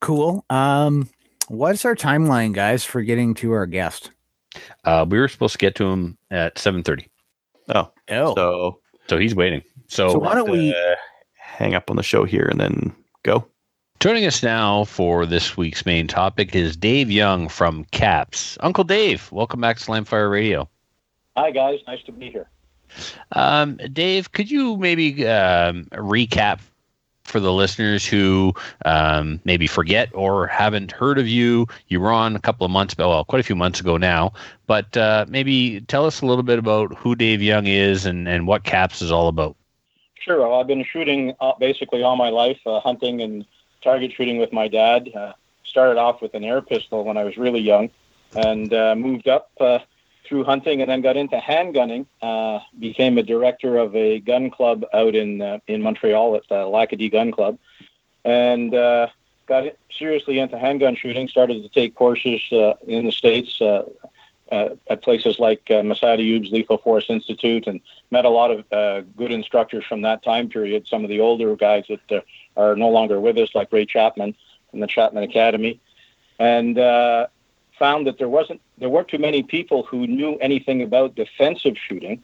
[0.00, 0.44] Cool.
[0.50, 1.08] Um,
[1.48, 4.10] what's our timeline, guys, for getting to our guest?
[4.84, 7.06] Uh, we were supposed to get to him at 7:30,
[7.74, 9.62] Oh, Oh, so so he's waiting.
[9.88, 10.94] So, So why don't we- uh,
[11.34, 12.94] hang up on the show here and then
[13.24, 13.44] go?
[14.00, 18.56] Joining us now for this week's main topic is Dave Young from CAPS.
[18.60, 20.66] Uncle Dave, welcome back to Slamfire Radio.
[21.36, 21.80] Hi, guys.
[21.86, 22.48] Nice to be here.
[23.32, 26.60] Um, Dave, could you maybe um, recap
[27.24, 28.54] for the listeners who
[28.86, 31.66] um, maybe forget or haven't heard of you?
[31.88, 34.32] You were on a couple of months, ago, well, quite a few months ago now,
[34.66, 38.46] but uh, maybe tell us a little bit about who Dave Young is and, and
[38.46, 39.56] what CAPS is all about.
[40.18, 40.40] Sure.
[40.40, 43.44] Well, I've been shooting uh, basically all my life, uh, hunting and
[43.82, 45.10] target shooting with my dad.
[45.14, 45.32] Uh,
[45.64, 47.90] started off with an air pistol when I was really young,
[48.34, 49.78] and uh, moved up uh,
[50.26, 52.06] through hunting, and then got into handgunning.
[52.20, 56.56] Uh, became a director of a gun club out in uh, in Montreal at the
[56.56, 57.58] Lacadie Gun Club,
[58.24, 59.08] and uh,
[59.46, 59.64] got
[59.96, 61.28] seriously into handgun shooting.
[61.28, 63.60] Started to take courses uh, in the states.
[63.60, 63.84] Uh,
[64.52, 68.64] uh, at places like uh, Massad Ayoob's Lethal Force Institute, and met a lot of
[68.72, 70.88] uh, good instructors from that time period.
[70.88, 72.20] Some of the older guys that uh,
[72.60, 74.30] are no longer with us, like Ray Chapman
[74.70, 75.74] from the Chapman Academy,
[76.38, 77.26] and uh,
[77.78, 82.22] found that there wasn't there weren't too many people who knew anything about defensive shooting.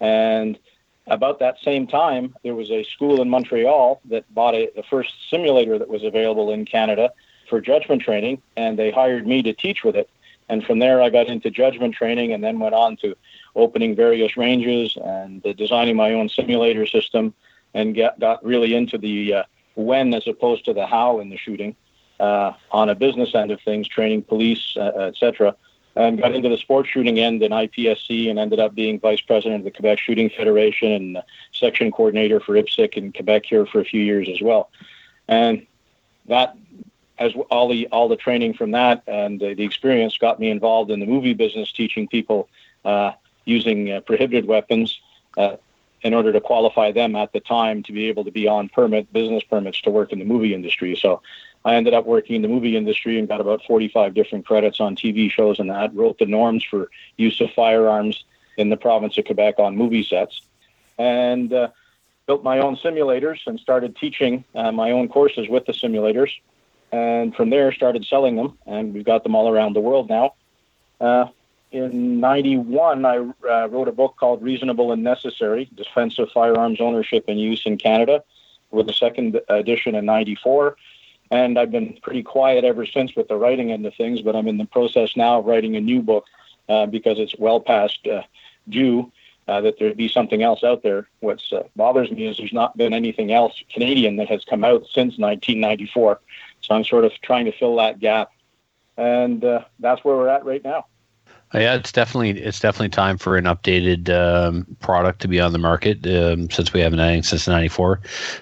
[0.00, 0.58] And
[1.06, 5.12] about that same time, there was a school in Montreal that bought a, the first
[5.30, 7.12] simulator that was available in Canada
[7.48, 10.10] for judgment training, and they hired me to teach with it.
[10.48, 13.16] And from there, I got into judgment training, and then went on to
[13.54, 17.32] opening various ranges and uh, designing my own simulator system,
[17.72, 19.42] and get, got really into the uh,
[19.76, 21.76] when as opposed to the how in the shooting
[22.18, 25.54] uh, on a business end of things, training police, uh, etc.
[25.94, 29.60] And got into the sports shooting end in IPSC and ended up being vice president
[29.60, 31.22] of the Quebec Shooting Federation and uh,
[31.52, 34.70] section coordinator for IPSC in Quebec here for a few years as well.
[35.26, 35.66] And
[36.26, 36.56] that,
[37.18, 40.90] as all the all the training from that and uh, the experience got me involved
[40.90, 42.48] in the movie business, teaching people
[42.84, 43.12] uh,
[43.46, 45.00] using uh, prohibited weapons
[45.38, 45.56] uh,
[46.06, 49.12] in order to qualify them at the time to be able to be on permit
[49.12, 50.94] business permits to work in the movie industry.
[50.94, 51.20] So
[51.64, 54.94] I ended up working in the movie industry and got about 45 different credits on
[54.94, 55.92] TV shows and that.
[55.96, 58.24] Wrote the norms for use of firearms
[58.56, 60.42] in the province of Quebec on movie sets,
[60.96, 61.70] and uh,
[62.26, 66.30] built my own simulators and started teaching uh, my own courses with the simulators.
[66.92, 70.34] And from there, started selling them, and we've got them all around the world now.
[71.00, 71.26] Uh,
[71.72, 77.24] in 91, I uh, wrote a book called Reasonable and Necessary Defense of Firearms Ownership
[77.28, 78.22] and Use in Canada,
[78.70, 80.76] with a second edition in 94.
[81.30, 84.46] And I've been pretty quiet ever since with the writing end of things, but I'm
[84.46, 86.26] in the process now of writing a new book
[86.68, 88.22] uh, because it's well past uh,
[88.68, 89.10] due
[89.48, 91.08] uh, that there'd be something else out there.
[91.20, 94.82] What uh, bothers me is there's not been anything else Canadian that has come out
[94.86, 96.20] since 1994.
[96.60, 98.30] So I'm sort of trying to fill that gap.
[98.96, 100.86] And uh, that's where we're at right now.
[101.54, 105.52] Uh, Yeah, it's definitely it's definitely time for an updated um, product to be on
[105.52, 106.06] the market.
[106.06, 108.00] Um, since we haven't had anything since '94,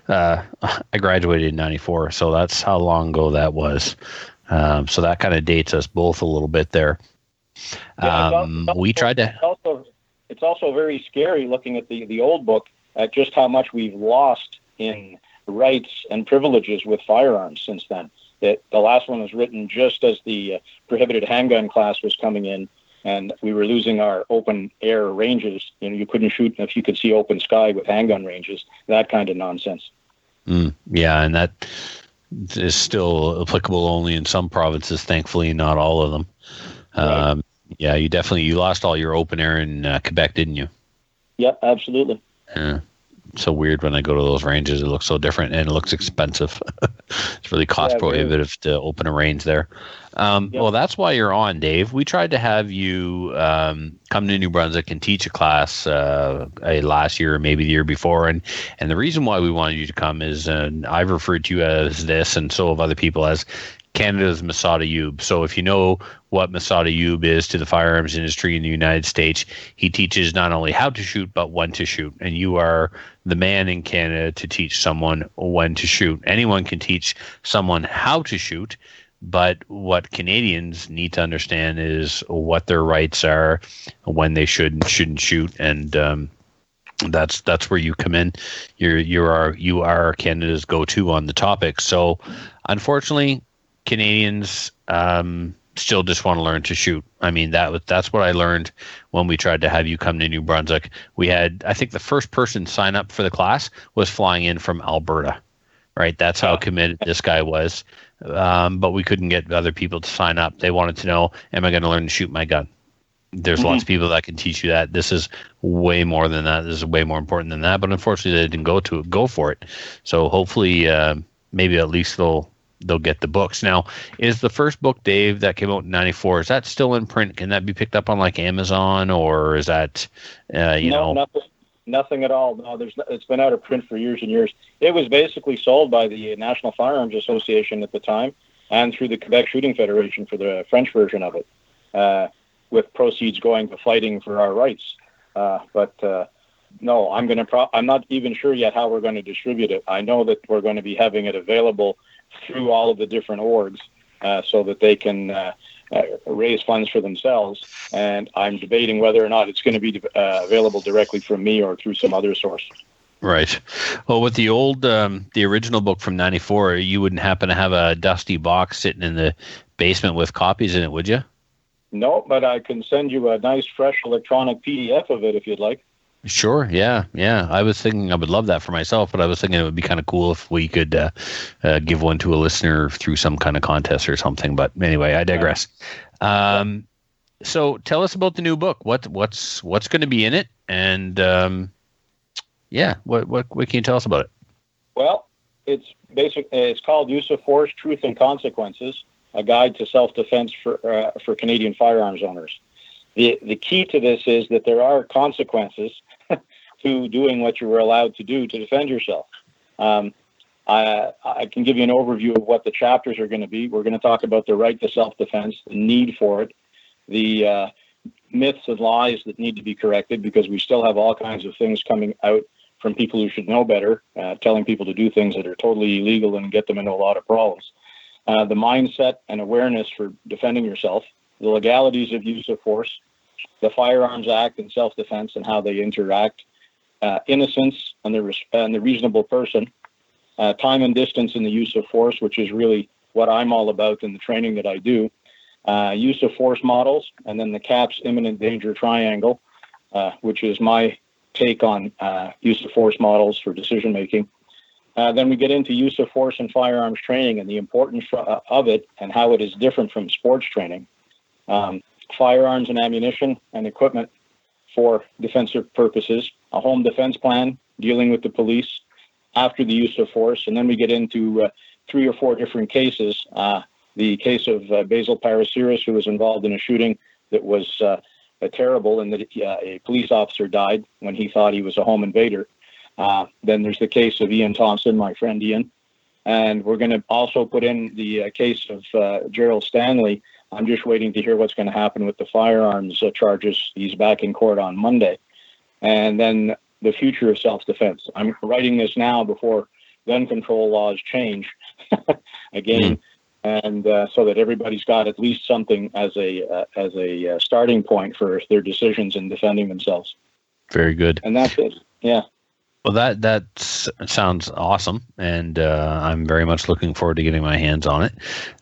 [0.08, 0.42] uh,
[0.92, 3.96] I graduated in '94, so that's how long ago that was.
[4.50, 6.98] Um, so that kind of dates us both a little bit there.
[8.02, 9.24] Yeah, it's Um, also- we tried to.
[9.34, 9.86] It's also
[10.30, 13.94] it's also very scary looking at the the old book at just how much we've
[13.94, 18.10] lost in rights and privileges with firearms since then.
[18.40, 22.44] That the last one was written just as the uh, prohibited handgun class was coming
[22.46, 22.68] in,
[23.04, 25.70] and we were losing our open air ranges.
[25.80, 28.64] You know, you couldn't shoot if you could see open sky with handgun ranges.
[28.86, 29.90] That kind of nonsense.
[30.46, 31.52] Mm, yeah, and that
[32.56, 35.02] is still applicable only in some provinces.
[35.04, 36.26] Thankfully, not all of them.
[36.94, 37.44] Um,
[37.78, 40.68] yeah, you definitely you lost all your open air in uh, Quebec, didn't you?
[41.36, 42.20] Yeah, absolutely.
[42.54, 42.80] Yeah.
[43.36, 44.80] So weird when I go to those ranges.
[44.80, 46.62] It looks so different and it looks expensive.
[47.10, 49.68] it's really cost Yeah, prohibitive to open a range there.
[50.16, 50.62] Um, Yep.
[50.62, 51.92] Well, that's why you're on, Dave.
[51.92, 56.46] We tried to have you um, come to New Brunswick and teach a class uh,
[56.62, 58.28] a last year or maybe the year before.
[58.28, 58.40] And,
[58.78, 61.64] and the reason why we wanted you to come is uh, I've referred to you
[61.64, 63.44] as this, and so have other people as
[63.94, 65.20] Canada's Massad Ayoob.
[65.22, 65.98] So if you know
[66.30, 69.44] what Massad Ayoob is to the firearms industry in the United States,
[69.76, 72.12] he teaches not only how to shoot but when to shoot.
[72.20, 72.90] And you are
[73.24, 76.20] the man in Canada to teach someone when to shoot.
[76.26, 77.14] Anyone can teach
[77.44, 78.76] someone how to shoot,
[79.24, 83.60] But what Canadians need to understand is what their rights are,
[84.04, 86.30] when they should and shouldn't shoot, and um,
[87.08, 88.34] that's that's where you come in.
[88.76, 91.80] You're you are you are Canada's go to on the topic.
[91.80, 92.18] So,
[92.68, 93.40] unfortunately,
[93.86, 97.04] Canadians um, still just want to learn to shoot.
[97.20, 98.70] I mean that was that's what I learned
[99.10, 100.90] when we tried to have you come to New Brunswick.
[101.16, 104.58] We had I think the first person sign up for the class was flying in
[104.58, 105.40] from Alberta.
[105.96, 107.84] Right, that's how committed this guy was.
[108.24, 110.58] Um, but we couldn't get other people to sign up.
[110.58, 112.66] They wanted to know, am I going to learn to shoot my gun?
[113.32, 113.64] There's Mhm.
[113.64, 114.92] lots of people that can teach you that.
[114.92, 115.28] This is
[115.62, 116.62] way more than that.
[116.62, 117.80] This is way more important than that.
[117.80, 119.64] But unfortunately, they didn't go to it, go for it.
[120.02, 121.14] So hopefully, uh,
[121.52, 122.50] maybe at least they'll
[122.84, 123.62] they'll get the books.
[123.62, 123.84] Now,
[124.18, 126.40] is the first book, Dave, that came out in '94?
[126.40, 127.36] Is that still in print?
[127.36, 130.06] Can that be picked up on like Amazon, or is that
[130.54, 131.12] uh, you no, know?
[131.14, 131.42] nothing,
[131.86, 132.56] nothing at all.
[132.56, 134.52] No, there's it's been out of print for years and years.
[134.80, 138.34] It was basically sold by the National Firearms Association at the time,
[138.70, 141.46] and through the Quebec Shooting Federation for the French version of it,
[141.92, 142.28] uh,
[142.70, 144.96] with proceeds going to fighting for our rights.
[145.34, 146.26] Uh, but uh,
[146.80, 147.44] no, I'm going to.
[147.44, 149.84] Pro- I'm not even sure yet how we're going to distribute it.
[149.86, 151.98] I know that we're going to be having it available
[152.46, 153.78] through all of the different orgs,
[154.22, 155.30] uh, so that they can.
[155.30, 155.52] Uh,
[155.92, 157.62] uh, raise funds for themselves,
[157.92, 161.62] and I'm debating whether or not it's going to be uh, available directly from me
[161.62, 162.68] or through some other source.
[163.20, 163.60] Right.
[164.06, 167.72] Well, with the old, um, the original book from '94, you wouldn't happen to have
[167.72, 169.34] a dusty box sitting in the
[169.76, 171.22] basement with copies in it, would you?
[171.92, 175.60] No, but I can send you a nice, fresh electronic PDF of it if you'd
[175.60, 175.84] like.
[176.24, 176.68] Sure.
[176.70, 177.04] Yeah.
[177.12, 177.46] Yeah.
[177.50, 179.74] I was thinking I would love that for myself, but I was thinking it would
[179.74, 181.10] be kind of cool if we could uh,
[181.62, 184.56] uh, give one to a listener through some kind of contest or something.
[184.56, 185.68] But anyway, I digress.
[186.20, 186.86] Um,
[187.42, 188.84] so tell us about the new book.
[188.84, 191.70] What what's what's going to be in it, and um,
[192.70, 194.30] yeah, what what what can you tell us about it?
[194.94, 195.28] Well,
[195.66, 196.48] it's basic.
[196.52, 199.04] It's called Use of Force: Truth and Consequences:
[199.34, 202.58] A Guide to Self-Defense for uh, for Canadian firearms owners.
[203.14, 205.92] The the key to this is that there are consequences
[206.84, 209.26] to doing what you were allowed to do to defend yourself.
[209.78, 210.14] Um,
[210.66, 213.68] I, I can give you an overview of what the chapters are going to be.
[213.68, 216.54] We're going to talk about the right to self-defense, the need for it,
[217.08, 217.66] the uh,
[218.32, 221.56] myths and lies that need to be corrected because we still have all kinds of
[221.56, 222.42] things coming out
[222.80, 225.98] from people who should know better, uh, telling people to do things that are totally
[226.00, 227.72] illegal and get them into a lot of problems.
[228.26, 231.04] Uh, the mindset and awareness for defending yourself,
[231.40, 233.00] the legalities of use of force,
[233.60, 236.44] the Firearms Act and self-defense and how they interact,
[237.02, 239.70] uh, innocence and the and the reasonable person,
[240.38, 243.68] uh, time and distance in the use of force, which is really what I'm all
[243.68, 245.10] about in the training that I do,
[245.64, 249.40] uh, use of force models, and then the CAPS imminent danger triangle,
[249.92, 250.98] uh, which is my
[251.32, 254.28] take on uh, use of force models for decision making.
[254.96, 258.68] Uh, then we get into use of force and firearms training and the importance of
[258.68, 260.86] it and how it is different from sports training.
[261.48, 261.82] Um,
[262.16, 264.10] firearms and ammunition and equipment
[264.74, 268.80] for defensive purposes, a home defense plan dealing with the police
[269.36, 271.48] after the use of force, and then we get into uh,
[271.88, 273.26] three or four different cases.
[273.32, 273.62] Uh,
[273.96, 276.98] the case of uh, Basil Parasiris, who was involved in a shooting
[277.30, 277.96] that was uh,
[278.52, 282.04] terrible, and that uh, a police officer died when he thought he was a home
[282.04, 282.46] invader.
[282.98, 285.70] Uh, then there's the case of Ian Thompson, my friend Ian,
[286.24, 290.22] and we're going to also put in the case of Gerald Stanley.
[290.54, 293.72] I'm just waiting to hear what's going to happen with the firearms uh, charges.
[293.74, 295.18] He's back in court on Monday,
[295.82, 298.08] and then the future of self-defense.
[298.14, 299.68] I'm writing this now before
[300.06, 301.50] gun control laws change
[302.52, 302.98] again,
[303.42, 307.38] and uh, so that everybody's got at least something as a uh, as a uh,
[307.38, 310.14] starting point for their decisions in defending themselves.
[310.72, 311.20] Very good.
[311.24, 311.74] And that's it.
[312.00, 312.22] Yeah.
[312.84, 317.56] Well, that that sounds awesome, and uh, I'm very much looking forward to getting my
[317.56, 318.12] hands on it.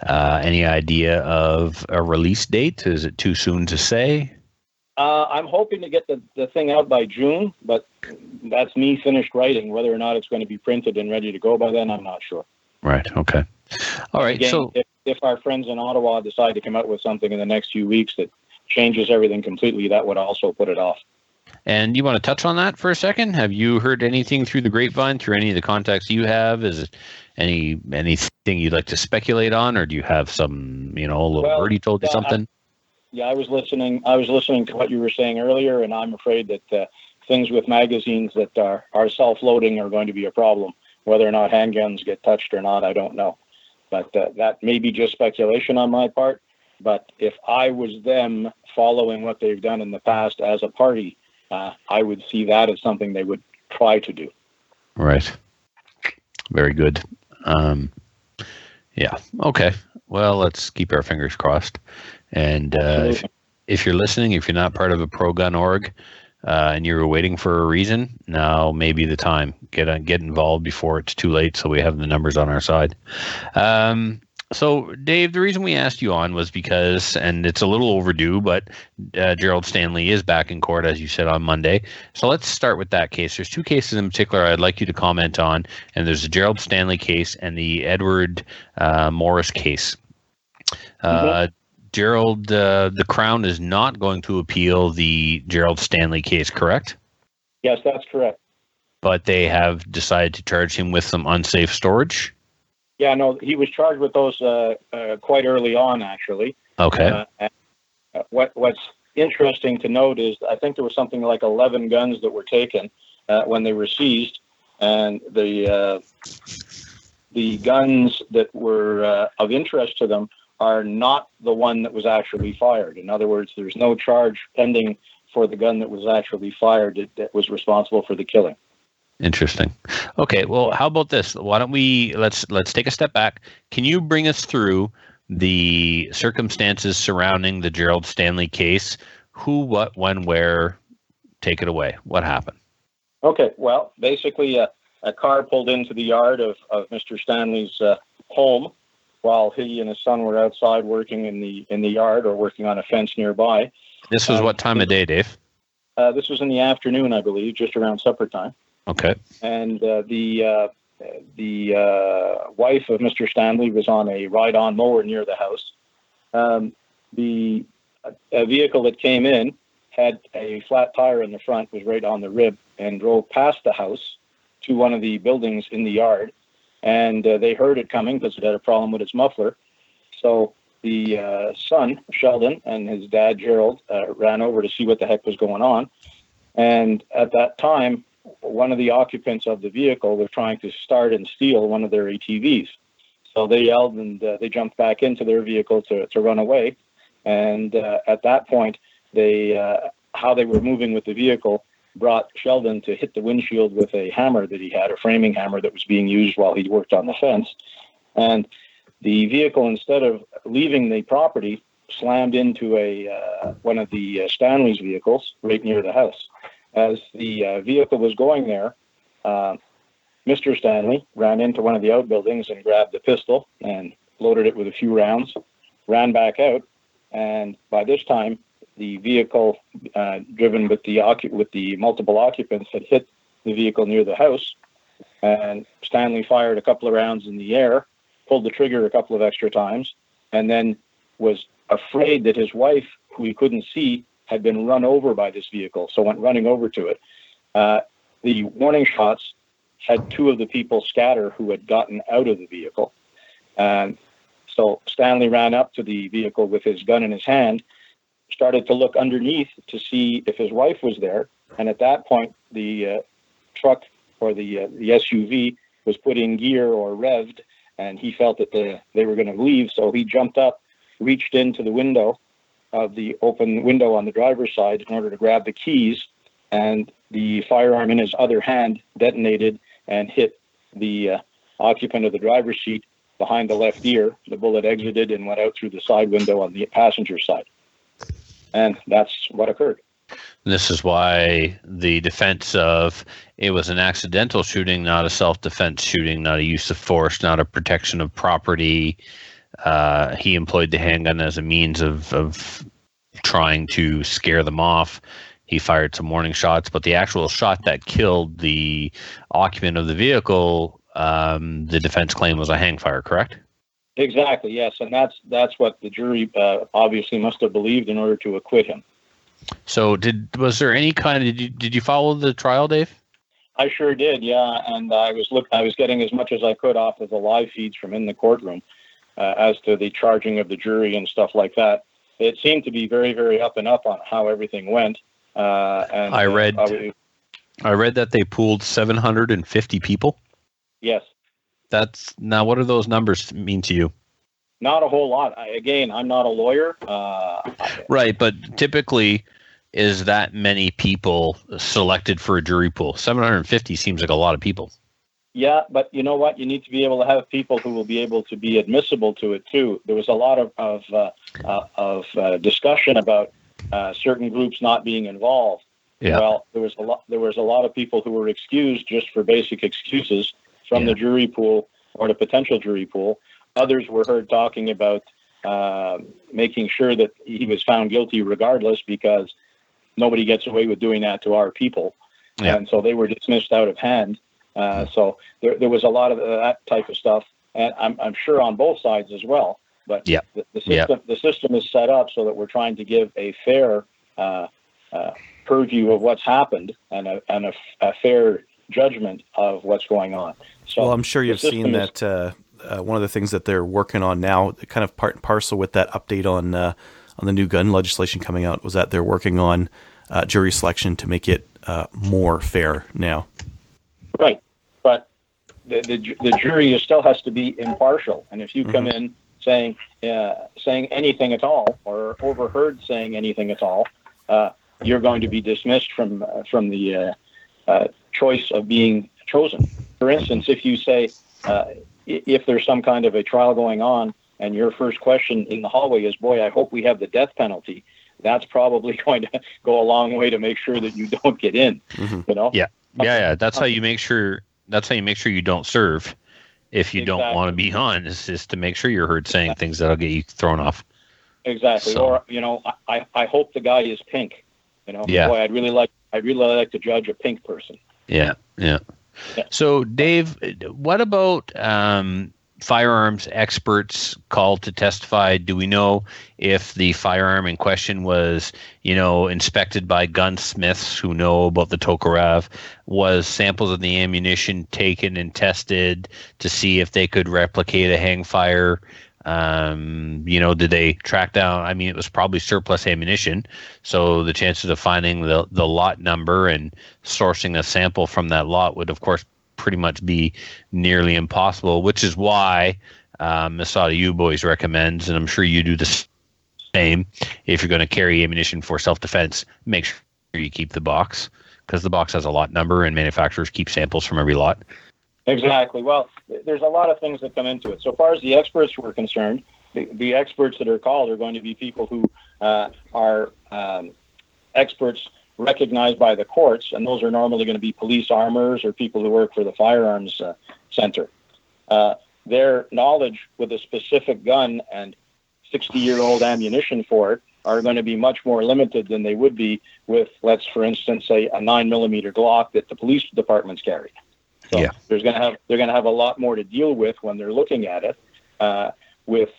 [0.06, 2.86] Uh, any idea of a release date?
[2.86, 4.32] Is it too soon to say?
[4.96, 7.88] Uh, I'm hoping to get the, the thing out by June, but
[8.44, 9.72] that's me finished writing.
[9.72, 12.04] Whether or not it's going to be printed and ready to go by then, I'm
[12.04, 12.44] not sure.
[12.82, 13.10] Right.
[13.16, 13.44] Okay.
[14.12, 14.36] All right.
[14.36, 17.40] Again, so if, if our friends in Ottawa decide to come out with something in
[17.40, 18.30] the next few weeks that
[18.68, 20.98] changes everything completely, that would also put it off.
[21.64, 23.34] And you want to touch on that for a second?
[23.34, 26.64] Have you heard anything through the grapevine, through any of the contacts you have?
[26.64, 26.96] Is it
[27.36, 31.26] any anything you'd like to speculate on, or do you have some, you know, a
[31.26, 32.48] little Well, birdie told you yeah, something?
[33.12, 34.02] Yeah, I was listening.
[34.04, 36.86] I was listening to what you were saying earlier, and I'm afraid that uh,
[37.28, 40.72] things with magazines that are, are self-loading are going to be a problem.
[41.04, 43.38] Whether or not handguns get touched or not, I don't know.
[43.90, 46.42] But uh, that may be just speculation on my part.
[46.80, 51.18] But if I was them following what they've done in the past as a party,
[51.52, 54.28] uh, I would see that as something they would try to do.
[54.96, 55.30] Right.
[56.50, 57.02] Very good.
[57.44, 57.92] Um,
[58.94, 59.16] yeah.
[59.42, 59.72] Okay.
[60.08, 61.78] Well, let's keep our fingers crossed.
[62.32, 63.24] And uh, if,
[63.66, 65.92] if you're listening, if you're not part of a pro gun org
[66.46, 69.54] uh, and you're waiting for a reason, now may be the time.
[69.70, 72.60] Get uh, get involved before it's too late, so we have the numbers on our
[72.60, 72.94] side.
[73.54, 74.20] Um,
[74.52, 78.40] so, Dave, the reason we asked you on was because, and it's a little overdue,
[78.40, 78.68] but
[79.16, 81.82] uh, Gerald Stanley is back in court, as you said on Monday.
[82.14, 83.36] So let's start with that case.
[83.36, 86.60] There's two cases in particular I'd like you to comment on, and there's the Gerald
[86.60, 88.44] Stanley case and the Edward
[88.78, 89.96] uh, Maurice case.
[91.02, 91.48] Uh,
[91.92, 96.96] Gerald, uh, the Crown is not going to appeal the Gerald Stanley case, correct?
[97.62, 98.40] Yes, that's correct.
[99.00, 102.34] But they have decided to charge him with some unsafe storage.
[103.02, 106.54] Yeah, no, he was charged with those uh, uh, quite early on, actually.
[106.78, 107.24] Okay.
[107.40, 107.48] Uh,
[108.14, 108.78] uh, what What's
[109.16, 112.92] interesting to note is I think there was something like 11 guns that were taken
[113.28, 114.38] uh, when they were seized,
[114.78, 116.00] and the uh,
[117.32, 120.30] the guns that were uh, of interest to them
[120.60, 122.98] are not the one that was actually fired.
[122.98, 124.96] In other words, there's no charge pending
[125.34, 128.54] for the gun that was actually fired that, that was responsible for the killing.
[129.22, 129.72] Interesting.
[130.18, 131.34] Okay, well, how about this?
[131.34, 133.40] Why don't we let's let's take a step back.
[133.70, 134.90] Can you bring us through
[135.30, 138.98] the circumstances surrounding the Gerald Stanley case?
[139.30, 140.76] Who, what, when, where?
[141.40, 141.96] Take it away.
[142.04, 142.58] What happened?
[143.24, 144.66] Okay, well, basically, uh,
[145.02, 147.18] a car pulled into the yard of, of Mr.
[147.18, 147.96] Stanley's uh,
[148.28, 148.72] home
[149.22, 152.66] while he and his son were outside working in the in the yard or working
[152.66, 153.70] on a fence nearby.
[154.10, 155.38] This was Um, what time of day, Dave?
[155.96, 158.54] Uh, this was in the afternoon, I believe, just around supper time.
[158.88, 159.14] Okay.
[159.42, 160.68] And uh, the uh,
[161.36, 163.28] the uh, wife of Mr.
[163.28, 165.72] Stanley was on a ride-on mower near the house.
[166.34, 166.72] Um,
[167.12, 167.64] the
[168.32, 169.54] a vehicle that came in
[169.90, 173.60] had a flat tire in the front, was right on the rib, and drove past
[173.64, 174.16] the house
[174.62, 176.32] to one of the buildings in the yard.
[176.82, 179.56] And uh, they heard it coming because it had a problem with its muffler.
[180.20, 184.98] So the uh, son, Sheldon, and his dad, Gerald, uh, ran over to see what
[184.98, 185.90] the heck was going on.
[186.54, 188.04] And at that time,
[188.40, 191.90] one of the occupants of the vehicle was trying to start and steal one of
[191.90, 192.68] their ATVs.
[193.34, 196.76] So they yelled and uh, they jumped back into their vehicle to, to run away.
[197.24, 198.78] And uh, at that point,
[199.12, 201.64] they uh, how they were moving with the vehicle
[201.96, 205.60] brought Sheldon to hit the windshield with a hammer that he had, a framing hammer
[205.60, 207.54] that was being used while he worked on the fence.
[208.16, 208.48] And
[209.02, 214.28] the vehicle, instead of leaving the property, slammed into a uh, one of the uh,
[214.28, 216.28] Stanley's vehicles right near the house.
[216.74, 218.74] As the uh, vehicle was going there,
[219.24, 219.56] uh,
[220.26, 220.56] Mr.
[220.56, 224.68] Stanley ran into one of the outbuildings and grabbed the pistol and loaded it with
[224.68, 225.34] a few rounds,
[225.86, 226.62] ran back out,
[227.10, 228.38] and by this time,
[228.76, 229.58] the vehicle
[229.94, 231.00] uh, driven with the
[231.30, 233.08] with the multiple occupants had hit
[233.44, 234.54] the vehicle near the house,
[235.22, 237.86] and Stanley fired a couple of rounds in the air,
[238.28, 239.94] pulled the trigger a couple of extra times,
[240.32, 240.76] and then
[241.18, 245.46] was afraid that his wife, who he couldn't see, had been run over by this
[245.48, 247.00] vehicle, so went running over to it.
[247.54, 247.80] Uh,
[248.22, 249.34] the warning shots
[249.86, 252.92] had two of the people scatter who had gotten out of the vehicle.
[253.56, 253.98] And
[254.46, 257.62] so Stanley ran up to the vehicle with his gun in his hand,
[258.30, 261.28] started to look underneath to see if his wife was there.
[261.58, 262.98] And at that point, the uh,
[263.54, 263.82] truck
[264.20, 267.40] or the, uh, the SUV was put in gear or revved,
[267.76, 269.70] and he felt that the, they were going to leave.
[269.74, 270.62] So he jumped up,
[271.00, 272.18] reached into the window
[272.72, 276.04] of the open window on the driver's side in order to grab the keys,
[276.50, 280.38] and the firearm in his other hand detonated and hit
[280.74, 281.18] the uh,
[281.60, 282.84] occupant of the driver's seat
[283.18, 284.16] behind the left ear.
[284.28, 287.44] The bullet exited and went out through the side window on the passenger side.
[288.52, 289.80] And that's what occurred.
[290.44, 293.04] This is why the defense of
[293.38, 297.22] it was an accidental shooting, not a self defense shooting, not a use of force,
[297.22, 298.98] not a protection of property.
[299.58, 302.64] Uh, he employed the handgun as a means of, of
[303.22, 305.00] trying to scare them off.
[305.46, 308.90] He fired some warning shots, but the actual shot that killed the
[309.32, 313.38] occupant of the vehicle, um, the defense claim was a hang fire, correct?
[313.96, 314.76] Exactly, yes.
[314.80, 318.66] And that's that's what the jury uh, obviously must have believed in order to acquit
[318.66, 318.82] him.
[319.66, 322.94] So, did was there any kind of did you did you follow the trial, Dave?
[323.56, 324.62] I sure did, yeah.
[324.66, 327.16] And I was look, I was getting as much as I could off of the
[327.16, 328.62] live feeds from in the courtroom
[329.16, 331.84] uh, as to the charging of the jury and stuff like that.
[332.18, 334.98] It seemed to be very, very up and up on how everything went.
[335.34, 336.92] Uh, and I read- I-
[337.64, 340.18] I read that they pooled 750 people.
[340.80, 341.02] yes,
[341.70, 343.92] That's now what do those numbers mean to you?
[344.60, 345.36] not a whole lot.
[345.36, 346.76] I, again, I'm not a lawyer.
[346.86, 347.42] Uh,
[347.88, 349.24] Right, but typically
[349.72, 352.94] is that many people selected for a jury pool?
[352.94, 354.70] 750 seems like a lot of people.
[355.34, 356.38] Yeah, but you know what?
[356.38, 359.14] You need to be able to have people who will be able to be admissible
[359.14, 359.80] to it too.
[359.86, 361.10] There was a lot of of, uh,
[361.44, 363.32] uh, of uh, discussion about
[363.72, 365.64] uh, certain groups not being involved.
[366.00, 366.18] Yeah.
[366.18, 367.04] Well, there was a lot.
[367.08, 370.34] There was a lot of people who were excused just for basic excuses
[370.68, 370.88] from Yeah.
[370.90, 373.18] the jury pool or the potential jury pool.
[373.56, 375.02] Others were heard talking about
[375.44, 375.98] uh,
[376.32, 379.34] making sure that he was found guilty regardless, because
[379.96, 381.94] nobody gets away with doing that to our people,
[382.40, 382.56] Yeah.
[382.56, 384.18] and so they were dismissed out of hand.
[384.54, 387.24] Uh, so there, there was a lot of that type of stuff,
[387.54, 389.58] and I'm, I'm sure on both sides as well.
[389.86, 390.20] But Yeah.
[390.34, 390.86] the, the Yeah.
[390.86, 393.84] system the system is set up so that we're trying to give a fair
[394.16, 394.46] uh,
[394.92, 395.10] uh,
[395.44, 400.34] purview of what's happened and a, and a, a fair judgment of what's going on.
[400.66, 402.32] So well, I'm sure you've seen system is- that uh,
[402.62, 405.58] uh, one of the things that they're working on now, kind of part and parcel
[405.58, 406.74] with that update on uh,
[407.18, 409.68] on the new gun legislation coming out, was that they're working on
[410.10, 413.26] uh, jury selection to make it uh, more fair now.
[414.22, 414.40] Right,
[414.82, 415.08] but
[415.66, 418.96] the, the the jury still has to be impartial, and if you come Mm-hmm.
[418.96, 423.86] in saying uh, saying anything at all or overheard saying anything at all,
[424.28, 424.50] uh,
[424.82, 427.12] you're going to be dismissed from uh, from the uh,
[427.66, 429.66] uh, choice of being chosen.
[429.98, 431.14] For instance, if you say
[431.44, 431.64] uh,
[432.06, 435.68] if there's some kind of a trial going on, and your first question in the
[435.68, 437.84] hallway is, "Boy, I hope we have the death penalty."
[438.22, 441.54] That's probably going to go a long way to make sure that you don't get
[441.56, 441.80] in.
[441.98, 442.24] Mhm.
[442.28, 442.50] You know.
[442.52, 442.66] Yeah.
[442.96, 443.34] Yeah, yeah.
[443.34, 444.42] That's how you make sure.
[444.68, 446.14] That's how you make sure you don't serve.
[446.70, 449.54] If you don't want to be on, is is to make sure you're heard saying
[449.56, 450.84] things that'll get you thrown off.
[451.44, 451.92] Exactly.
[451.92, 454.44] So- Or you know, I- I, I hope the guy is pink.
[454.86, 455.28] You know, Yeah.
[455.28, 457.78] boy, I'd really like I'd really like to judge a pink person.
[458.08, 458.78] Yeah, yeah.
[459.36, 459.44] Yeah.
[459.50, 460.36] So, Dave,
[460.70, 462.32] what about um,
[462.62, 465.36] firearms experts called to testify?
[465.36, 466.04] Do we know
[466.38, 468.52] if the firearm in question was,
[468.82, 472.48] you know, inspected by gunsmiths who know about the Tokarev?
[472.86, 476.08] Was samples of the ammunition taken and tested
[476.38, 478.80] to see if they could replicate a hang fire?
[479.24, 481.64] Um, you know, did they track down?
[481.64, 483.46] I mean, it was probably surplus ammunition,
[483.82, 488.48] so the chances of finding the the lot number and sourcing a sample from that
[488.48, 489.24] lot would, of course,
[489.56, 490.32] pretty much be
[490.72, 491.82] nearly impossible.
[491.82, 492.78] Which is why
[493.20, 496.06] um, Massad Ayoob's recommends, and I'm sure you do the
[496.74, 497.06] same.
[497.46, 499.96] If you're going to carry ammunition for self defense, make sure
[500.34, 501.30] you keep the box
[501.66, 504.62] because the box has a lot number, and manufacturers keep samples from every lot.
[505.26, 505.82] Exactly.
[505.82, 506.08] Well,
[506.44, 507.80] there's a lot of things that come into it.
[507.80, 509.42] So far as the experts were concerned,
[509.72, 513.92] the, the experts that are called are going to be people who uh, are um,
[514.54, 515.08] experts
[515.38, 519.02] recognized by the courts, and those are normally going to be police armors or people
[519.02, 520.34] who work for the firearms uh,
[520.70, 521.08] center.
[521.68, 521.94] Uh,
[522.26, 524.94] their knowledge with a specific gun and
[525.50, 529.14] 60 year old ammunition for it are going to be much more limited than they
[529.14, 533.62] would be with, let's for instance, say a nine millimeter Glock that the police departments
[533.62, 533.92] carry.
[534.48, 534.70] So Yeah.
[534.88, 537.16] there's going to have they're going to have a lot more to deal with when
[537.18, 537.96] they're looking at it
[538.38, 538.70] uh,
[539.06, 539.30] with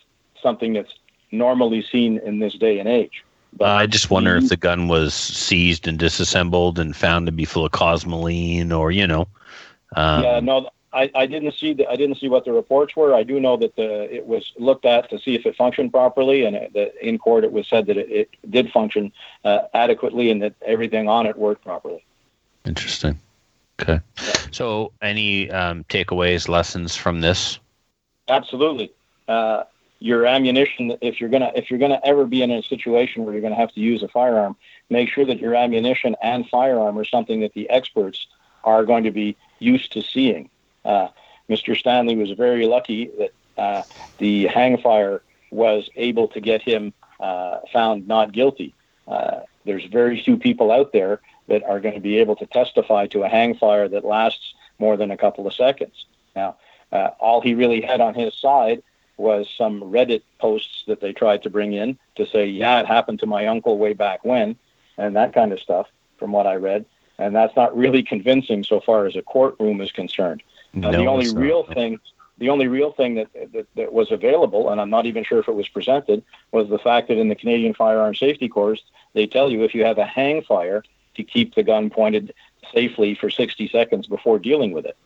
[0.42, 0.92] something that's
[1.32, 3.24] normally seen in this day and age.
[3.56, 7.44] But I just wonder if the gun was seized and disassembled and found to be
[7.44, 9.28] full of cosmoline, or you know,
[9.94, 13.14] um, yeah, no, I, I didn't see the, I didn't see what the reports were.
[13.14, 16.44] I do know that the it was looked at to see if it functioned properly,
[16.44, 19.12] and it, that in court it was said that it, it did function
[19.44, 22.04] uh, adequately and that everything on it worked properly.
[22.64, 23.18] Interesting.
[23.80, 24.00] Okay.
[24.52, 27.58] So, any um, takeaways, lessons from this?
[28.28, 28.92] Absolutely.
[29.26, 29.64] Uh,
[30.04, 33.40] your ammunition, if you're gonna if you're gonna ever be in a situation where you're
[33.40, 34.54] gonna have to use a firearm,
[34.90, 38.26] make sure that your ammunition and firearm are something that the experts
[38.64, 40.50] are going to be used to seeing.
[40.84, 41.08] Uh,
[41.48, 41.74] Mr.
[41.74, 43.82] Stanley was very lucky that uh,
[44.18, 48.74] the hang fire was able to get him uh, found not guilty.
[49.08, 53.06] Uh, there's very few people out there that are going to be able to testify
[53.06, 56.04] to a hang fire that lasts more than a couple of seconds.
[56.36, 56.56] Now,
[56.92, 58.82] uh, all he really had on his side
[59.16, 63.20] was some Reddit posts that they tried to bring in to say, yeah, it happened
[63.20, 64.56] to my uncle way back when,
[64.98, 65.88] and that kind of stuff,
[66.18, 66.84] from what I read.
[67.18, 70.42] And that's not really convincing so far as a courtroom is concerned.
[70.82, 71.40] Uh, the only not.
[71.40, 72.00] real thing,
[72.38, 75.46] the only real thing that, that that was available, and I'm not even sure if
[75.46, 78.82] it was presented, was the fact that in the Canadian Firearm Safety Course,
[79.12, 80.82] they tell you if you have a hang fire
[81.14, 82.34] to keep the gun pointed
[82.72, 84.96] safely for 60 seconds before dealing with it.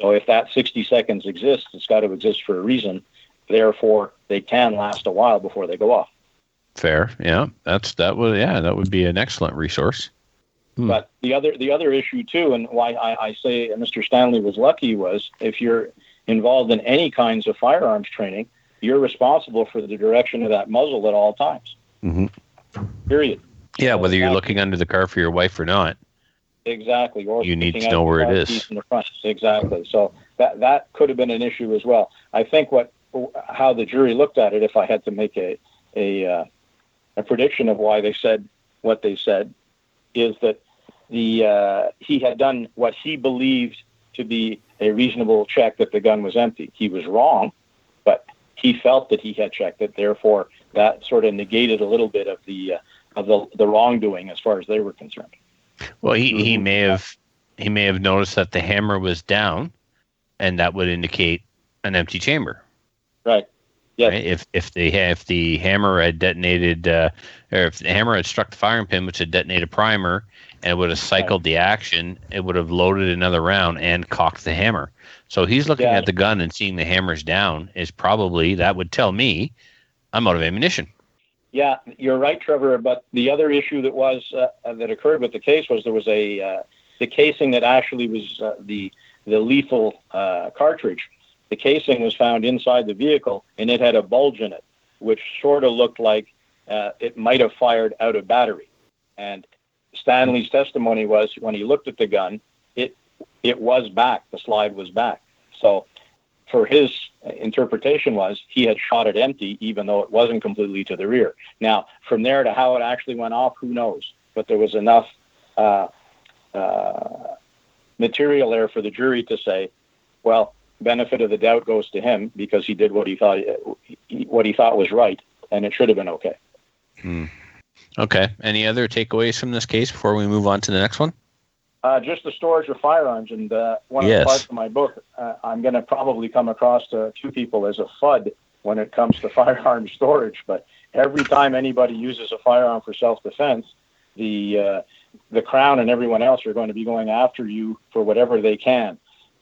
[0.00, 3.04] So if that 60 seconds exists, it's got to exist for a reason.
[3.50, 6.08] Therefore, they can last a while before they go off.
[6.76, 7.10] Fair.
[7.18, 10.10] Yeah, that's that would yeah that would be an excellent resource.
[10.76, 10.88] Hmm.
[10.88, 14.04] But the other the other issue too, and why I, I say Mr.
[14.04, 15.88] Stanley was lucky was if you're
[16.26, 18.48] involved in any kinds of firearms training,
[18.80, 21.76] you're responsible for the direction of that muzzle at all times.
[22.04, 22.30] Mhm.
[23.08, 23.40] Period.
[23.78, 25.96] Yeah, whether you're looking under the car for your wife or not.
[26.66, 27.26] Exactly.
[27.26, 28.48] Or You need to know where it car is.
[28.48, 29.10] keys In the front.
[29.24, 29.84] Exactly.
[29.90, 32.10] So that that could have been an issue as well.
[32.32, 32.92] I think what
[33.48, 35.58] how the jury looked at it, if I had to make a
[35.96, 36.44] a uh,
[37.16, 38.48] a prediction of why they said
[38.82, 39.52] what they said,
[40.14, 40.60] is that
[41.08, 43.82] the uh, he had done what he believed
[44.14, 46.70] to be a reasonable check that the gun was empty.
[46.74, 47.52] He was wrong,
[48.04, 48.24] but
[48.54, 49.94] he felt that he had checked it.
[49.96, 52.78] Therefore, that sort of negated a little bit of the uh,
[53.16, 55.34] of the, the wrongdoing as far as they were concerned.
[56.00, 57.16] Well, he, he may have
[57.56, 59.72] he may have noticed that the hammer was down,
[60.38, 61.42] and that would indicate
[61.84, 62.62] an empty chamber.
[63.24, 63.46] Right.
[63.96, 64.08] Yeah.
[64.08, 64.24] Right?
[64.24, 67.10] If if the if the hammer had detonated, uh,
[67.52, 70.24] or if the hammer had struck the firing pin, which had detonated primer,
[70.62, 74.44] and it would have cycled the action, it would have loaded another round and cocked
[74.44, 74.90] the hammer.
[75.28, 75.98] So he's looking Yeah.
[75.98, 79.52] at the gun and seeing the hammer's down is probably that would tell me
[80.12, 80.88] I'm out of ammunition.
[81.52, 82.78] Yeah, you're right, Trevor.
[82.78, 85.92] But the other issue that was uh, uh, that occurred with the case was there
[85.92, 86.62] was a uh,
[87.00, 88.92] the casing that actually was uh, the
[89.26, 91.08] the lethal uh, cartridge.
[91.50, 94.64] The casing was found inside the vehicle, and it had a bulge in it,
[95.00, 96.28] which sort of looked like
[96.68, 98.68] uh, it might have fired out of battery.
[99.18, 99.46] And
[99.94, 102.40] Stanley's testimony was when he looked at the gun,
[102.76, 102.96] it
[103.42, 104.24] it was back.
[104.30, 105.22] The slide was back.
[105.60, 105.86] So
[106.50, 106.90] for his
[107.36, 111.34] interpretation was he had shot it empty, even though it wasn't completely to the rear.
[111.60, 114.12] Now, from there to how it actually went off, who knows?
[114.34, 115.08] But there was enough
[115.56, 115.88] uh,
[116.54, 117.34] uh,
[117.98, 119.70] material there for the jury to say,
[120.22, 123.38] well, benefit of the doubt goes to him because he did what he thought
[124.26, 125.20] what he thought was right,
[125.50, 126.36] and it should have been okay.
[127.98, 128.28] Okay.
[128.42, 131.12] Any other takeaways from this case before we move on to the next one?
[131.82, 135.02] Uh, just the storage of firearms, and uh, one of the parts of my book,
[135.16, 138.32] uh, I'm going to probably come across to a few people as a FUD
[138.62, 140.44] when it comes to firearm storage.
[140.46, 143.64] But every time anybody uses a firearm for self-defense,
[144.16, 144.82] the uh,
[145.30, 148.58] the crown and everyone else are going to be going after you for whatever they
[148.58, 148.98] can.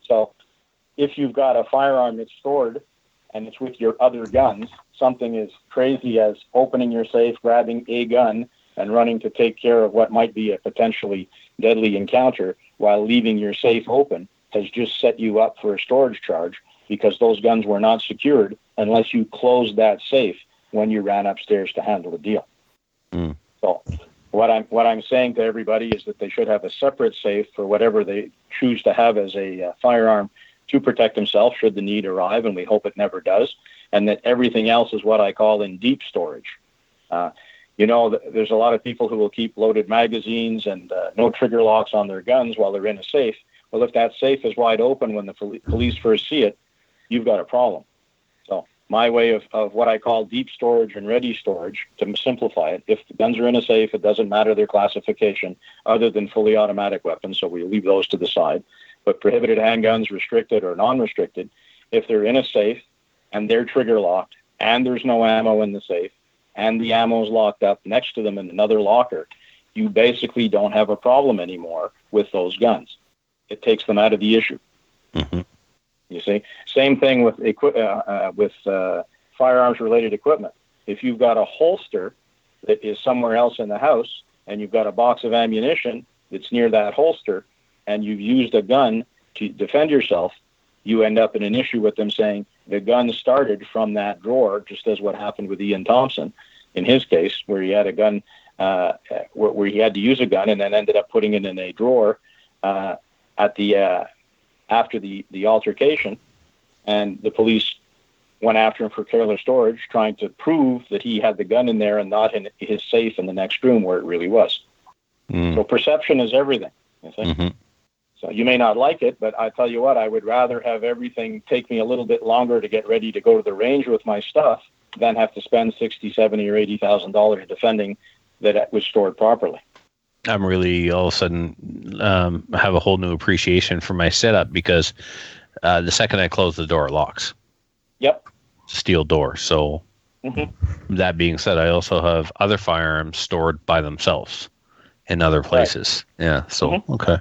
[0.06, 0.32] So,
[0.98, 2.82] if you've got a firearm that's stored
[3.32, 4.68] and it's with your other guns,
[4.98, 9.82] something as crazy as opening your safe, grabbing a gun, and running to take care
[9.82, 11.28] of what might be a potentially
[11.60, 16.20] deadly encounter while leaving your safe open has just set you up for a storage
[16.20, 16.58] charge
[16.88, 20.36] because those guns were not secured unless you closed that safe
[20.70, 22.46] when you ran upstairs to handle the deal.
[23.12, 23.36] Mm.
[23.60, 23.82] So
[24.30, 27.46] what I'm what I'm saying to everybody is that they should have a separate safe
[27.54, 30.30] for whatever they choose to have as a uh, firearm
[30.68, 33.56] to protect themselves should the need arrive, and we hope it never does,
[33.92, 36.58] and that everything else is what I call in deep storage.
[37.10, 37.30] Uh,
[37.78, 41.30] you know, there's a lot of people who will keep loaded magazines and uh, no
[41.30, 43.36] trigger locks on their guns while they're in a safe.
[43.70, 46.58] Well, if that safe is wide open when the police first see it,
[47.08, 47.84] you've got a problem.
[48.48, 52.70] So my way of, of what I call deep storage and ready storage, to simplify
[52.70, 55.54] it, if the guns are in a safe, it doesn't matter their classification
[55.86, 58.64] other than fully automatic weapons, so we leave those to the side.
[59.04, 61.50] But prohibited handguns, restricted or non-restricted,
[61.90, 62.82] if they're in a safe
[63.32, 66.10] and they're trigger locked and there's no ammo in the safe,
[66.54, 69.28] and the ammo is locked up next to them in another locker,
[69.74, 72.96] you basically don't have a problem anymore with those guns.
[73.48, 74.58] It takes them out of the issue.
[75.14, 75.44] Mhm.
[76.10, 79.04] You see, same thing with equi- uh, uh, with uh,
[79.36, 80.52] firearms related equipment.
[80.86, 82.14] If you've got a holster
[82.64, 86.50] that is somewhere else in the house, and you've got a box of ammunition that's
[86.50, 87.44] near that holster,
[87.88, 89.04] and you've used a gun
[89.36, 90.32] to defend yourself,
[90.84, 94.60] you end up in an issue with them saying the gun started from that drawer,
[94.60, 96.32] just as what happened with Ian Thomson
[96.74, 98.22] in his case, where he had a gun,
[98.58, 98.92] uh,
[99.32, 101.58] where, where he had to use a gun and then ended up putting it in
[101.58, 102.18] a drawer
[102.62, 102.96] uh,
[103.38, 104.04] at the uh,
[104.68, 106.18] after the the altercation,
[106.86, 107.74] and the police
[108.42, 111.78] went after him for careless storage, trying to prove that he had the gun in
[111.78, 114.60] there and not in his safe in the next room where it really was.
[115.32, 115.54] Mm.
[115.54, 116.70] So perception is everything.
[118.20, 120.82] So you may not like it, but I tell you what, I would rather have
[120.82, 123.86] everything take me a little bit longer to get ready to go to the range
[123.86, 124.62] with my stuff
[124.98, 127.96] than have to spend sixty, seventy, or eighty thousand dollars defending
[128.40, 129.60] that it was stored properly.
[130.26, 134.52] I'm really all of a sudden um, have a whole new appreciation for my setup
[134.52, 134.92] because
[135.62, 137.34] uh, the second I close the door, it locks.
[138.00, 138.28] Yep.
[138.66, 139.36] Steel door.
[139.36, 139.82] So
[140.24, 140.50] Mhm.
[140.90, 144.50] that being said, I also have other firearms stored by themselves
[145.06, 146.04] in other places.
[146.18, 146.42] Yeah.
[146.48, 146.88] So Mhm.
[146.90, 147.18] okay.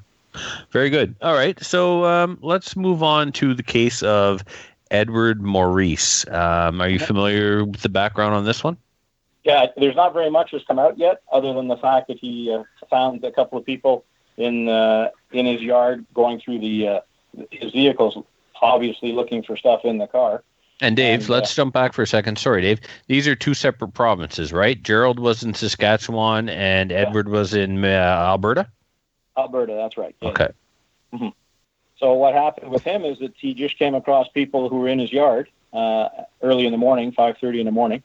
[0.72, 1.16] Very good.
[1.22, 1.62] All right.
[1.64, 4.44] So um, let's move on to the case of
[4.92, 6.28] Edward Maurice.
[6.30, 8.78] Um, are you familiar with the background on this one?
[9.44, 12.54] Yeah, there's not very much that's come out yet, other than the fact that he
[12.54, 14.04] uh, found a couple of people
[14.36, 17.00] in uh, in his yard going through the uh,
[17.52, 18.18] his vehicles,
[18.62, 20.44] obviously looking for stuff in the car.
[20.80, 22.38] And Dave, And, let's jump back for a second.
[22.38, 22.80] Sorry, Dave.
[23.08, 24.82] These are two separate provinces, right?
[24.82, 28.68] Gerald was in Saskatchewan and Edward was in uh, Alberta.
[29.38, 30.16] Alberta, that's right.
[30.22, 30.30] yeah.
[30.30, 30.50] Okay.
[32.00, 35.00] So what happened with him is that he just came across people who were in
[35.00, 36.10] his yard uh,
[36.42, 38.04] early in the morning, 5:30 in the morning,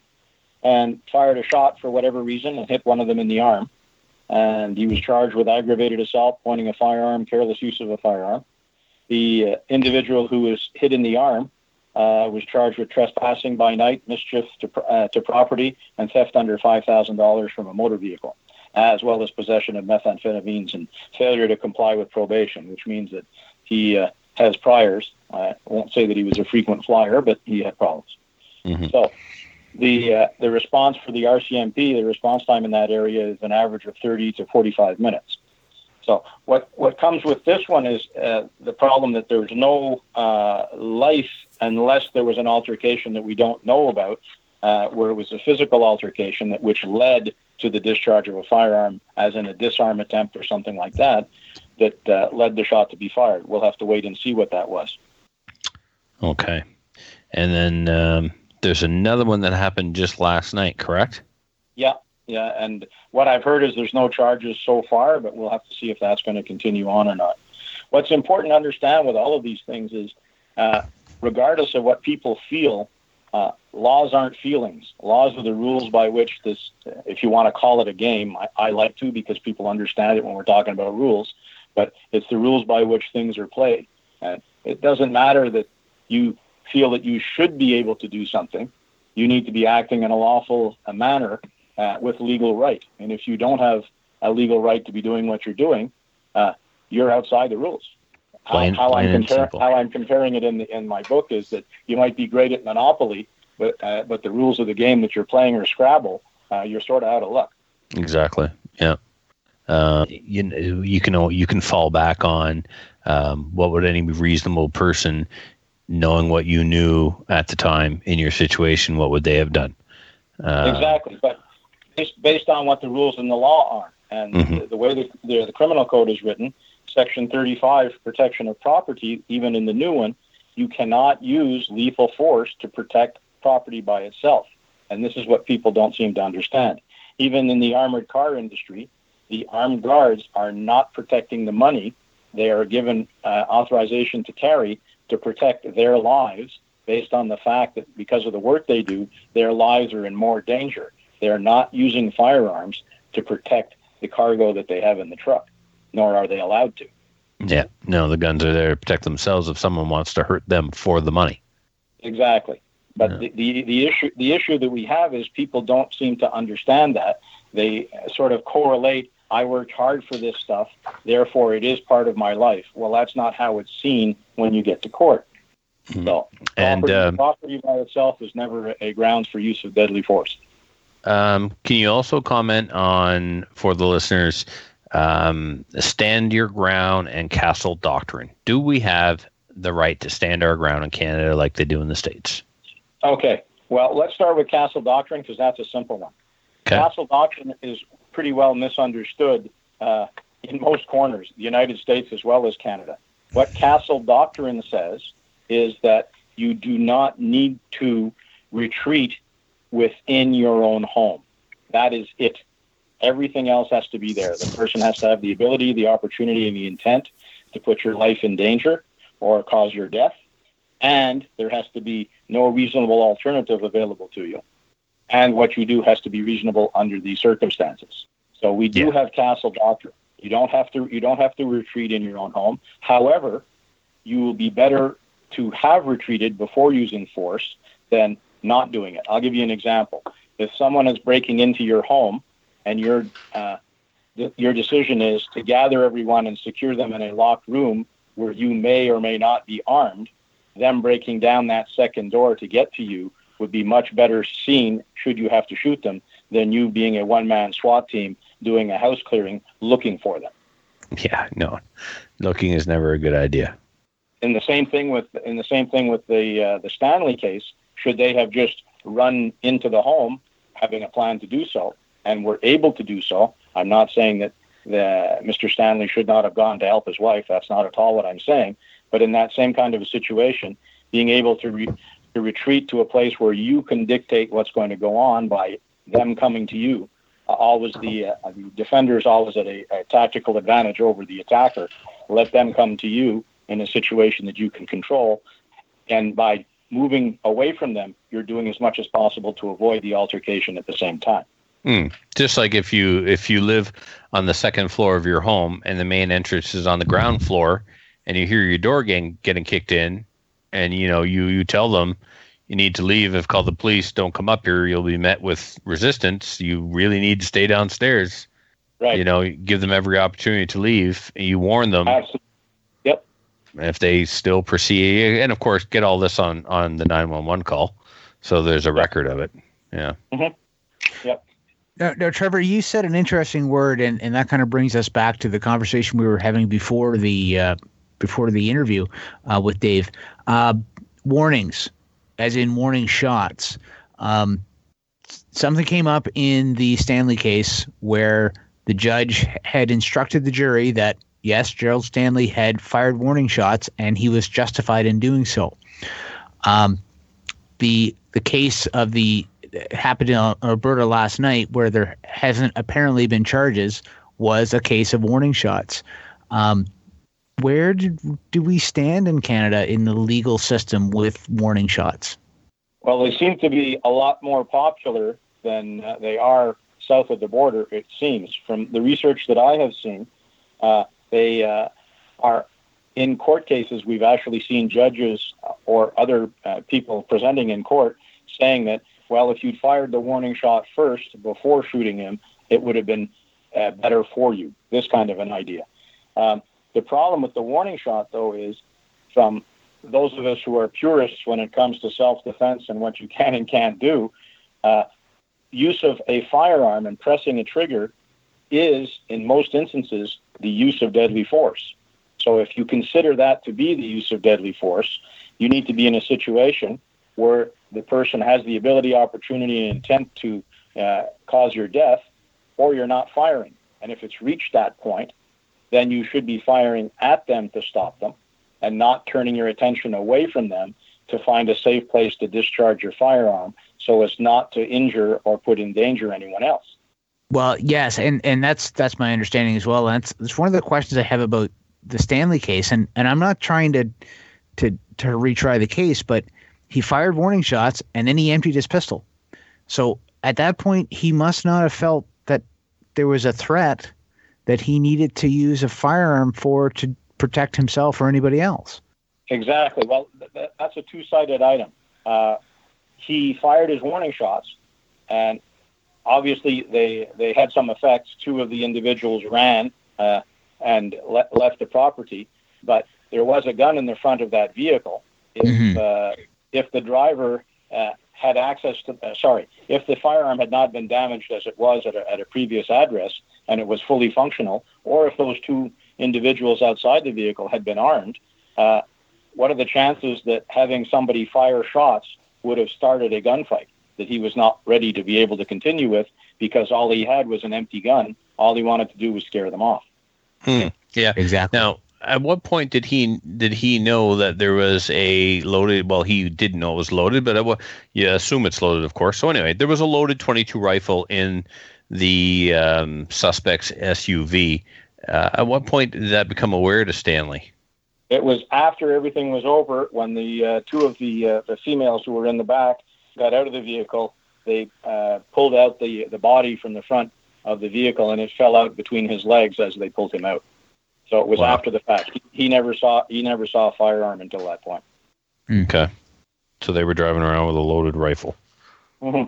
[0.63, 3.69] and fired a shot for whatever reason and hit one of them in the arm.
[4.31, 8.45] And he was charged with aggravated assault, pointing a firearm, careless use of a firearm.
[9.09, 11.51] The uh, individual who was hit in the arm
[11.95, 16.35] uh, was charged with trespassing by night, mischief to, pr- uh, to property, and theft
[16.35, 18.37] under $5,000 from a motor vehicle,
[18.75, 20.89] as well as possession of methamphetamines and
[21.19, 23.27] failure to comply with probation, which means that
[23.65, 25.13] he uh, has priors.
[25.33, 28.17] I won't say that he was a frequent flyer, but he had problems.
[28.65, 28.91] Mhm.
[28.91, 29.11] So
[29.75, 33.53] the uh, the response for the RCMP, the response time in that area is an
[33.53, 35.39] average of 30 to 45 minutes.
[36.05, 40.67] So what what comes with this one is uh, the problem that there's no uh,
[40.77, 41.31] life
[41.61, 44.21] unless there was an altercation that we don't know about,
[44.63, 48.43] uh, where it was a physical altercation that which led to the discharge of a
[48.43, 51.29] firearm, as in a disarm attempt or something like that,
[51.79, 53.47] that uh, led the shot to be fired.
[53.47, 54.99] We'll have to wait and see what that was.
[56.23, 56.63] Okay.
[57.33, 61.23] And then um, there's another one that happened just last night, correct?
[61.75, 61.95] Yeah,
[62.27, 62.53] yeah.
[62.59, 65.91] And what I've heard is there's no charges so far, but we'll have to see
[65.91, 67.39] if that's going to continue on or not.
[67.91, 70.15] What's important to understand with all of these things is,
[70.57, 70.83] uh,
[71.21, 72.89] regardless of what people feel,
[73.33, 74.93] uh, laws aren't feelings.
[75.03, 76.71] Laws are the rules by which this,
[77.07, 80.19] if you want to call it a game, I, I like to because people understand
[80.19, 81.33] it when we're talking about rules,
[81.75, 83.87] but it's the rules by which things are played.
[84.21, 85.69] And it doesn't matter that
[86.09, 86.37] you
[86.71, 88.71] feel that you should be able to do something.
[89.15, 91.41] You need to be acting in a lawful uh, manner
[91.79, 92.85] uh, with legal right.
[92.99, 93.85] And if you don't have
[94.21, 95.91] a legal right to be doing what you're doing,
[96.35, 96.53] uh,
[96.91, 97.89] you're outside the rules.
[98.45, 101.03] How- Plain- how, plain I'm and compar- how I'm comparing it in the, in my
[101.03, 103.29] book is that you might be great at Monopoly,
[103.59, 106.23] but uh, but the rules of the game that you're playing are Scrabble.
[106.51, 107.53] Uh, you're sort of out of luck.
[107.97, 108.51] Exactly.
[108.81, 108.97] Yeah.
[109.69, 110.43] Uh, you
[110.83, 112.67] you can you can fall back on
[113.07, 115.27] um, what would any reasonable person,
[115.89, 119.75] knowing what you knew at the time in your situation, what would they have done?
[120.43, 121.41] Uh, exactly, but
[121.97, 124.61] based, based on what the rules in the law are, and Mhm.
[124.61, 126.53] the, the way the, the the criminal code is written,
[126.95, 130.15] Section 35, protection of property, even in the new one,
[130.55, 134.47] you cannot use lethal force to protect property by itself,
[134.91, 136.81] and this is what people don't seem to understand.
[137.19, 138.89] Even in the armored car industry,
[139.29, 141.95] the armed guards are not protecting the money;
[142.35, 147.77] they are given uh, authorization to carry to protect their lives based on the fact
[147.77, 150.93] that because of the work they do, their lives are in more danger.
[151.21, 152.83] They're not using firearms
[153.13, 155.49] to protect the cargo that they have in the truck,
[155.93, 156.87] nor are they allowed to.
[157.45, 157.65] Yeah.
[157.87, 161.01] No, the guns are there to protect themselves if someone wants to hurt them for
[161.01, 161.43] the money.
[162.01, 162.61] Exactly.
[162.97, 163.17] But Yeah.
[163.19, 166.97] the, the, the issue the issue that we have is people don't seem to understand
[166.97, 167.21] that.
[167.55, 170.69] They sort of correlate I worked hard for this stuff,
[171.07, 172.67] therefore it is part of my life.
[172.75, 175.27] Well, that's not how it's seen when you get to court.
[175.89, 176.05] Mhm.
[176.05, 176.29] So
[176.59, 180.37] And property, um, property by itself is never a grounds for use of deadly force.
[181.05, 184.45] Um, can you also comment on, for the listeners,
[184.93, 188.31] um, stand your ground and castle doctrine?
[188.45, 191.89] Do we have the right to stand our ground in Canada like they do in
[191.89, 192.43] the States?
[193.05, 193.43] Okay.
[193.69, 196.13] Well, let's start with Castle Doctrine because that's a simple one.
[196.67, 196.77] Okay.
[196.77, 197.79] Castle Doctrine is
[198.13, 199.51] pretty well misunderstood
[199.81, 200.07] uh,
[200.43, 202.99] in most corners, the United States as well as Canada.
[203.33, 205.01] What Castle Doctrine says
[205.49, 208.13] is that you do not need to
[208.53, 209.15] retreat
[209.71, 211.23] within your own home.
[211.73, 212.39] That is it.
[213.03, 214.39] Everything else has to be there.
[214.39, 217.11] The person has to have the ability, the opportunity, and the intent
[217.53, 218.85] to put your life in danger
[219.21, 220.15] or cause your death.
[220.81, 224.43] And there has to be no reasonable alternative available to you.
[225.09, 228.07] And what you do has to be reasonable under these circumstances.
[228.41, 228.93] So we do Yeah.
[228.93, 229.95] have castle doctrine.
[230.19, 232.61] You don't have to you don't have to retreat in your own home.
[232.81, 233.45] However,
[234.05, 234.97] you will be better
[235.33, 237.57] to have retreated before using force
[237.91, 239.03] than not doing it.
[239.09, 240.03] I'll give you an example.
[240.39, 242.23] If someone is breaking into your home
[242.65, 243.57] and your uh,
[244.17, 248.33] th- your decision is to gather everyone and secure them in a locked room where
[248.33, 250.09] you may or may not be armed,
[250.57, 254.85] them breaking down that second door to get to you would be much better seen
[254.95, 258.71] should you have to shoot them than you being a one man SWAT team doing
[258.71, 260.31] a house clearing looking for them.
[260.99, 261.59] Yeah, no.
[262.21, 263.57] Looking is never a good idea.
[264.21, 267.45] In the same thing with in the same thing with the uh, the Stanley case,
[267.75, 270.21] should they have just run into the home
[270.55, 274.19] having a plan to do so and were able to do so, I'm not saying
[274.21, 274.33] that
[274.65, 275.51] the, Mr.
[275.51, 277.27] Stanley should not have gone to help his wife.
[277.29, 278.57] That's not at all what I'm saying.
[278.91, 280.57] But in that same kind of a situation,
[280.91, 281.69] being able to re,
[282.15, 285.59] to retreat to a place where you can dictate what's going to go on by
[285.87, 286.89] them coming to you,
[287.29, 291.69] always the, uh, the defender is always at a, a tactical advantage over the attacker.
[292.09, 295.23] Let them come to you in a situation that you can control,
[295.89, 299.95] and by moving away from them, you're doing as much as possible to avoid the
[299.95, 301.25] altercation at the same time.
[301.65, 301.93] Mm.
[302.15, 303.73] Just like if you if you live
[304.13, 307.25] on the second floor of your home and the main entrance is on the ground
[307.25, 307.65] floor,
[308.07, 310.05] and you hear your door getting getting kicked in,
[310.53, 311.97] and you know you you tell them
[312.49, 313.15] you need to leave.
[313.15, 314.67] If call the police, don't come up here.
[314.67, 316.41] You'll be met with resistance.
[316.41, 318.27] You really need to stay downstairs.
[318.81, 318.99] Right.
[318.99, 321.13] You know, give them every opportunity to leave.
[321.15, 321.87] And you warn them.
[321.87, 322.21] Absolutely.
[322.85, 323.05] Yep.
[323.55, 327.25] If they still proceed, and of course, get all this on on the nine one
[327.25, 327.75] one call,
[328.21, 329.31] so there's a record of it.
[329.73, 329.93] Yeah.
[330.13, 330.35] Mm-hmm.
[331.79, 334.89] Now, now, Trevor, you said an interesting word, and, and that kind of brings us
[334.89, 337.57] back to the conversation we were having before the uh,
[337.99, 338.87] before the interview
[339.25, 339.91] uh, with Dave.
[340.27, 340.55] Uh,
[341.05, 341.71] warnings,
[342.19, 343.59] as in warning shots.
[343.99, 344.45] Um,
[345.31, 348.33] something came up in the Stanley case where
[348.67, 353.97] the judge had instructed the jury that yes, Gerald Stanley had fired warning shots, and
[353.97, 355.57] he was justified in doing so.
[356.45, 356.79] Um,
[357.59, 359.27] the the case of the
[359.73, 363.83] happened in Alberta last night, where there hasn't apparently been charges,
[364.19, 365.83] was a case of warning shots.
[366.31, 366.67] Um,
[367.41, 367.99] where did,
[368.31, 372.17] do we stand in Canada in the legal system with warning shots?
[372.83, 376.57] Well, they seem to be a lot more popular than uh, they are
[376.87, 378.37] south of the border, it seems.
[378.47, 380.07] From the research that I have seen,
[380.61, 381.69] uh, they uh,
[382.21, 382.47] are
[382.97, 383.85] in court cases.
[383.85, 385.33] We've actually seen judges
[385.67, 387.97] or other uh, people presenting in court
[388.39, 392.21] saying that, well, if you'd fired the warning shot first before shooting him,
[392.51, 393.09] it would have been
[393.55, 394.55] uh, better for you.
[394.71, 395.65] This kind of an idea.
[396.17, 396.43] Um,
[396.75, 398.57] the problem with the warning shot, though, is
[399.13, 399.45] from
[399.85, 403.35] those of us who are purists when it comes to self-defense and what you can
[403.35, 404.11] and can't do,
[404.65, 404.85] uh,
[405.51, 407.93] use of a firearm and pressing a trigger
[408.51, 411.75] is, in most instances, the use of deadly force.
[412.19, 415.01] So if you consider that to be the use of deadly force,
[415.39, 416.81] you need to be in a situation
[417.17, 420.43] where the person has the ability, opportunity, and intent to
[420.77, 422.01] uh, cause your death,
[422.57, 423.55] or you're not firing.
[423.81, 425.13] And if it's reached that point,
[425.71, 428.15] then you should be firing at them to stop them
[428.61, 430.75] and not turning your attention away from them
[431.09, 435.39] to find a safe place to discharge your firearm so as not to injure or
[435.39, 436.77] put in danger anyone else.
[437.31, 439.89] Well, yes, and, and that's that's my understanding as well.
[439.89, 441.51] And that's, that's one of the questions I have about
[441.83, 443.91] the Stanley case, and, and I'm not trying to
[444.57, 446.25] to to retry the case, but
[446.73, 449.05] he fired warning shots and then he emptied his pistol.
[449.67, 452.43] So at that point, he must not have felt that
[452.95, 453.91] there was a threat
[454.47, 458.81] that he needed to use a firearm for to protect himself or anybody else.
[459.29, 459.87] Exactly.
[459.87, 461.73] Well, th- that's a two-sided item.
[462.07, 462.37] Uh,
[462.97, 464.57] he fired his warning shots,
[465.09, 465.41] and
[466.07, 468.17] obviously they they had some effects.
[468.21, 470.21] Two of the individuals ran uh,
[470.61, 472.29] and le- left the property,
[472.63, 475.03] but there was a gun in the front of that vehicle.
[475.35, 475.77] If Mhm.
[475.77, 476.17] uh,
[476.53, 480.87] if the driver uh, had access to, uh, sorry, if the firearm had not been
[480.87, 483.13] damaged as it was at a, at a previous address
[483.49, 487.79] and it was fully functional, or if those two individuals outside the vehicle had been
[487.79, 488.19] armed,
[488.57, 488.83] uh,
[489.35, 492.07] what are the chances that having somebody fire shots
[492.43, 493.67] would have started a gunfight
[493.97, 496.07] that he was not ready to be able to continue with
[496.39, 498.17] because all he had was an empty gun.
[498.37, 499.85] All he wanted to do was scare them off.
[500.41, 500.69] Hmm.
[500.93, 501.13] Yeah.
[501.17, 501.59] Exactly.
[501.59, 505.91] Now, at what point did he did he know that there was a loaded?
[505.91, 507.59] Well, he didn't know it was loaded, but it,
[507.93, 509.19] you assume it's loaded, of course.
[509.19, 511.45] So anyway, there was a loaded 22 rifle in
[511.91, 514.63] the um, suspect's SUV.
[515.09, 517.53] Uh, at what point did that become aware to Stanley?
[518.09, 522.03] It was after everything was over when the uh, two of the uh, the females
[522.05, 522.79] who were in the back
[523.17, 524.15] got out of the vehicle.
[524.45, 527.13] They uh, pulled out the the body from the front
[527.45, 530.45] of the vehicle, and it fell out between his legs as they pulled him out.
[531.13, 531.55] So it was Wow.
[531.55, 532.11] after the fact.
[532.15, 534.83] He, he never saw he never saw a firearm until that point.
[535.51, 535.89] Okay,
[536.63, 538.35] so they were driving around with a loaded rifle.
[539.01, 539.25] hmm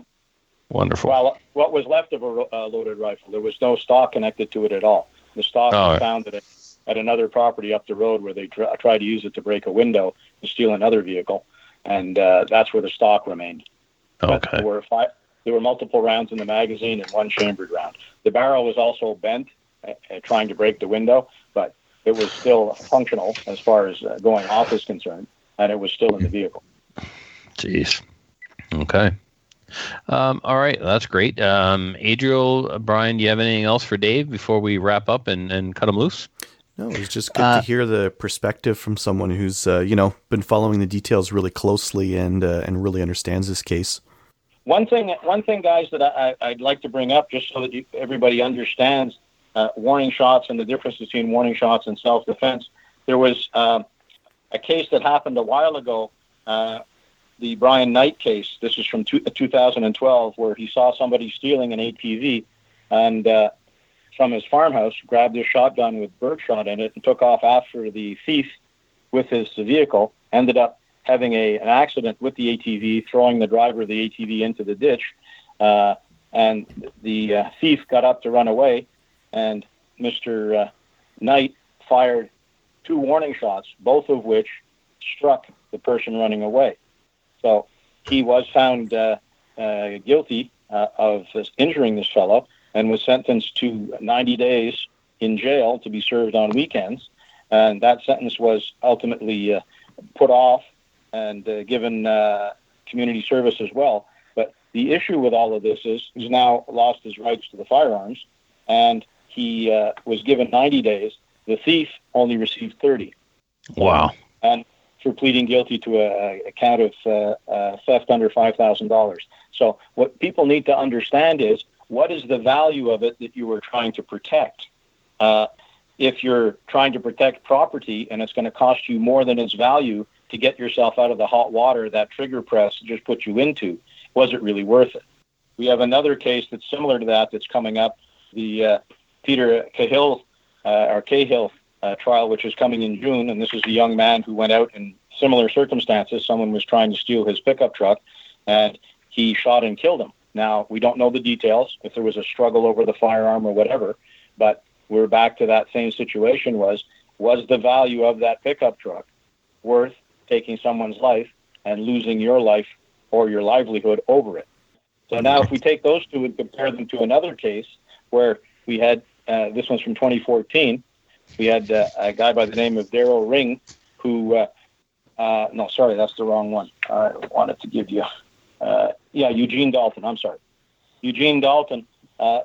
[0.70, 1.11] Wonderful.
[1.11, 3.31] Well, what was left of a uh, loaded rifle?
[3.31, 5.09] There was no stock connected to it at all.
[5.36, 5.90] The stock Oh.
[5.90, 6.43] was found at, a,
[6.86, 9.66] at another property up the road where they tr- tried to use it to break
[9.66, 11.44] a window to steal another vehicle,
[11.85, 13.62] and uh, that's where the stock remained.
[14.20, 14.56] But okay.
[14.56, 15.09] there were five,
[15.44, 17.98] there were multiple rounds in the magazine and one chambered round.
[18.23, 19.48] The barrel was also bent,
[19.86, 21.28] uh, uh, trying to break the window,
[22.05, 25.26] it was still functional as far as uh, going off is concerned,
[25.59, 26.62] and it was still in the vehicle.
[27.59, 28.02] Jeez.
[28.72, 29.12] Okay.
[30.09, 31.40] Um, all right, that's great.
[31.40, 35.26] Um, Adriel, uh, Brian, do you have anything else for Dave before we wrap up
[35.26, 36.28] and, and cut him loose?
[36.76, 40.14] No, it's just good Uh, to hear the perspective from someone who's uh, you know
[40.28, 44.01] been following the details really closely and uh, and really understands this case.
[44.64, 47.72] one thing, one thing, guys, that I, I'd like to bring up, just so that
[47.72, 49.18] you, everybody understands
[49.55, 52.68] uh, warning shots and the difference between warning shots and self-defense.
[53.06, 53.82] There was uh,
[54.51, 56.10] a case that happened a while ago,
[56.47, 56.81] uh,
[57.39, 58.59] the Brian Knight case.
[58.60, 62.44] This is from two, 2012, where he saw somebody stealing an ATV,
[62.90, 63.51] and uh,
[64.16, 68.16] from his farmhouse, grabbed his shotgun with birdshot in it, and took off after the
[68.24, 68.47] thief
[69.10, 70.12] with his vehicle.
[70.32, 74.40] Ended up having a an accident with the ATV, throwing the driver of the ATV
[74.40, 75.14] into the ditch,
[75.60, 75.94] uh,
[76.32, 78.86] and the uh, thief got up to run away,
[79.35, 79.66] and
[80.01, 80.66] Mr.
[80.66, 80.70] Uh,
[81.20, 81.55] Knight
[81.89, 82.31] fired
[82.85, 84.48] two warning shots, both of which
[85.02, 86.77] struck the person running away.
[87.43, 87.66] So
[88.09, 89.16] he was found uh,
[89.59, 91.27] uh, guilty uh, of
[91.59, 94.86] injuring this fellow and was sentenced to 90 days
[95.20, 97.09] in jail to be served on weekends.
[97.51, 99.61] And that sentence was ultimately uh,
[100.15, 100.62] put off
[101.12, 102.05] and uh, given
[102.86, 104.06] community service as well.
[104.35, 107.65] But the issue with all of this is he's now lost his rights to the
[107.65, 108.24] firearms,
[108.69, 109.05] and
[109.35, 111.12] he uh, was given 90 days.
[111.47, 113.15] The thief only received 30.
[113.77, 114.12] Wow.
[114.43, 114.65] And
[115.02, 119.16] for pleading guilty to a, a count of uh, uh, theft under $5,000.
[119.52, 123.51] So what people need to understand is what is the value of it that you
[123.52, 124.69] are trying to protect?
[125.20, 125.48] Uh,
[125.98, 129.55] if you're trying to protect property and it's going to cost you more than its
[129.55, 133.39] value to get yourself out of the hot water that trigger press just put you
[133.39, 133.78] into,
[134.15, 135.02] was it really worth it?
[135.56, 137.98] We have another case that's similar to that that's coming up,
[138.32, 138.78] the uh,
[139.24, 140.22] Peter Khill
[140.64, 141.51] uh, Khill
[141.82, 143.28] uh, trial, which is coming in June.
[143.30, 146.24] And this is a young man who went out in similar circumstances.
[146.24, 147.98] Someone was trying to steal his pickup truck,
[148.46, 148.78] and
[149.10, 150.12] he shot and killed him.
[150.34, 153.55] Now, we don't know the details, if there was a struggle over the firearm or
[153.55, 153.96] whatever,
[154.36, 156.84] but we're back to that same situation was,
[157.18, 159.06] was the value of that pickup truck
[159.62, 159.94] worth
[160.28, 161.28] taking someone's life
[161.64, 162.66] and losing your life
[163.12, 164.48] or your livelihood over it?
[165.09, 167.66] So now if we take those two and compare them to another case
[168.10, 170.82] where we had, uh, this one's from 2014,
[171.38, 173.60] we had uh, a guy by the name of Daryl Ring
[173.98, 174.46] who, uh,
[175.18, 176.70] uh, no, sorry, that's the wrong one.
[176.88, 178.05] I wanted to give you
[178.60, 180.05] uh, yeah, Eugene Dalton.
[180.05, 180.38] I'm sorry,
[181.01, 181.86] Eugene Dalton.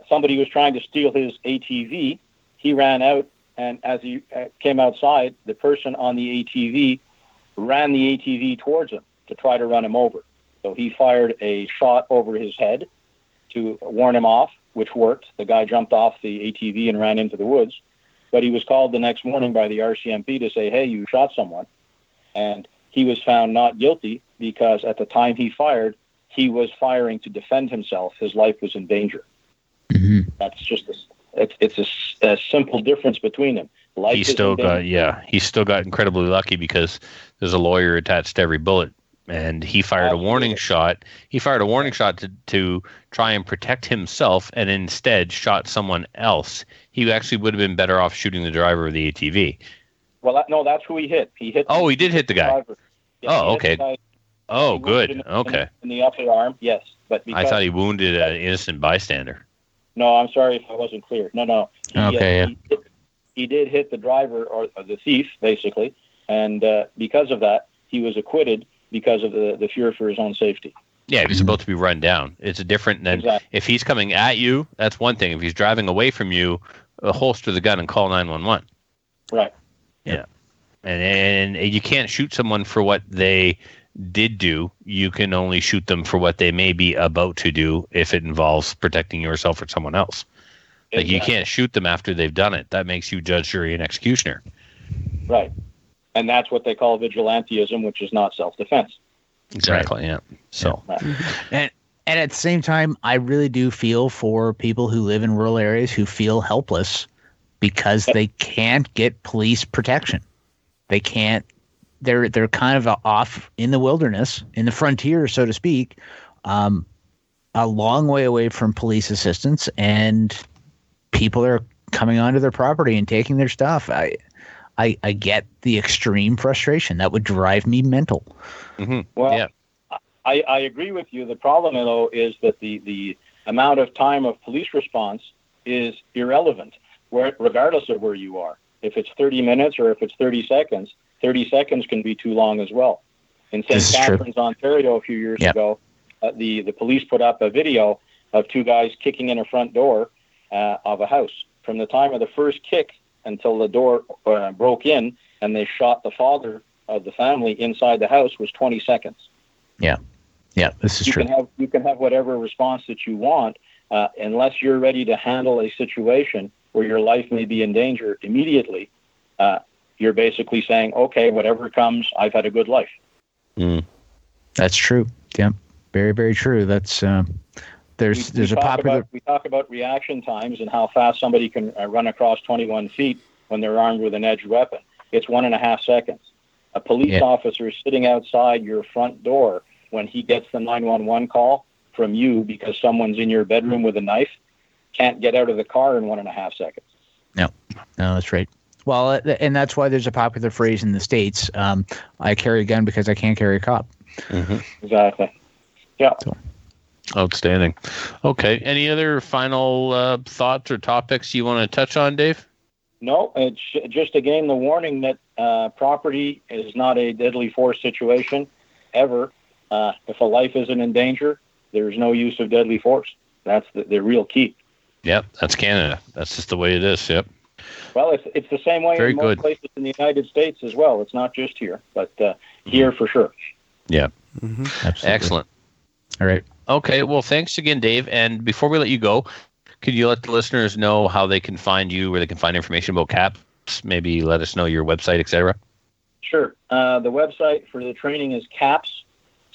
[0.07, 2.19] Somebody was trying to steal his ATV.
[2.57, 3.27] He ran out,
[3.57, 4.23] and as he
[4.59, 6.99] came outside, the person on the ATV
[7.55, 10.23] ran the ATV towards him to try to run him over.
[10.63, 12.85] So he fired a shot over his head
[13.53, 15.25] to warn him off, which worked.
[15.37, 17.81] The guy jumped off the ATV and ran into the woods.
[18.31, 21.31] But he was called the next morning by the RCMP to say, hey, you shot
[21.35, 21.65] someone.
[22.35, 25.95] And he was found not guilty because at the time he fired,
[26.27, 28.13] he was firing to defend himself.
[28.19, 29.25] His life was in danger.
[29.91, 30.29] Mm-hmm.
[30.37, 30.93] That's just a,
[31.33, 31.77] it's, it's
[32.21, 33.69] a, a, simple difference between them.
[33.95, 36.99] Life he still got yeah, he still got incredibly lucky because
[37.39, 38.93] there's a lawyer attached to every bullet,
[39.29, 40.25] and he fired Absolutely.
[40.25, 41.05] a warning shot.
[41.29, 46.07] He fired a warning shot to to try and protect himself, and instead shot someone
[46.15, 46.65] else.
[46.91, 49.57] He actually would have been better off shooting the driver of the ATV.
[50.21, 51.31] Well, that, no, that's who he hit.
[51.37, 51.65] He hit.
[51.69, 52.63] Oh, he did hit the guy.
[53.21, 53.97] Yeah, oh, okay.
[54.49, 55.11] Oh, good.
[55.11, 55.67] In, okay.
[55.83, 59.45] In the upper arm, yes, but I thought he wounded an innocent bystander.
[59.95, 61.29] No, I'm sorry if I wasn't clear.
[61.33, 61.69] No, no.
[61.93, 62.41] He, okay.
[62.41, 62.79] Uh, he, did,
[63.35, 65.93] he, did, hit the driver or, or the thief, basically,
[66.27, 70.19] and uh, because of that, he was acquitted because of the, the fear for his
[70.19, 70.73] own safety.
[71.07, 72.35] Yeah, he's about to be run down.
[72.39, 73.47] It's a different than exactly.
[73.51, 74.67] if he's coming at you.
[74.77, 75.31] That's one thing.
[75.31, 76.61] If he's driving away from you,
[77.01, 78.65] uh, holster the gun and call nine one one.
[79.31, 79.53] Right.
[80.05, 80.25] Yeah.
[80.83, 83.57] And, and you can't shoot someone for what they
[84.11, 87.87] did do, you can only shoot them for what they may be about to do
[87.91, 90.25] if it involves protecting yourself or someone else.
[90.91, 92.69] Like you can't shoot them after they've done it.
[92.71, 94.41] That makes you judge, jury, and executioner.
[95.27, 95.51] Right.
[96.15, 98.97] And that's what they call vigilantism, which is not self defense.
[99.51, 100.01] Exactly.
[100.01, 100.07] Right.
[100.07, 100.37] Yeah.
[100.51, 101.01] So, right.
[101.51, 101.71] and
[102.07, 105.57] and at the same time, I really do feel for people who live in rural
[105.57, 107.07] areas who feel helpless
[107.59, 110.21] because they can't get police protection.
[110.87, 111.45] They can't
[112.01, 115.97] they're they're kind of off in the wilderness, in the frontier, so to speak,
[116.45, 116.85] um,
[117.53, 120.37] a long way away from police assistance, and
[121.11, 121.61] people are
[121.91, 123.89] coming onto their property and taking their stuff.
[123.89, 124.15] I,
[124.79, 128.25] I, I get the extreme frustration that would drive me mental.
[128.77, 129.01] Mm-hmm.
[129.13, 129.47] Well, yeah.
[130.25, 131.25] I, I agree with you.
[131.25, 135.21] The problem, though, is that the, the amount of time of police response
[135.65, 136.75] is irrelevant,
[137.09, 138.57] where, regardless of where you are.
[138.81, 142.61] If it's 30 minutes or if it's 30 seconds, 30 seconds can be too long
[142.61, 143.01] as well.
[143.51, 143.83] In St.
[143.93, 144.43] Catharines, true.
[144.43, 145.55] Ontario, a few years yep.
[145.55, 145.79] ago,
[146.23, 147.99] uh, the, the police put up a video
[148.31, 150.09] of two guys kicking in a front door
[150.53, 151.43] uh, of a house.
[151.63, 152.91] From the time of the first kick
[153.25, 157.99] until the door uh, broke in and they shot the father of the family inside
[157.99, 159.29] the house was 20 seconds.
[159.79, 159.97] Yeah.
[160.55, 161.23] Yeah, this is you true.
[161.23, 163.57] can have you can have whatever response that you want,
[163.91, 168.17] uh, unless you're ready to handle a situation where your life may be in danger
[168.21, 168.89] immediately.
[169.37, 169.59] Uh,
[169.99, 172.89] you're basically saying, okay, whatever comes, I've had a good life.
[173.57, 173.85] Mm.
[174.55, 175.07] That's true.
[175.37, 175.53] Yep.
[175.93, 176.65] Very, very true.
[176.65, 177.39] That's um,
[177.99, 180.87] there's we, there's we a talk popular About, we talk about reaction times and how
[180.87, 183.19] fast somebody can uh, run across 21 feet
[183.49, 184.79] when they're armed with an edged weapon.
[185.11, 186.19] It's one and a half seconds.
[186.73, 187.21] A police Yeah.
[187.21, 191.65] officer sitting outside your front door when he gets the 911 call
[191.95, 194.29] from you because someone's in your bedroom with a knife
[194.93, 196.85] can't get out of the car in one and a half seconds.
[197.35, 197.47] No,
[197.97, 198.49] no, that's right.
[198.85, 201.49] Well, uh, and that's why there's a popular phrase in the states.
[201.53, 201.85] Um,
[202.19, 203.87] I carry a gun because I can't carry a cop.
[204.81, 205.31] Exactly.
[205.99, 206.13] Yeah.
[207.17, 207.75] Outstanding.
[208.23, 208.59] Okay.
[208.59, 212.45] Any other final uh, thoughts or topics you want to touch on, Dave?
[213.01, 218.47] No, it's just again the warning that uh, property is not a deadly force situation
[218.93, 219.31] ever.
[219.71, 221.39] Uh, if a life isn't in danger,
[221.71, 223.15] there's no use of deadly force.
[223.45, 224.55] That's the, the real key.
[225.03, 225.99] Yep, that's Canada.
[226.13, 227.09] That's just the way it is.
[227.09, 227.25] Yep.
[227.93, 229.39] Well, it's it's the same way Very in most good.
[229.39, 231.01] places in the United States as well.
[231.01, 232.33] It's not just here, but uh,
[232.65, 233.31] here for sure.
[233.87, 234.09] Yeah.
[234.43, 235.09] Absolutely.
[235.09, 235.47] Excellent.
[236.19, 236.43] All right.
[236.69, 237.03] Okay.
[237.03, 238.07] Well, thanks again, Dave.
[238.09, 239.25] And before we let you go,
[239.81, 242.55] could you let the listeners know how they can find you, where they can find
[242.55, 243.83] information about CAPS?
[243.83, 245.55] Maybe let us know your website, etc.
[246.21, 246.55] Sure.
[246.69, 249.03] Uh, the website for the training is CAPS,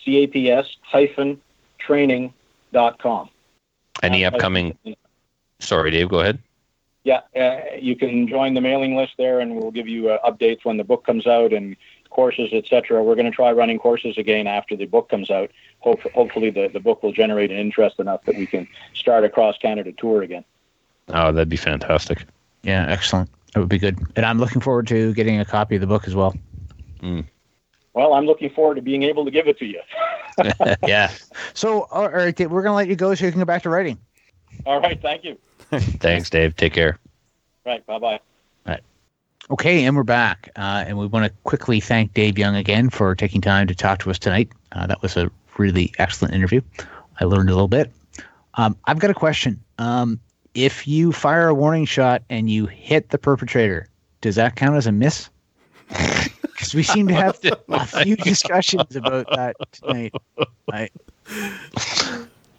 [0.05, 1.41] C-A-P-S hyphen
[1.79, 2.33] training
[2.73, 3.29] dot com.
[4.03, 4.77] Any Uh, upcoming?
[5.61, 6.09] Sorry, Dave.
[6.09, 6.39] Go ahead.
[7.05, 10.65] Yeah, uh, you can join the mailing list there, and we'll give you uh, updates
[10.65, 11.77] when the book comes out and
[12.15, 13.03] courses, etc.
[13.03, 15.51] We're going to try running courses again after the book comes out.
[15.81, 19.29] Hope, hopefully, the, the book will generate an interest enough that we can start a
[19.29, 20.45] cross Canada tour again.
[21.09, 22.25] Oh, that'd be fantastic.
[22.63, 23.29] Yeah, excellent.
[23.53, 23.99] That would be good.
[24.17, 26.35] And I'm looking forward to getting a copy of the book as well.
[27.01, 27.21] Hmm.
[27.93, 29.81] Well, I'm looking forward to being able to give it to you.
[30.87, 31.13] yeah.
[31.53, 33.63] So, all right, Dave, we're going to let you go so you can go back
[33.63, 33.99] to writing.
[34.67, 35.39] All right, thank you.
[35.71, 36.57] Thanks, Dave.
[36.57, 36.99] Take care.
[37.65, 38.21] Right, bye bye.
[39.51, 40.49] Okay, and we're back.
[40.57, 43.99] Uh, and we want to quickly thank Dave Young again for taking time to talk
[44.01, 44.51] to us tonight.
[44.73, 46.63] Uh, that was a really excellent interview.
[47.21, 47.93] I learned a little bit.
[48.55, 49.63] Um, I've got a question.
[49.79, 50.19] Um,
[50.55, 53.87] if you fire a warning shot and you hit the perpetrator,
[54.23, 55.29] does that count as a miss?
[56.55, 57.37] Because we seem to have
[57.69, 60.15] a few discussions about that tonight.
[60.73, 60.89] I,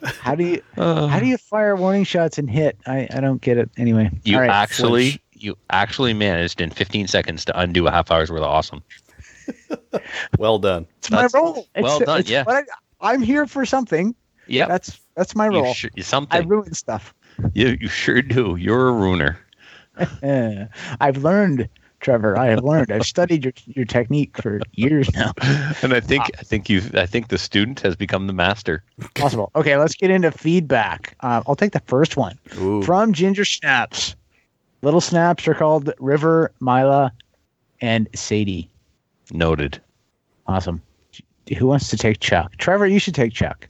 [0.03, 2.77] how do you how do you fire warning shots and hit?
[2.85, 3.69] I, I don't get it.
[3.77, 5.21] Anyway, You All right, actually, Flinch.
[5.45, 8.83] You actually managed in 15 seconds to undo a half hour's worth of awesome.
[10.39, 10.87] Well done.
[10.97, 11.67] It's my That's- role.
[11.75, 12.43] It's, well done, it's yeah.
[12.43, 12.55] what
[13.01, 14.15] I, I'm here for something.
[14.47, 15.67] Yeah, That's that's my role.
[15.67, 16.47] you sure, I something.
[16.47, 17.13] ruin stuff.
[17.53, 18.55] you, you sure do.
[18.57, 19.39] You're a ruiner.
[19.97, 20.65] Uh,
[20.99, 21.67] I've learned,
[21.99, 22.37] Trevor.
[22.37, 22.91] I have learned.
[22.91, 25.31] I've studied your your technique for years now.
[25.81, 28.83] And I think I think you I think the student has become the master.
[29.15, 29.49] Possible.
[29.55, 31.15] Okay, let's get into feedback.
[31.21, 32.83] Uh, I'll take the first one Ooh.
[32.83, 34.15] from Ginger Snaps.
[34.85, 37.11] Little snaps are called River, Mila,
[37.81, 38.69] and Sadie.
[39.31, 39.81] Noted.
[40.45, 40.79] Awesome.
[41.57, 42.55] Who wants to take Chuck?
[42.57, 43.67] Trevor, you should take Chuck.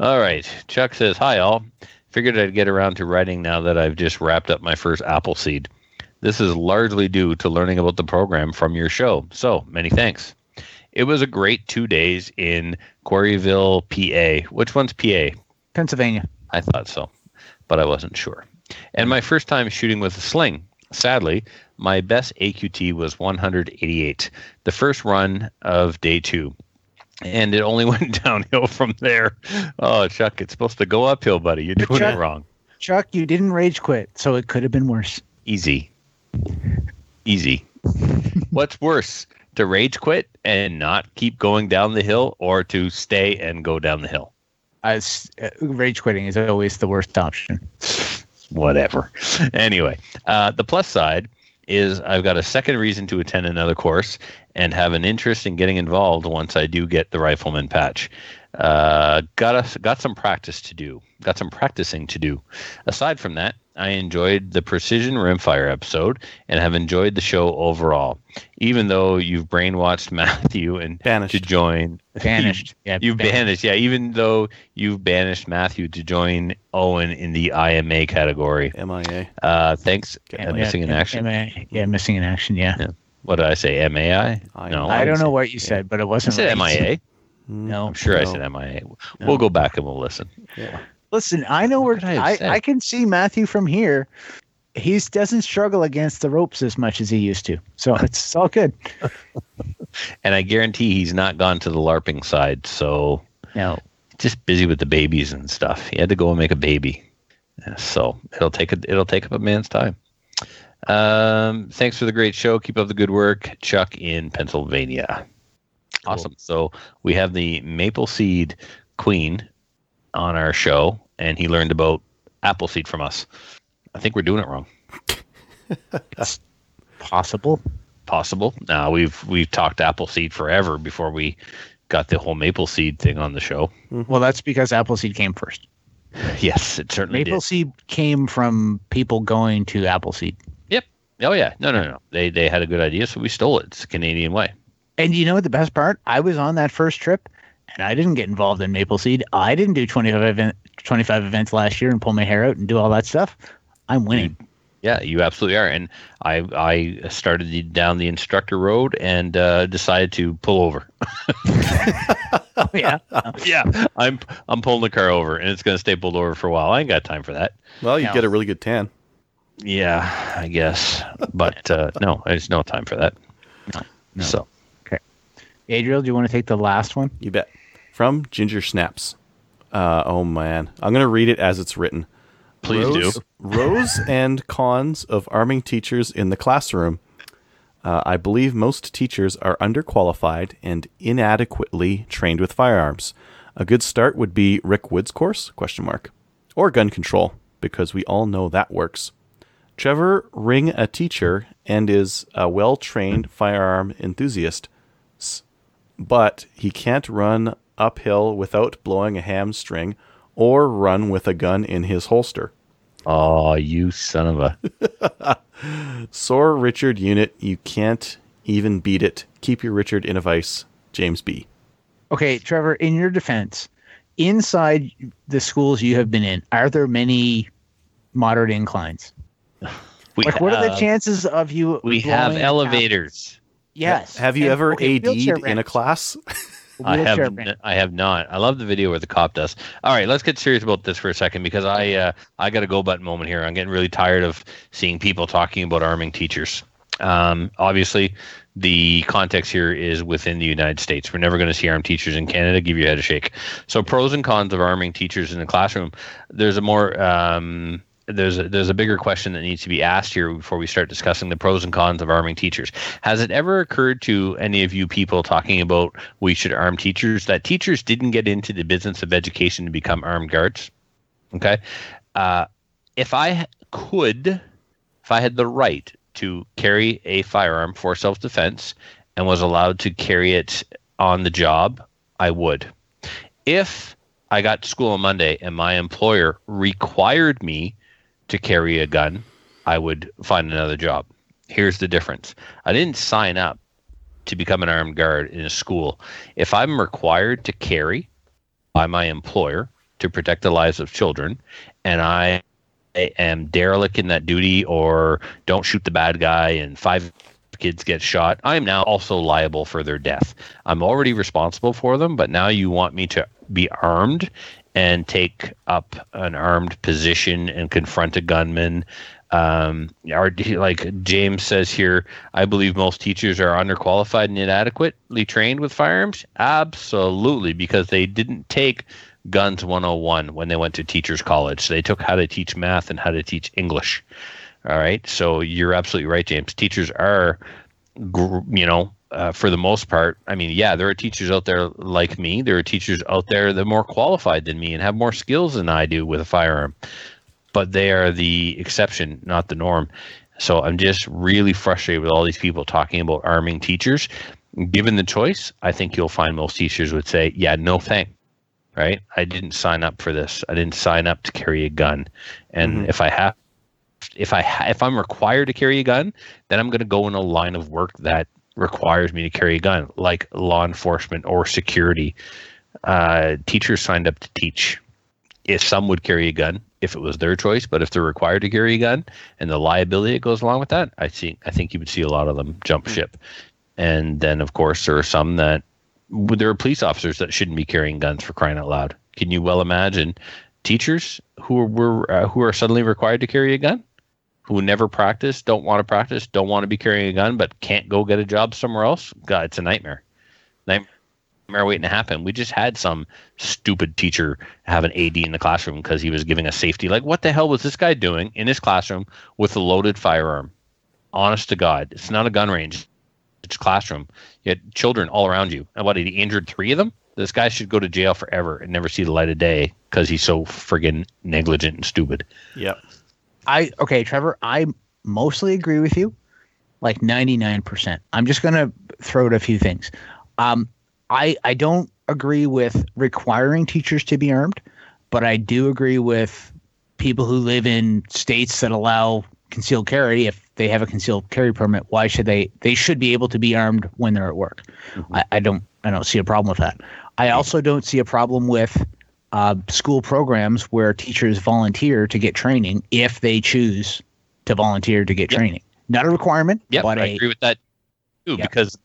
[0.00, 0.44] All right.
[0.66, 1.64] Chuck says, Hi, all.
[2.10, 5.68] Figured I'd get around to writing now that I've just wrapped up my first Appleseed.
[6.22, 9.28] This is largely due to learning about the program from your show.
[9.30, 10.34] So many thanks.
[10.90, 12.76] It was a great two days in
[13.06, 14.48] Quarryville, PA.
[14.52, 15.38] Which one's PA?
[15.74, 16.28] Pennsylvania.
[16.50, 17.08] I thought so,
[17.68, 18.44] but I wasn't sure.
[18.94, 20.64] And my first time shooting with a sling.
[20.90, 21.44] Sadly,
[21.76, 24.30] my best AQT was 188,
[24.64, 26.54] the first run of day two.
[27.22, 29.36] And it only went downhill from there.
[29.78, 31.64] Oh, Chuck, it's supposed to go uphill, buddy.
[31.64, 32.44] You're doing Chuck- it wrong.
[32.78, 35.20] Chuck, you didn't rage quit, so it could have been worse.
[35.46, 35.90] Easy.
[37.24, 37.66] Easy.
[38.50, 39.26] What's worse,
[39.56, 43.78] to rage quit and not keep going down the hill or to stay and go
[43.80, 44.32] down the hill?
[44.84, 47.58] As uh, rage quitting is always the worst option.
[48.50, 49.10] Whatever.
[49.54, 51.28] Anyway, uh, the plus side
[51.68, 54.18] is I've got a second reason to attend another course
[54.54, 58.10] and have an interest in getting involved once I do get the rifleman patch.
[58.54, 61.00] Uh, got us got some practice to do.
[61.22, 62.40] Got some practicing to do.
[62.86, 66.18] Aside from that, I enjoyed the precision rimfire episode
[66.48, 68.18] and have enjoyed the show overall.
[68.58, 71.32] Even though you've brainwashed Matthew and Banished.
[71.32, 72.74] to join Vanished.
[72.84, 73.32] Yeah, You've vanished.
[73.34, 73.74] banished, yeah.
[73.74, 78.72] Even though you've banished Matthew to join Owen in the IMA category.
[78.76, 79.28] MIA.
[79.42, 80.18] Uh, thanks.
[80.32, 81.24] Yeah, uh, missing in action.
[81.24, 82.56] MA yeah, missing in action.
[82.56, 82.74] Yeah.
[82.80, 82.86] Yeah.
[83.22, 83.86] What did I say?
[83.88, 84.40] MAI?
[84.56, 86.34] I- No, I don't know what you said, but it wasn't.
[86.36, 86.80] You said right.
[86.80, 87.00] MIA.
[87.46, 87.86] No.
[87.86, 88.82] I'm sure I said MIA.
[89.20, 90.28] We'll go back and we'll listen.
[91.10, 92.48] Listen, I know where I I.
[92.48, 94.06] I can see Matthew from here.
[94.74, 98.48] He doesn't struggle against the ropes as much as he used to, so it's, all
[98.48, 98.72] good.
[100.22, 102.66] And I guarantee he's not gone to the LARPing side.
[102.66, 103.22] So
[103.54, 103.78] No,
[104.18, 105.88] just busy with the babies and stuff.
[105.88, 107.02] He had to go and make a baby,
[107.76, 109.96] so it'll take a, it'll take up a man's time.
[110.86, 112.58] Um, thanks for the great show.
[112.58, 115.26] Keep up the good work, Chuck in Pennsylvania.
[116.06, 116.34] Awesome.
[116.38, 116.70] So
[117.02, 118.54] we have the Maple Seed
[118.98, 119.46] Queen
[120.18, 122.02] on our show, and he learned about
[122.42, 123.26] Appleseed from us.
[123.94, 124.66] I think we're doing it wrong.
[126.98, 127.60] Possible.
[128.06, 128.54] Possible.
[128.68, 131.36] Now we've we've talked Appleseed forever before we
[131.88, 133.70] got the whole Maple Seed thing on the show.
[133.92, 134.10] Mm-hmm.
[134.10, 135.66] Well, that's because Appleseed came first.
[136.40, 137.42] Yes, it certainly Maple did.
[137.42, 140.36] seed came from people going to Appleseed.
[140.68, 140.84] Yep.
[141.20, 141.98] Oh yeah, no, no, no.
[142.10, 143.66] They they had a good idea, so we stole it.
[143.66, 144.52] It's the Canadian way.
[144.96, 146.00] And you know what the best part?
[146.06, 147.28] I was on that first trip
[147.74, 149.22] and I didn't get involved in Maple Seed.
[149.32, 152.66] I didn't do 25, event, 25 events last year and pull my hair out and
[152.66, 153.36] do all that stuff.
[153.88, 154.36] I'm winning.
[154.82, 155.66] Yeah, you absolutely are.
[155.66, 155.88] And
[156.22, 160.86] I I started the, down the instructor road and uh, decided to pull over.
[162.60, 162.98] Oh, yeah.
[163.44, 163.62] yeah,
[163.96, 164.18] I'm
[164.48, 166.72] I'm pulling the car over, and it's going to stay pulled over for a while.
[166.72, 167.52] I ain't got time for that.
[167.82, 168.12] Well, you No.
[168.14, 168.90] get a really good tan.
[169.58, 173.14] Yeah, I guess, but uh, no, there's no time for that.
[174.16, 174.24] No.
[174.24, 174.48] So
[174.86, 174.98] okay.
[175.68, 177.12] Adriel, do you want to take the last one?
[177.20, 177.48] You bet.
[177.98, 179.16] From Ginger Snaps.
[179.72, 182.06] Uh, oh man, I'm gonna read it as it's written.
[182.62, 183.20] please Rows, do.
[183.40, 187.00] rows and cons of arming teachers in the classroom.
[187.82, 193.14] Uh, I believe most teachers are underqualified and inadequately trained with firearms.
[193.56, 195.50] A good start would be Rick Wood's course?
[195.56, 196.12] Question mark.
[196.54, 199.10] Or gun control, because we all know that works.
[199.76, 204.68] Trevor Ring a teacher and is a well trained firearm enthusiast,
[205.98, 209.96] but he can't run uphill without blowing a hamstring
[210.34, 212.52] or run with a gun in his holster.
[213.06, 214.40] Oh, you son of
[215.20, 215.38] a!
[216.10, 219.24] Sore Richard unit, you can't even beat it.
[219.40, 220.64] Keep your Richard in a vice.
[220.92, 221.46] James B.
[222.10, 223.68] Okay, Trevor, in your defense,
[224.16, 224.90] inside
[225.28, 227.48] the schools you have been in, are there many
[228.14, 229.12] moderate inclines?
[230.16, 231.80] We Like, what are the chances of you?
[231.84, 233.40] We have blowing a elevators.
[233.74, 234.16] Yes.
[234.16, 236.16] Have you And- ever okay, AD'd in a class?
[236.84, 237.56] I have n-.
[237.62, 238.26] I have not.
[238.30, 239.56] I love the video where the cop does.
[239.84, 242.62] All right, let's get serious about this for a second because I uh, I got
[242.62, 243.42] a go button moment here.
[243.42, 246.62] I'm getting really tired of seeing people talking about arming teachers.
[247.00, 248.14] Um, obviously,
[248.56, 251.12] the context here is within the United States.
[251.12, 252.60] We're never going to see armed teachers in Canada.
[252.60, 253.32] Give your head a shake.
[253.66, 255.92] So, pros and cons of arming teachers in the classroom.
[256.30, 260.14] There's a more um, there's a, there's a bigger question that needs to be asked
[260.14, 262.72] here before we start discussing the pros and cons of arming teachers.
[263.02, 267.26] Has it ever occurred to any of you people talking about we should arm teachers
[267.26, 270.70] that teachers didn't get into the business of education to become armed guards?
[271.34, 271.58] Okay,
[272.14, 272.46] uh,
[272.96, 274.40] if I could,
[275.04, 278.74] if I had the right to carry a firearm for self defense
[279.16, 280.62] and was allowed to carry it
[280.98, 281.82] on the job,
[282.18, 282.66] I would.
[283.44, 283.96] If
[284.30, 287.74] I got to school on Monday and my employer required me
[288.28, 289.22] to carry a gun,
[289.66, 291.06] I would find another job.
[291.48, 292.34] Here's the difference
[292.64, 293.58] I didn't sign up
[294.26, 296.00] to become an armed guard in a school.
[296.36, 298.08] If I'm required to carry
[298.72, 299.68] by my employer
[299.98, 301.40] to protect the lives of children,
[301.84, 302.42] and I
[302.94, 307.12] am derelict in that duty or don't shoot the bad guy and five
[307.58, 310.34] kids get shot, I'm now also liable for their death.
[310.66, 314.30] I'm already responsible for them, but now you want me to be armed
[314.78, 318.84] and take up an armed position and confront a gunman.
[319.32, 325.58] Um, or like James says here, I believe most teachers are underqualified and inadequately trained
[325.58, 326.24] with firearms.
[326.38, 328.84] Absolutely, because they didn't take
[329.28, 331.66] Guns 101 when they went to teachers college.
[331.66, 334.04] They took how to teach math and how to teach English.
[334.64, 335.04] All right.
[335.08, 336.54] So you're absolutely right, James.
[336.54, 337.40] Teachers are,
[337.96, 341.68] you know, uh, for the most part, I mean, yeah, there are teachers out there
[341.76, 342.42] like me.
[342.42, 345.54] There are teachers out there that are more qualified than me and have more skills
[345.54, 346.74] than I do with a firearm,
[347.52, 349.88] but they are the exception, not the norm.
[350.38, 354.08] So I'm just really frustrated with all these people talking about arming teachers.
[354.70, 358.08] Given the choice, I think you'll find most teachers would say, yeah, no thank
[358.78, 359.00] right?
[359.16, 360.44] I didn't sign up for this.
[360.48, 362.06] I didn't sign up to carry a gun.
[362.52, 362.88] And Mhm.
[362.88, 363.34] if I have,
[364.14, 366.12] if I ha- if I'm required to carry a gun,
[366.48, 368.28] then I'm going to go in a line of work that
[368.58, 372.14] requires me to carry a gun, like law enforcement or security.
[372.84, 374.78] Uh, teachers signed up to teach.
[375.44, 378.42] If some would carry a gun, if it was their choice, but if they're required
[378.42, 379.04] to carry a gun
[379.40, 382.02] and the liability that goes along with that, I think I think you would see
[382.02, 383.16] a lot of them jump ship.
[383.76, 385.62] And then, of course, there are some that
[386.10, 388.96] there are police officers that shouldn't be carrying guns for crying out loud.
[389.16, 390.14] Can you well imagine
[390.64, 393.82] teachers who were uh, who are suddenly required to carry a gun,
[394.48, 397.60] who never practice, don't want to practice, don't want to be carrying a gun, but
[397.60, 399.12] can't go get a job somewhere else?
[399.26, 400.02] God, it's a nightmare.
[400.66, 401.66] Nightmare.
[401.66, 402.24] waiting to happen.
[402.24, 403.06] We just had some
[403.36, 406.88] stupid teacher have an AD in the classroom because he was giving us safety.
[406.88, 409.04] Like, what the hell was this guy doing in his classroom
[409.36, 410.50] with a loaded firearm?
[411.12, 412.88] Honest to God, it's not a gun range.
[413.42, 414.08] It's a classroom.
[414.44, 415.66] You had children all around you.
[415.76, 416.92] And what, he injured three of them?
[417.16, 420.08] This guy should go to jail forever and never see the light of day because
[420.08, 422.24] he's so friggin' negligent and stupid.
[422.56, 422.78] Yep.
[423.48, 424.38] I okay, Trevor.
[424.42, 424.66] I
[425.04, 426.14] mostly agree with you,
[426.82, 428.02] like ninety nine percent.
[428.12, 428.70] I'm just gonna
[429.02, 429.90] throw out a few things.
[430.36, 430.68] Um,
[431.10, 434.60] I I don't agree with requiring teachers to be armed,
[435.10, 436.52] but I do agree with
[436.98, 440.26] people who live in states that allow concealed carry.
[440.26, 442.50] If they have a concealed carry permit, why should they?
[442.60, 444.62] They should be able to be armed when they're at work.
[445.12, 446.80] I, I don't I don't see a problem with that.
[447.16, 448.84] I also don't see a problem with
[449.32, 454.02] uh, school programs where teachers volunteer to get training if they choose
[454.46, 455.38] to volunteer to get Yep.
[455.38, 455.62] training.
[455.88, 457.58] Not a requirement, Yep, but I a, agree with that
[458.26, 458.50] too Yep.
[458.50, 458.78] because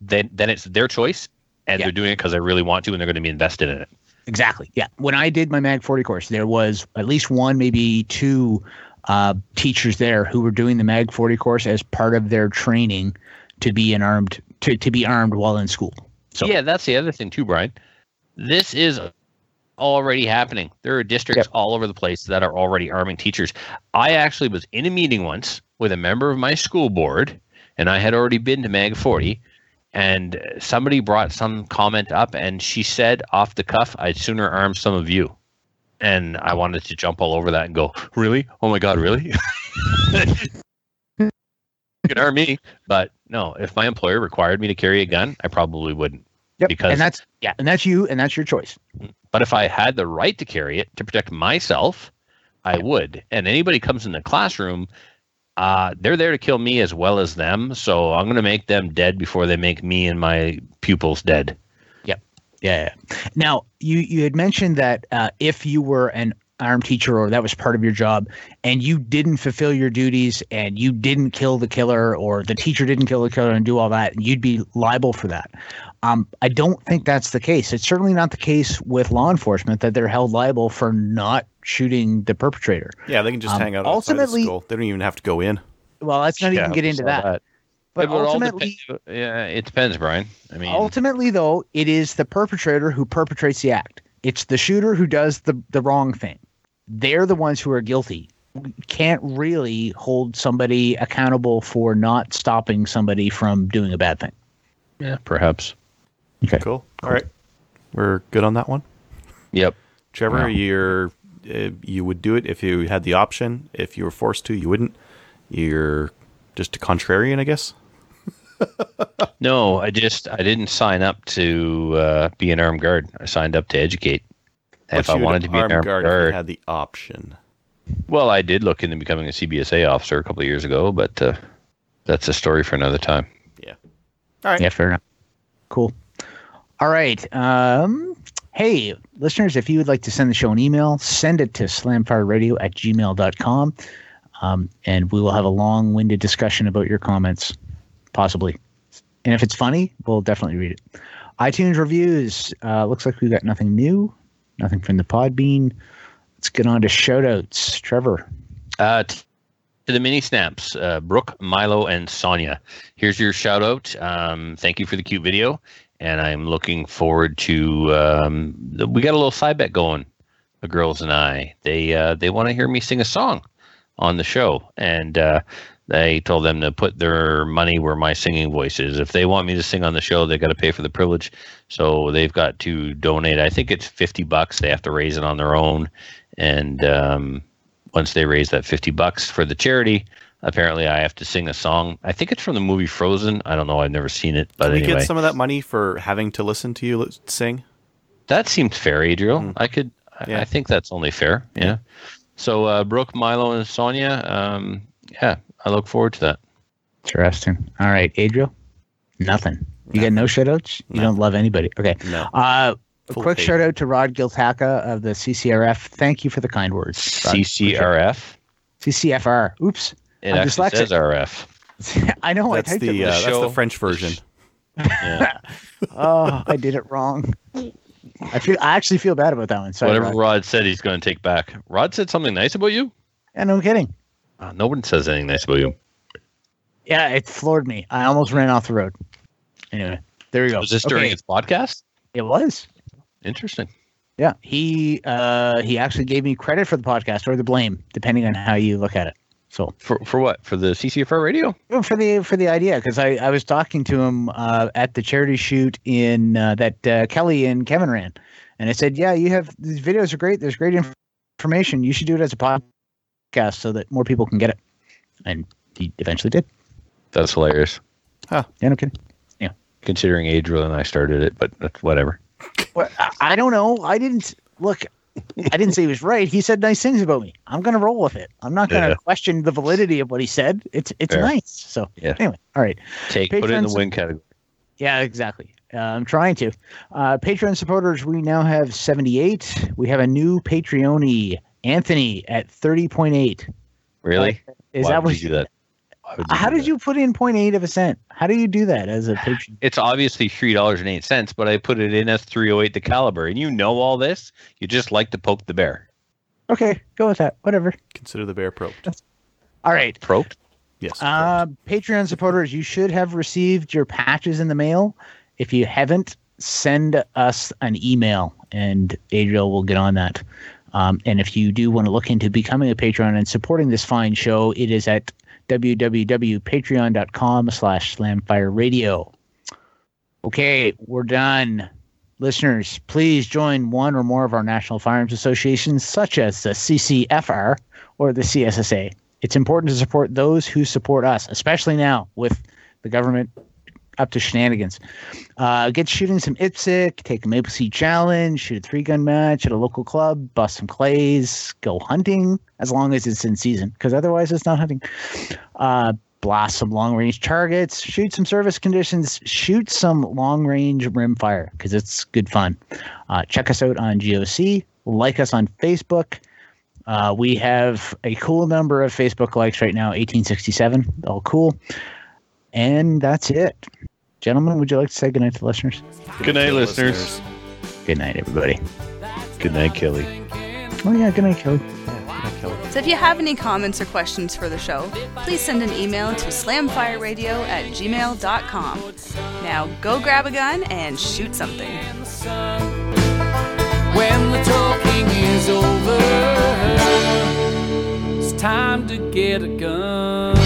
[0.00, 1.28] then then it's their choice
[1.66, 1.86] and Yeah.
[1.86, 3.78] they're doing it because they really want to and they're going to be invested in
[3.78, 3.88] it.
[4.26, 4.70] exactly.
[4.74, 4.86] Yeah.
[4.98, 8.62] When I did my Mag 40 course, there was at least one, maybe two
[9.08, 13.16] uh, teachers there who were doing the Mag 40 course as part of their training
[13.60, 15.94] to be an armed to, to be armed while in school.
[16.34, 17.72] So yeah, that's the other thing too, Brian.
[18.36, 19.00] This is
[19.78, 20.70] already happening.
[20.82, 21.50] There are districts Yep.
[21.52, 23.52] all over the place that are already arming teachers.
[23.94, 27.40] I actually was in a meeting once with a member of my school board,
[27.76, 29.40] and I had already been to Mag 40,
[29.92, 34.74] and somebody brought some comment up, and she said off the cuff, "I'd sooner arm
[34.74, 35.34] some of you."
[36.00, 38.46] And I wanted to jump all over that and go, "Really?
[38.62, 39.32] Oh my God, really?"
[41.18, 41.30] you
[42.08, 43.54] can arm me, but no.
[43.54, 46.27] If my employer required me to carry a gun, I probably wouldn't.
[46.58, 46.68] Yep.
[46.68, 48.78] because- and that's yeah, and that's you, and that's your choice.
[49.30, 52.10] But if I had the right to carry it to protect myself,
[52.64, 53.22] I would.
[53.30, 54.88] And anybody comes in the classroom,
[55.56, 57.74] uh, they're there to kill me as well as them.
[57.74, 61.56] So I'm going to make them dead before they make me and my pupils dead.
[62.04, 62.16] Yeah.
[62.60, 62.94] yeah.
[63.36, 67.42] Now you you had mentioned that uh, if you were an armed teacher or that
[67.42, 68.28] was part of your job,
[68.64, 72.84] and you didn't fulfill your duties and you didn't kill the killer or the teacher
[72.84, 75.50] didn't kill the killer and do all that, you'd be liable for that.
[76.02, 77.72] Um, I don't think that's the case.
[77.72, 82.22] It's certainly not the case with law enforcement that they're held liable for not shooting
[82.22, 82.90] the perpetrator.
[83.08, 84.64] Yeah, they can just Um, hang out outside the ultimately- school.
[84.68, 85.58] They don't even have to go in.
[86.00, 87.42] Well, let's not Yeah, even get into saw that.
[87.94, 90.26] But It would all ultimately, depend- yeah, it depends, Brian.
[90.54, 94.94] I mean, ultimately though it is the perpetrator who perpetrates the act it's the shooter
[94.94, 96.38] who does the, the wrong thing
[96.88, 102.84] they're the ones who are guilty we can't really hold somebody accountable for not stopping
[102.86, 104.32] somebody from doing a bad thing
[105.00, 105.74] yeah, perhaps.
[106.44, 106.84] Okay Cool.
[107.02, 107.24] All right.
[107.94, 108.82] We're good on that one.
[109.52, 109.74] Yep.
[110.12, 110.46] Trevor, Wow.
[110.46, 111.12] you're
[111.52, 113.70] uh, you would do it if you had the option.
[113.72, 114.94] If you were forced to, you wouldn't.
[115.50, 116.10] You're
[116.56, 117.72] just a contrarian, I guess.
[119.40, 123.08] No, I just I didn't sign up to uh, be an armed guard.
[123.20, 124.24] I signed up to educate.
[124.88, 126.46] And if But I wanted to be an armed armed guard, guard, if you had
[126.48, 127.36] the option.
[128.08, 131.22] well, I did look into becoming a CBSA officer a couple of years ago, but
[131.22, 131.34] uh,
[132.04, 133.26] that's a story for another time.
[133.64, 133.74] Yeah.
[134.44, 134.60] All right.
[134.60, 135.02] yeah fair enough
[135.68, 135.92] cool
[136.80, 138.16] all right um
[138.54, 141.64] hey listeners if you would like to send the show an email send it to
[141.64, 143.74] slamfireradio at gmail.com
[144.40, 147.56] um, and we will have a long-winded discussion about your comments
[148.12, 148.56] possibly.
[149.24, 150.80] And if it's funny we'll definitely read it.
[151.40, 154.14] itunes reviews uh, looks like we got nothing new
[154.58, 155.72] nothing from the podbean.
[156.36, 157.80] Let's get on to shoutouts.
[157.80, 158.28] Trevor.
[158.78, 159.22] Uh, t-
[159.86, 162.60] to the mini snaps, uh, Brooke, Milo, and Sonia.
[162.96, 163.96] Here's your shout out.
[164.00, 165.60] Um, thank you for the cute video,
[166.00, 167.94] and I'm looking forward to.
[167.94, 168.54] Um,
[168.88, 170.06] we got a little side bet going.
[170.60, 171.54] The girls and I.
[171.62, 173.42] They uh, they want to hear me sing a song
[173.98, 175.40] on the show, and uh,
[175.86, 178.98] they told them to put their money where my singing voice is.
[178.98, 180.90] If they want me to sing on the show, they got to pay for the
[180.90, 181.30] privilege.
[181.68, 183.38] So they've got to donate.
[183.38, 184.58] I think it's fifty bucks.
[184.58, 185.88] They have to raise it on their own,
[186.36, 187.42] and um,
[187.94, 190.04] once they raise that 50 bucks for the charity
[190.42, 193.56] apparently i have to sing a song i think it's from the movie frozen i
[193.56, 195.60] don't know i've never seen it but Can we anyway get some of that money
[195.60, 197.62] for having to listen to you sing?
[198.28, 199.52] that seems fair adriel Mm.
[199.56, 199.90] i could
[200.20, 200.40] I- Yeah.
[200.40, 201.78] i think that's only fair yeah,
[202.36, 204.82] so uh, brooke milo and sonia um,
[205.22, 206.38] yeah i look forward to that
[207.04, 208.52] interesting all right adriel
[209.18, 211.02] nothing you got no shoutouts you No.
[211.04, 212.28] don't love anybody okay No.
[212.34, 212.74] Uh,
[213.08, 215.86] a Full quick shout out to Rod Giltaca of the CCRF.
[215.86, 217.22] Thank you for the kind words.
[217.24, 217.36] Rod.
[217.36, 218.36] ccrf
[218.82, 219.52] CCFR.
[219.62, 219.94] Oops.
[220.22, 220.76] It I'm actually dyslexic.
[220.76, 220.90] says
[222.16, 223.06] rf I know That's I typed the it.
[223.06, 224.12] uh, that's the French version.
[224.76, 225.38] yeah.
[225.96, 227.32] Oh, I did it wrong.
[227.54, 228.56] I feel.
[228.60, 229.72] I actually feel bad about that one.
[229.72, 230.16] Sorry, whatever Rod.
[230.16, 232.90] rod said he's going to take back rod said something nice about you
[233.36, 233.94] Yeah, no kidding.
[234.40, 235.74] uh, no one says anything nice about you
[236.84, 237.86] Yeah, it floored me.
[237.90, 238.92] I almost ran off the road.
[239.70, 240.00] Anyway,
[240.32, 240.60] there you go.
[240.60, 241.10] was this during Okay.
[241.10, 241.82] his podcast
[242.14, 242.66] It was.
[243.24, 243.68] Interesting.
[244.16, 248.24] Yeah, he uh, he actually gave me credit for the podcast or the blame, depending
[248.26, 249.14] on how you look at it.
[249.50, 250.44] So For for what?
[250.44, 251.54] For the CCFR radio?
[251.70, 254.94] Well, for the for the idea, because I, I was talking to him uh, at
[254.94, 258.12] the charity shoot in uh, that uh, Kelly and Kevin ran,
[258.58, 260.40] and I said, "Yeah, you have these videos are great.
[260.40, 260.92] There's great inf-
[261.38, 261.82] information.
[261.82, 264.58] You should do it as a podcast so that more people can get it."
[265.24, 265.46] And
[265.76, 266.44] he eventually did.
[267.12, 267.80] That's hilarious.
[268.30, 268.44] Oh.
[268.60, 268.96] Yeah, no kidding.
[269.82, 271.52] Considering Adriel and I started it, but
[271.82, 272.18] whatever.
[272.74, 273.78] Well, I, I don't know.
[273.78, 274.82] I didn't look.
[275.52, 276.28] I didn't say he was right.
[276.28, 277.32] He said nice things about me.
[277.46, 278.30] I'm gonna roll with it.
[278.42, 278.94] I'm not gonna Yeah.
[278.94, 280.62] question the validity of what he said.
[280.72, 281.22] It's it's Fair.
[281.24, 281.42] nice.
[281.50, 282.14] So Yeah.
[282.18, 282.78] anyway, all right.
[283.08, 284.22] Take put it in the win category.
[284.78, 285.48] Yeah, exactly.
[285.74, 286.50] Uh, I'm trying to.
[286.92, 289.70] Uh, Patreon supporters, we now have 78.
[289.76, 293.48] We have a new Patreoni, Anthony, at 30.8.
[294.02, 294.40] Really?
[294.72, 295.48] Is Why that what you do that?
[296.08, 296.66] Why would How did that?
[296.66, 297.98] you put in 0.8 of a cent?
[298.10, 299.58] How do you do that as a patron?
[299.60, 302.62] It's obviously three dollars and eight cents, but I put it in as three oh
[302.62, 304.32] eight the caliber, and you know all this.
[304.58, 305.88] You just like to poke the bear.
[306.50, 307.36] Okay, go with that.
[307.42, 307.74] Whatever.
[307.92, 308.88] Consider the bear probed.
[309.64, 310.00] All right.
[310.00, 310.34] Probed.
[310.80, 311.02] Yes.
[311.02, 314.96] Uh, Patreon supporters, you should have received your patches in the mail.
[315.36, 320.22] If you haven't, send us an email and Adriel will get on that.
[320.72, 323.84] Um, and if you do want to look into becoming a patron and supporting this
[323.84, 325.12] fine show, it is at
[325.48, 329.12] www.patreon.com slash slamfire radio.
[330.24, 331.68] Okay, we're done.
[332.18, 337.56] Listeners, please join one or more of our national firearms associations, such as the CCFR
[337.98, 338.92] or the CSSA.
[339.22, 342.40] It's important to support those who support us, especially now with
[342.82, 343.30] the government
[343.98, 344.80] up to shenanigans.
[345.36, 349.46] Uh, get shooting some IPSC, take a Maple Seed Challenge, shoot a three gun match
[349.46, 353.70] at a local club, bust some clays, go hunting, as long as it's in season,
[353.70, 354.80] because otherwise it's not hunting.
[355.56, 361.14] Uh, blast some long range targets, shoot some service conditions, shoot some long range rim
[361.14, 362.56] fire, because it's good fun.
[363.08, 366.18] Uh, check us out on GOC, like us on Facebook.
[366.86, 370.86] Uh, we have a cool number of Facebook likes right now, 1867.
[371.06, 371.54] All cool.
[372.54, 373.66] And that's it.
[374.20, 375.82] Gentlemen, would you like to say goodnight to the listeners?
[376.22, 377.20] Good night, listeners.
[377.86, 378.58] Good night, everybody.
[379.38, 380.04] Good night, Kelly.
[380.84, 381.60] Oh, yeah, good night, Kelly.
[382.70, 386.14] So if you have any comments or questions for the show, please send an email
[386.14, 388.94] to slamfireradio at gmail.com.
[389.42, 391.68] Now go grab a gun and shoot something.
[393.94, 395.98] When the talking is over,
[398.18, 400.37] it's time to get a gun.